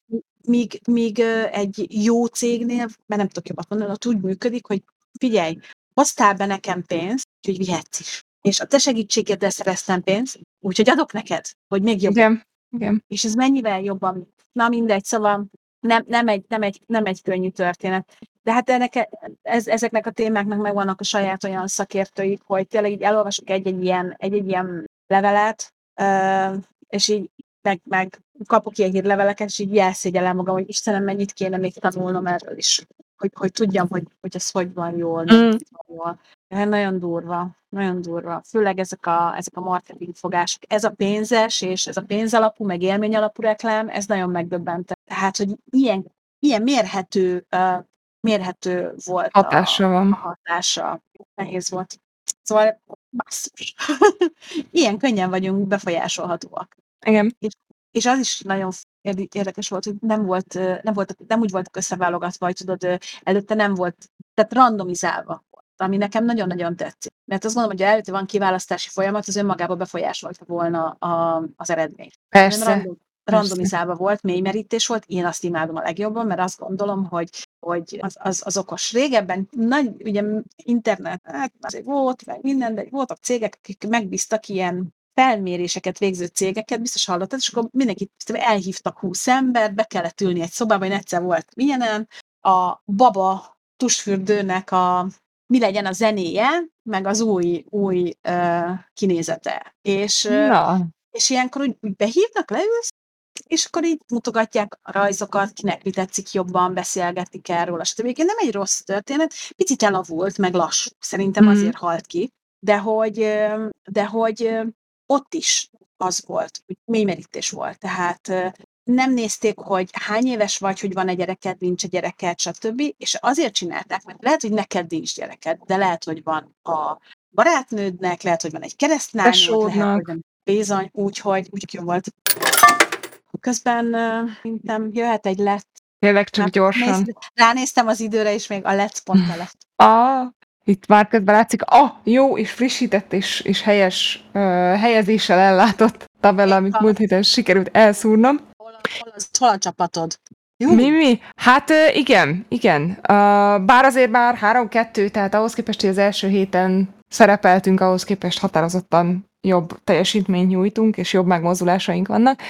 Míg, 0.47 0.80
míg 0.87 1.18
egy 1.51 2.05
jó 2.05 2.26
cégnél, 2.26 2.89
mert 3.07 3.20
nem 3.20 3.28
tudok 3.28 3.49
jobbat 3.49 3.68
mondani, 3.68 3.91
ott 3.91 4.07
úgy 4.07 4.20
működik, 4.20 4.66
hogy 4.66 4.82
figyelj, 5.18 5.59
hoztál 5.95 6.35
be 6.35 6.47
nekem 6.47 6.82
pénzt, 6.82 7.28
úgyhogy 7.37 7.66
vihetsz 7.66 8.01
is. 8.01 8.22
És 8.43 8.61
a 8.61 8.66
te 8.66 8.78
segítségeddel 8.78 9.51
szereztem 9.51 10.03
pénzt, 10.03 10.39
úgyhogy 10.61 10.91
adok 10.91 11.12
neked, 11.12 11.47
hogy 11.68 11.82
még 11.82 12.03
jobb. 12.03 12.12
Igen. 12.12 12.47
Igen. 12.70 13.05
És 13.09 13.24
ez 13.24 13.35
mennyivel 13.35 13.80
jobban, 13.80 14.35
na 14.53 14.68
mindegy, 14.68 15.05
szóval 15.05 15.47
nem, 15.87 16.05
nem, 16.07 16.28
egy, 16.28 16.45
nem, 16.49 16.62
egy, 16.62 16.80
nem 16.87 17.05
egy 17.05 17.22
könnyű 17.22 17.49
történet. 17.49 18.16
De 18.43 18.53
hát 18.53 18.70
ennek, 18.70 19.09
ez, 19.43 19.66
ezeknek 19.66 20.07
a 20.07 20.11
témáknak 20.11 20.61
megvannak 20.61 21.01
a 21.01 21.05
saját 21.05 21.45
olyan 21.45 21.66
szakértőik, 21.66 22.43
hogy 22.45 22.66
tényleg 22.66 22.91
így 22.91 23.03
elolvasok 23.03 23.51
egy-egy 23.51 23.85
ilyen, 23.85 24.14
egy-egy 24.18 24.49
ilyen 24.49 24.91
levelet, 25.07 25.74
és 26.89 27.09
így 27.09 27.30
meg, 27.62 27.80
meg 27.85 28.20
kapok 28.47 28.78
ilyen 28.78 28.91
hírleveleket, 28.91 29.49
és 29.49 29.59
így 29.59 29.74
jelszégyelem 29.74 30.37
magam, 30.37 30.55
hogy 30.55 30.68
Istenem, 30.68 31.05
mennyit 31.05 31.32
kéne 31.32 31.57
még 31.57 31.72
tanulnom 31.72 32.26
erről 32.26 32.57
is, 32.57 32.87
hogy, 33.25 33.33
hogy 33.35 33.53
tudjam, 33.53 33.89
hogy, 33.89 34.03
hogy 34.20 34.35
ez 34.35 34.51
hogy 34.51 34.75
van 34.75 34.97
jól, 34.97 35.22
Mm. 35.22 35.51
van 35.70 35.85
jól. 35.87 36.20
Hát 36.49 36.68
nagyon 36.68 36.99
durva, 36.99 37.57
nagyon 37.68 38.01
durva. 38.03 38.43
Főleg 38.49 38.79
ezek 38.79 39.07
a, 39.07 39.37
ezek 39.37 39.57
a 39.57 39.61
marketing 39.61 40.14
fogások. 40.14 40.62
Ez 40.66 40.85
a 40.85 40.91
pénzes, 40.91 41.61
és 41.61 41.87
ez 41.87 41.97
a 41.97 42.03
pénzalapú, 42.03 42.64
meg 42.64 42.83
élmény 42.83 43.16
alapú 43.16 43.43
reklám, 43.43 43.89
ez 43.89 44.07
nagyon 44.07 44.31
megdöbbentett. 44.31 45.01
Tehát, 45.05 45.37
hogy 45.37 45.57
ilyen, 45.70 46.12
ilyen 46.39 46.62
mérhető, 46.62 47.47
uh, 47.57 47.85
mérhető 48.20 48.95
volt 49.05 49.31
Hatása 49.33 49.85
a, 49.85 49.89
a 49.89 49.93
van. 49.93 50.12
hatása. 50.12 51.01
Nehéz 51.35 51.70
volt. 51.70 51.99
Szóval 52.43 52.81
basszus. 53.11 53.75
ilyen 54.70 54.99
könnyen 54.99 55.31
vagyunk 55.31 55.66
befolyásolhatóak. 55.66 56.77
Igen. 57.07 57.37
És 57.39 57.53
az 58.07 58.19
is 58.19 58.41
nagyon 58.41 58.71
érdekes 59.33 59.69
volt, 59.69 59.85
hogy 59.85 59.95
nem, 60.01 60.25
volt, 60.25 60.55
nem, 60.83 60.95
volt, 60.95 61.17
nem 61.27 61.41
úgy 61.41 61.51
voltak 61.51 61.77
összeválogatva, 61.77 62.47
hogy 62.47 62.55
tudod, 62.55 62.99
előtte 63.23 63.55
nem 63.55 63.75
volt, 63.75 64.11
tehát 64.35 64.53
randomizálva 64.53 65.45
volt, 65.51 65.65
ami 65.77 65.97
nekem 65.97 66.25
nagyon-nagyon 66.25 66.77
tetszik. 66.77 67.13
Mert 67.25 67.45
azt 67.45 67.55
gondolom, 67.55 67.79
hogy 67.79 67.87
előtte 67.87 68.12
van 68.12 68.27
kiválasztási 68.27 68.89
folyamat, 68.89 69.29
az 69.29 69.37
önmagában 69.37 69.79
befolyásolta 69.79 70.45
volna 70.45 70.89
a, 70.91 71.43
az 71.57 71.71
eredményt. 71.71 72.19
Nem 72.29 72.43
Persze. 72.43 72.65
Random, 72.65 72.97
randomizálva 73.25 73.95
volt, 73.95 74.23
mélymerítés 74.23 74.87
volt, 74.87 75.05
én 75.07 75.27
azt 75.27 75.45
imádom 75.45 75.77
a 75.77 75.83
legjobban, 75.83 76.27
mert 76.27 76.41
azt 76.41 76.59
gondolom, 76.59 77.05
hogy, 77.05 77.29
hogy 77.66 77.99
az, 78.01 78.16
az, 78.19 78.43
az 78.45 78.57
okos. 78.57 78.93
Régebben 78.93 79.49
nagy, 79.51 80.03
ugye 80.03 80.23
internet, 80.57 81.21
hát 81.25 81.53
azért 81.61 81.85
volt, 81.85 82.27
meg 82.27 82.39
minden, 82.43 82.75
de 82.75 82.87
voltak 82.91 83.19
cégek, 83.19 83.55
akik 83.59 83.89
megbíztak 83.89 84.49
ilyen 84.49 84.95
felméréseket 85.15 85.99
végző 85.99 86.27
cégeket, 86.27 86.81
biztos 86.81 87.05
hallottad, 87.05 87.39
és 87.39 87.49
akkor 87.49 87.69
mindenkit 87.73 88.12
elhívtak 88.32 88.99
20 88.99 89.28
embert, 89.28 89.74
be 89.74 89.85
kellett 89.85 90.20
ülni 90.20 90.41
egy 90.41 90.51
szobába, 90.51 90.85
én 90.85 90.93
egyszer 90.93 91.23
volt 91.23 91.47
ilyenen, 91.55 92.09
a 92.41 92.82
baba 92.85 93.57
tusfürdőnek 93.77 94.70
a 94.70 95.09
mi 95.47 95.59
legyen 95.59 95.86
a 95.86 95.93
zenéje, 95.93 96.49
meg 96.82 97.07
az 97.07 97.20
új, 97.20 97.65
új 97.69 98.12
uh, 98.28 98.70
kinézete. 98.95 99.77
És, 99.82 100.23
Na, 100.23 100.81
és 101.11 101.31
ilyenkor 101.31 101.62
úgy, 101.62 101.77
úgy 101.81 101.97
behívnak, 101.97 102.51
leülsz, 102.51 102.89
és 103.47 103.65
akkor 103.65 103.85
így 103.85 104.01
mutogatják 104.12 104.78
a 104.82 104.93
rajzokat, 104.93 105.53
kinek 105.53 105.85
mi 105.85 105.91
tetszik 105.91 106.32
jobban, 106.32 106.74
beszélgetik 106.74 107.49
erről, 107.49 107.85
stb. 107.85 108.05
Egyébként 108.05 108.28
nem 108.28 108.36
egy 108.49 108.53
rossz 108.53 108.81
történet, 108.81 109.32
picit 109.57 109.82
elavult, 109.82 110.39
meg 110.39 110.55
lassú, 110.55 110.91
szerintem 110.99 111.45
Mhm. 111.45 111.53
azért 111.53 111.77
halt 111.77 112.07
ki, 112.07 112.31
de 112.59 112.78
hogy, 112.78 113.15
de 113.91 114.07
hogy 114.07 114.59
ott 115.06 115.35
is 115.35 115.70
az 115.97 116.22
volt, 116.26 116.60
hogy 116.66 116.76
mélymerítés 116.85 117.51
volt, 117.51 117.78
tehát 117.78 118.52
nem 118.85 119.12
nézték, 119.12 119.59
hogy 119.59 119.90
hány 119.93 120.26
éves 120.26 120.59
vagy, 120.59 120.81
hogy 120.81 120.93
van 120.93 121.09
egy 121.09 121.16
gyereked, 121.16 121.56
nincs 121.60 121.85
egy 121.85 121.90
gyereked, 121.90 122.39
stb. 122.40 122.82
És 122.97 123.14
azért 123.14 123.55
csinálták, 123.55 124.05
mert 124.05 124.22
lehet, 124.22 124.40
hogy 124.40 124.52
neked 124.52 124.90
nincs 124.90 125.14
gyereked, 125.14 125.59
de 125.66 125.76
lehet, 125.76 126.05
hogy 126.05 126.22
van 126.22 126.56
a 126.62 126.98
barátnődnek, 127.31 128.22
lehet, 128.22 128.43
hogy 128.43 128.51
van 128.51 128.62
egy 128.62 128.76
keresztlányod, 128.76 129.35
lehet, 129.35 129.62
hogy 129.62 130.05
van 130.05 130.24
bizony, 130.44 130.89
úgyhogy 130.93 131.48
úgy 131.51 131.74
jó 131.74 131.82
volt. 131.82 132.06
Közben 133.40 133.90
szerintem 134.43 134.89
jöhet 134.93 135.26
egy 135.26 135.39
lett. 135.39 135.68
tényleg 135.98 136.31
csak 136.31 136.44
Hát, 136.44 136.52
gyorsan. 136.52 136.89
nézd- 136.89 137.12
ránéztem 137.35 137.86
az 137.86 138.01
időre, 138.01 138.35
és 138.35 138.47
még 138.47 138.64
a 138.64 138.74
lett 138.74 139.02
pont 139.02 139.31
a 139.35 139.36
lett. 139.36 139.56
Ah, 139.76 140.28
itt 140.65 140.86
már 140.86 141.09
közben 141.09 141.35
látszik, 141.35 141.62
ah, 141.62 141.91
jó 142.03 142.39
és 142.39 142.51
frissített 142.51 143.12
és, 143.12 143.41
és 143.41 143.62
helyes 143.62 144.24
uh, 144.35 144.43
helyezéssel 144.77 145.39
ellátott 145.39 146.11
tabella, 146.20 146.57
amit 146.57 146.81
múlt 146.81 146.99
héten 146.99 147.23
sikerült 147.23 147.69
elszúrnom. 147.73 148.41
Hol 148.57 148.73
a, 148.73 148.89
hol, 148.99 149.12
az, 149.16 149.28
hol 149.39 149.49
a 149.49 149.59
csapatod? 149.59 150.19
Jó. 150.57 150.74
Mi, 150.74 150.91
mi? 150.91 151.20
Hát 151.36 151.70
igen, 151.93 152.47
igen. 152.49 152.82
Uh, 152.82 152.97
bár 153.65 153.85
azért 153.85 154.11
már 154.11 154.39
3-2, 154.41 155.11
tehát 155.11 155.35
ahhoz 155.35 155.55
képest, 155.55 155.81
hogy 155.81 155.91
az 155.91 155.99
első 155.99 156.28
héten 156.28 156.95
szerepeltünk, 157.09 157.81
ahhoz 157.81 158.05
képest 158.05 158.39
határozottan 158.39 159.24
jobb 159.41 159.78
teljesítményt 159.85 160.49
nyújtunk, 160.49 160.97
és 160.97 161.12
jobb 161.12 161.27
megmozdulásaink 161.27 162.09
vannak. 162.09 162.41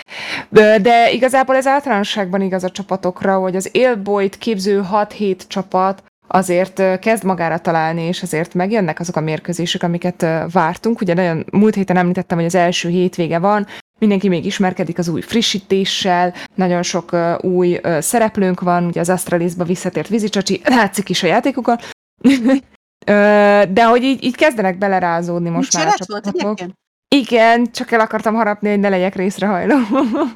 De 0.50 1.10
igazából 1.10 1.56
ez 1.56 1.66
általánosságban 1.66 2.40
igaz 2.40 2.64
a 2.64 2.70
csapatokra, 2.70 3.38
hogy 3.38 3.56
az 3.56 3.68
élbolyt 3.72 4.38
képző 4.38 4.84
6-7 4.92 5.40
csapat 5.46 6.02
azért 6.26 6.98
kezd 6.98 7.24
magára 7.24 7.58
találni, 7.58 8.02
és 8.02 8.22
azért 8.22 8.54
megjönnek 8.54 9.00
azok 9.00 9.16
a 9.16 9.20
mérkőzések, 9.20 9.82
amiket 9.82 10.26
vártunk. 10.52 11.00
Ugye 11.00 11.14
nagyon 11.14 11.44
múlt 11.52 11.74
héten 11.74 11.96
említettem, 11.96 12.36
hogy 12.36 12.46
az 12.46 12.54
első 12.54 12.88
hétvége 12.88 13.38
van, 13.38 13.66
mindenki 13.98 14.28
még 14.28 14.44
ismerkedik 14.44 14.98
az 14.98 15.08
új 15.08 15.20
frissítéssel, 15.20 16.34
nagyon 16.54 16.82
sok 16.82 17.16
új 17.40 17.80
szereplőnk 17.98 18.60
van, 18.60 18.84
ugye 18.84 19.00
az 19.00 19.08
Astralisba 19.08 19.64
visszatért 19.64 20.08
Vizicsacsi, 20.08 20.60
látszik 20.64 21.08
is 21.08 21.22
a 21.22 21.26
játékokon, 21.26 21.76
uh, 22.26 23.62
de 23.62 23.84
hogy 23.84 24.02
így, 24.02 24.24
így 24.24 24.36
kezdenek 24.36 24.78
belerázódni 24.78 25.48
most 25.48 25.72
Nincs 25.72 25.84
már 25.84 25.94
a 25.98 26.04
csapatok. 26.04 26.58
Igen, 27.08 27.70
csak 27.72 27.90
el 27.90 28.00
akartam 28.00 28.34
harapni, 28.34 28.68
hogy 28.68 28.80
ne 28.80 28.88
legyek 28.88 29.14
részrehajló. 29.14 29.76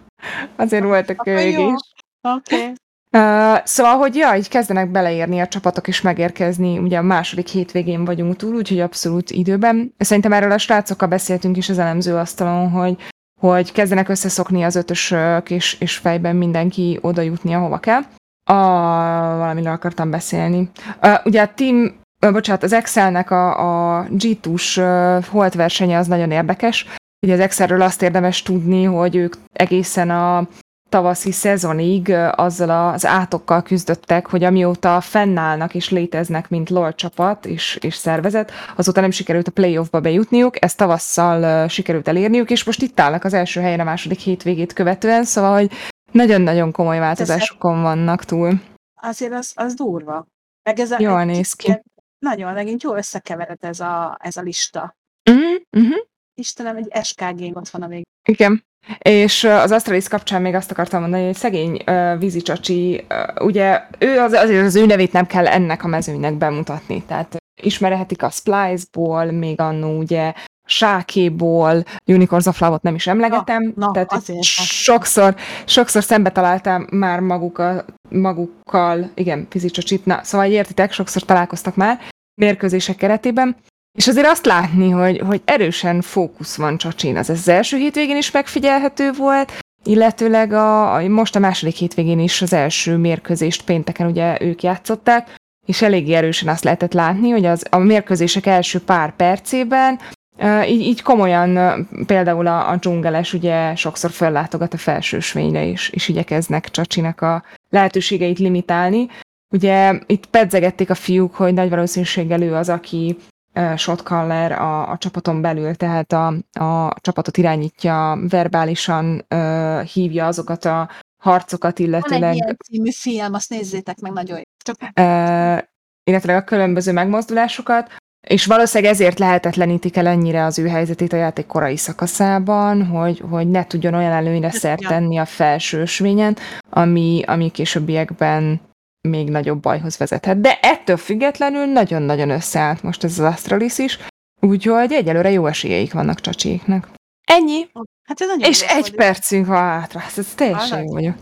Azért 0.56 0.84
volt 0.84 1.08
a 1.08 1.12
Akkor 1.12 1.32
jó. 1.32 1.38
kövégés. 1.38 1.92
Oké. 2.28 2.56
Okay. 2.56 2.72
Uh, 3.12 3.58
szóval, 3.64 3.96
hogy 3.96 4.14
ja, 4.14 4.34
így 4.36 4.48
kezdenek 4.48 4.90
beleérni 4.90 5.40
a 5.40 5.48
csapatok 5.48 5.88
és 5.88 6.00
megérkezni, 6.00 6.78
ugye 6.78 6.98
a 6.98 7.02
második 7.02 7.48
hétvégén 7.48 8.04
vagyunk 8.04 8.36
túl, 8.36 8.54
úgyhogy 8.54 8.80
abszolút 8.80 9.30
időben. 9.30 9.94
Szerintem 9.98 10.32
erről 10.32 10.52
a 10.52 10.58
srácokkal 10.58 11.08
beszéltünk 11.08 11.56
is 11.56 11.68
az 11.68 11.78
elemző 11.78 12.16
asztalon, 12.16 12.70
hogy, 12.70 12.96
hogy 13.40 13.72
kezdenek 13.72 14.08
összeszokni 14.08 14.62
az 14.62 14.76
ötösök, 14.76 15.50
és, 15.50 15.76
és 15.80 15.96
fejben 15.96 16.36
mindenki 16.36 16.98
oda 17.00 17.22
jutni, 17.22 17.54
ahova 17.54 17.78
kell. 17.78 18.02
A, 18.44 18.54
valamiről 19.36 19.72
akartam 19.72 20.10
beszélni. 20.10 20.70
Uh, 21.02 21.14
ugye 21.24 21.42
a 21.42 21.54
team, 21.54 21.96
uh, 22.26 22.32
bocsánat, 22.32 22.62
az 22.62 22.72
Excelnek 22.72 23.30
a, 23.30 23.98
a 23.98 24.06
G2-s 24.06 24.76
uh, 24.76 25.24
holt 25.24 25.54
versenye 25.54 25.98
az 25.98 26.06
nagyon 26.06 26.30
érdekes. 26.30 26.86
Ugye 27.26 27.32
az 27.32 27.40
Excelről 27.40 27.82
azt 27.82 28.02
érdemes 28.02 28.42
tudni, 28.42 28.84
hogy 28.84 29.16
ők 29.16 29.34
egészen 29.52 30.10
a 30.10 30.48
tavaszi 30.88 31.32
szezonig 31.32 32.10
azzal 32.30 32.92
az 32.92 33.06
átokkal 33.06 33.62
küzdöttek, 33.62 34.26
hogy 34.26 34.44
amióta 34.44 35.00
fennállnak 35.00 35.74
és 35.74 35.90
léteznek, 35.90 36.48
mint 36.48 36.70
LOL 36.70 36.94
csapat 36.94 37.46
és, 37.46 37.78
és 37.80 37.94
szervezet, 37.94 38.50
azóta 38.76 39.00
nem 39.00 39.10
sikerült 39.10 39.48
a 39.48 39.50
playoffba 39.50 40.00
bejutniuk, 40.00 40.62
ezt 40.64 40.76
tavasszal 40.76 41.68
sikerült 41.68 42.08
elérniük, 42.08 42.50
és 42.50 42.64
most 42.64 42.82
itt 42.82 43.00
állnak 43.00 43.24
az 43.24 43.32
első 43.32 43.60
helyen 43.60 43.80
a 43.80 43.84
második 43.84 44.18
hétvégét 44.18 44.72
követően, 44.72 45.24
szóval, 45.24 45.52
hogy 45.52 45.70
nagyon-nagyon 46.12 46.72
komoly 46.72 46.98
változásokon 46.98 47.82
vannak 47.82 48.24
túl. 48.24 48.60
Azért 49.00 49.32
az, 49.32 49.52
az 49.54 49.74
durva. 49.74 50.26
Meg 50.62 50.78
ez 50.78 50.90
a, 50.90 50.96
Jól 51.00 51.24
néz 51.24 51.52
ki. 51.52 51.82
Nagyon, 52.18 52.52
megint 52.52 52.82
jól 52.82 52.96
összekevered 52.96 53.58
ez 53.60 53.80
a, 53.80 54.18
ez 54.20 54.36
a 54.36 54.40
lista. 54.40 54.96
Uh-huh. 55.30 55.96
Istenem, 56.34 56.76
egy 56.76 57.04
SKG 57.04 57.56
ott 57.56 57.68
van 57.68 57.82
a 57.82 57.86
még. 57.86 58.06
Igen. 58.28 58.66
És 58.98 59.44
az 59.44 59.70
Astralis 59.70 60.08
kapcsán 60.08 60.42
még 60.42 60.54
azt 60.54 60.70
akartam 60.70 61.00
mondani, 61.00 61.24
hogy 61.24 61.34
szegény 61.34 61.82
uh, 61.86 62.18
vízicsacsi, 62.18 63.04
uh, 63.10 63.44
ugye 63.44 63.82
ő 63.98 64.18
az, 64.18 64.32
azért 64.32 64.64
az 64.64 64.76
ő 64.76 64.86
nevét 64.86 65.12
nem 65.12 65.26
kell 65.26 65.46
ennek 65.46 65.84
a 65.84 65.88
mezőnynek 65.88 66.34
bemutatni, 66.34 67.02
tehát 67.06 67.36
ismerhetik 67.62 68.22
a 68.22 68.30
Splice-ból, 68.30 69.24
még 69.24 69.60
annó 69.60 69.98
ugye 69.98 70.32
Sákéból, 70.70 71.84
Unicorns 72.06 72.46
of 72.46 72.60
Love-ot 72.60 72.82
nem 72.82 72.94
is 72.94 73.06
emlegetem, 73.06 73.72
na, 73.76 73.90
tehát 73.90 74.10
hogy 74.10 74.18
azért. 74.18 74.42
sokszor, 74.42 75.34
sokszor 75.64 76.02
szembe 76.02 76.30
találtam 76.30 76.86
már 76.90 77.20
maguk 77.20 77.58
a, 77.58 77.84
magukkal, 78.08 79.10
igen, 79.14 79.46
vízicsacsit, 79.52 80.06
na, 80.06 80.20
szóval 80.22 80.50
értitek, 80.50 80.92
sokszor 80.92 81.22
találkoztak 81.22 81.76
már 81.76 82.00
mérkőzések 82.40 82.96
keretében, 82.96 83.56
és 83.98 84.08
azért 84.08 84.26
azt 84.26 84.46
látni, 84.46 84.90
hogy, 84.90 85.22
hogy 85.26 85.40
erősen 85.44 86.00
fókusz 86.00 86.56
van 86.56 86.76
Csacsin. 86.76 87.16
Az 87.16 87.30
az 87.30 87.48
első 87.48 87.76
hétvégén 87.76 88.16
is 88.16 88.30
megfigyelhető 88.30 89.12
volt, 89.12 89.52
illetőleg 89.84 90.52
a, 90.52 90.94
a, 90.94 91.08
most 91.08 91.36
a 91.36 91.38
második 91.38 91.74
hétvégén 91.74 92.18
is 92.18 92.42
az 92.42 92.52
első 92.52 92.96
mérkőzést 92.96 93.64
pénteken 93.64 94.06
ugye 94.06 94.36
ők 94.40 94.62
játszották, 94.62 95.34
és 95.66 95.82
eléggé 95.82 96.12
erősen 96.12 96.48
azt 96.48 96.64
lehetett 96.64 96.92
látni, 96.92 97.30
hogy 97.30 97.44
az, 97.44 97.64
a 97.70 97.78
mérkőzések 97.78 98.46
első 98.46 98.80
pár 98.80 99.16
percében 99.16 99.98
így, 100.66 100.80
így 100.80 101.02
komolyan 101.02 101.88
például 102.06 102.46
a, 102.46 102.70
a 102.70 102.76
dzsungeles 102.76 103.32
ugye 103.32 103.74
sokszor 103.74 104.10
fellátogat 104.10 104.74
a 104.74 104.76
felsősvényre, 104.76 105.66
és, 105.66 105.88
és 105.88 106.08
igyekeznek 106.08 106.70
Csacsinak 106.70 107.20
a 107.20 107.42
lehetőségeit 107.70 108.38
limitálni. 108.38 109.06
Ugye 109.54 109.98
itt 110.06 110.26
pedzegették 110.26 110.90
a 110.90 110.94
fiúk, 110.94 111.34
hogy 111.34 111.54
nagy 111.54 111.68
valószínűséggel 111.68 112.42
ő 112.42 112.54
az, 112.54 112.68
aki 112.68 113.16
shotcaller 113.76 114.52
a, 114.52 114.90
a 114.90 114.98
csapaton 114.98 115.40
belül, 115.40 115.74
tehát 115.74 116.12
a, 116.12 116.26
a 116.52 116.94
csapatot 117.00 117.36
irányítja, 117.36 118.18
verbálisan 118.28 119.26
uh, 119.34 119.80
hívja 119.80 120.26
azokat 120.26 120.64
a 120.64 120.90
harcokat, 121.22 121.78
Van 121.78 121.86
egy 121.86 121.92
illetőleg 121.92 122.34
ilyen 122.34 122.56
című 122.64 122.90
film, 122.90 123.34
azt 123.34 123.50
nézzétek 123.50 123.98
meg 123.98 124.12
nagyon 124.12 124.36
jó. 124.36 124.42
Csak 124.64 124.76
uh, 124.80 125.62
illetve 126.04 126.36
a 126.36 126.44
különböző 126.44 126.92
megmozdulásokat, 126.92 127.90
és 128.26 128.46
valószínűleg 128.46 128.92
ezért 128.92 129.18
lehetetlenítik 129.18 129.96
el 129.96 130.06
ennyire 130.06 130.44
az 130.44 130.58
ő 130.58 130.68
helyzetét 130.68 131.12
a 131.12 131.16
játék 131.16 131.46
korai 131.46 131.76
szakaszában, 131.76 132.86
hogy, 132.86 133.22
hogy 133.30 133.48
ne 133.50 133.66
tudjon 133.66 133.94
olyan 133.94 134.12
előnyre 134.12 134.50
szert 134.50 134.86
tenni 134.86 135.16
a 135.16 135.24
felső 135.24 135.80
ösvényen, 135.80 136.36
ami, 136.70 137.22
ami 137.26 137.50
későbbiekben 137.50 138.60
még 139.00 139.28
nagyobb 139.28 139.60
bajhoz 139.60 139.96
vezethet. 139.96 140.40
De 140.40 140.58
ettől 140.60 140.96
függetlenül 140.96 141.64
nagyon-nagyon 141.64 142.30
összeállt 142.30 142.82
most 142.82 143.04
ez 143.04 143.18
az 143.18 143.32
Astralis 143.32 143.78
is, 143.78 143.98
úgyhogy 144.40 144.92
egyelőre 144.92 145.30
jó 145.30 145.46
esélyeik 145.46 145.92
vannak 145.92 146.20
csacséknak. 146.20 146.90
Ennyi, 147.24 147.68
hát 148.02 148.20
ez 148.20 148.28
és 148.38 148.62
egy 148.62 148.74
volt. 148.74 148.94
percünk 148.94 149.46
van 149.46 149.56
hátra, 149.56 150.02
ez 150.16 150.34
teljesen 150.34 150.82
jó 150.82 150.92
vagyok. 150.92 151.14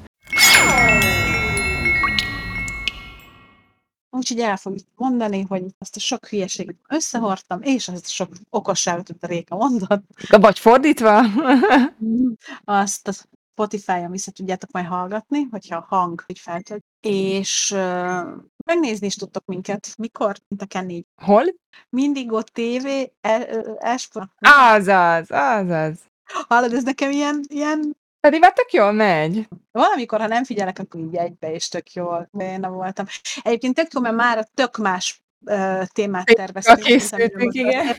Úgyhogy 4.11 4.41
el 4.41 4.57
fogjuk 4.57 4.87
mondani, 4.95 5.45
hogy 5.49 5.65
azt 5.79 5.97
a 5.97 6.01
sok 6.01 6.27
hülyeséget 6.27 6.77
összehordtam, 6.89 7.63
és 7.63 7.89
azt 7.89 8.05
a 8.05 8.09
sok 8.09 8.29
okosságot, 8.51 9.11
amit 9.11 9.23
a 9.23 9.27
Réka 9.27 9.57
mondott, 9.57 10.05
Vagy 10.29 10.59
fordítva? 10.59 11.23
azt 12.65 13.29
Spotify-on 13.57 14.11
vissza 14.11 14.31
tudjátok 14.31 14.71
majd 14.71 14.87
hallgatni, 14.87 15.49
hogyha 15.51 15.77
a 15.77 15.87
hang 15.89 16.25
úgy 16.29 16.39
feltölt. 16.39 16.85
És 17.01 17.71
uh, 17.75 18.27
megnézni 18.67 19.07
is 19.07 19.15
tudtok 19.15 19.45
minket. 19.45 19.95
Mikor? 19.99 20.37
Mint 20.49 20.63
a 20.63 20.67
Kenny. 20.67 21.01
Hol? 21.23 21.45
Mindig 21.89 22.33
ott 22.33 22.47
TV, 22.47 22.87
Esport. 23.79 24.31
Azaz, 24.39 25.27
azaz. 25.31 25.99
Hallod, 26.49 26.73
ez 26.73 26.85
nekem 26.85 27.11
ilyen, 27.11 27.41
ilyen 27.49 27.97
Pedig 28.21 28.41
már 28.41 28.53
tök 28.53 28.73
jól 28.73 28.93
megy. 28.93 29.49
Valamikor, 29.73 30.21
ha 30.21 30.27
nem 30.27 30.45
figyelek, 30.45 30.79
akkor 30.79 31.01
így 31.01 31.17
egybe, 31.17 31.53
és 31.53 31.69
tök 31.69 31.93
jól 31.93 32.29
béna 32.33 32.71
voltam. 32.71 33.07
Egyébként 33.43 33.75
tök 33.75 33.93
jó, 33.93 34.01
mert 34.01 34.15
már 34.15 34.49
tök 34.55 34.77
más 34.77 35.23
uh, 35.41 35.85
témát 35.85 36.25
terveztünk. 36.25 36.83
készültünk, 36.83 37.55
igen. 37.55 37.97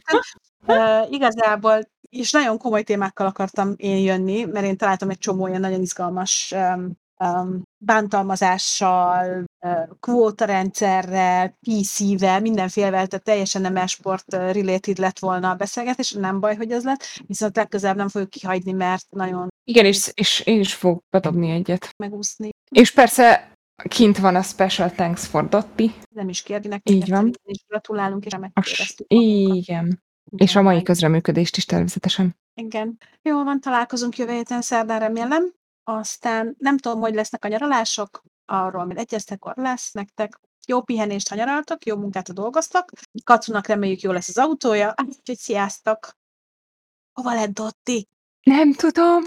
Uh, 0.66 1.12
igazából, 1.12 1.90
és 2.10 2.32
nagyon 2.32 2.58
komoly 2.58 2.84
témákkal 2.84 3.28
akartam 3.28 3.74
én 3.76 3.98
jönni, 3.98 4.46
mert 4.46 4.66
én 4.66 4.78
találtam 4.78 5.10
egy 5.10 5.18
csomó 5.18 5.48
ilyen 5.48 5.62
nagyon 5.62 5.82
izgalmas 5.82 6.54
um, 6.56 6.92
um, 7.20 7.62
bántalmazással, 7.86 9.44
uh, 9.66 9.88
kvótarendszerrel, 10.00 11.58
PC-vel, 11.62 12.40
mindenfélevel, 12.40 13.08
tehát 13.08 13.26
teljesen 13.26 13.62
nem 13.62 13.78
esport 13.78 14.34
related 14.34 14.98
lett 14.98 15.20
volna 15.20 15.50
a 15.50 15.56
beszélgetés, 15.56 16.12
nem 16.12 16.40
baj, 16.40 16.56
hogy 16.56 16.72
az 16.72 16.84
lett, 16.84 17.04
viszont 17.26 17.56
legközelebb 17.56 17.98
nem 17.98 18.10
fogjuk 18.10 18.30
kihagyni, 18.30 18.72
mert 18.72 19.06
nagyon 19.10 19.48
Igen, 19.64 19.86
és, 19.86 20.12
és 20.14 20.40
én 20.40 20.60
is 20.60 20.74
fogok 20.74 21.04
bedobni 21.10 21.50
egyet. 21.50 21.90
megúszni. 21.98 22.50
És 22.72 22.92
persze 22.92 23.52
kint 23.88 24.18
van 24.18 24.36
a 24.36 24.42
Special 24.42 24.90
Thanks 24.92 25.26
for 25.28 25.50
Dotti. 25.50 25.92
nem 26.16 26.30
is 26.30 26.44
kérdinek. 26.44 26.90
Így 26.90 27.10
van. 27.10 27.32
És 27.44 27.64
gratulálunk, 27.68 28.26
és 28.26 28.34
magunkat. 28.34 28.96
igen. 29.08 30.06
És 30.36 30.56
a 30.56 30.62
mai 30.62 30.84
közreműködést 30.84 31.58
is 31.58 31.66
természetesen. 31.66 32.36
Igen. 32.54 32.98
Jól 33.22 33.44
van, 33.44 33.60
találkozunk 33.60 34.18
jövő 34.18 34.32
héten 34.32 34.62
szerdán 34.62 35.00
remélem. 35.00 35.54
Aztán 35.84 36.56
nem 36.58 36.78
tudom, 36.78 37.00
hogy 37.00 37.14
lesznek 37.14 37.46
a 37.46 37.48
nyaralások, 37.48 38.24
arról 38.46 38.86
majd 38.86 38.98
egyeztekor 38.98 39.54
lesz 39.56 39.92
nektek. 39.92 40.40
Jó 40.68 40.82
pihenést, 40.82 41.30
ha 41.30 41.36
nyaraltok, 41.36 41.86
jó 41.86 41.98
munkát, 41.98 42.28
ha 42.28 42.34
dolgoztok. 42.34 42.92
Kacunak 43.24 43.68
reméljük 43.68 44.02
jó 44.02 44.12
lesz 44.12 44.30
az 44.30 44.38
autója, 44.38 44.94
úgyhogy 45.06 45.38
sziasztok! 45.38 46.18
Hova 47.14 47.34
lett 47.34 47.54
Dotti? 47.54 48.08
Nem 48.44 48.74
tudom. 48.74 49.24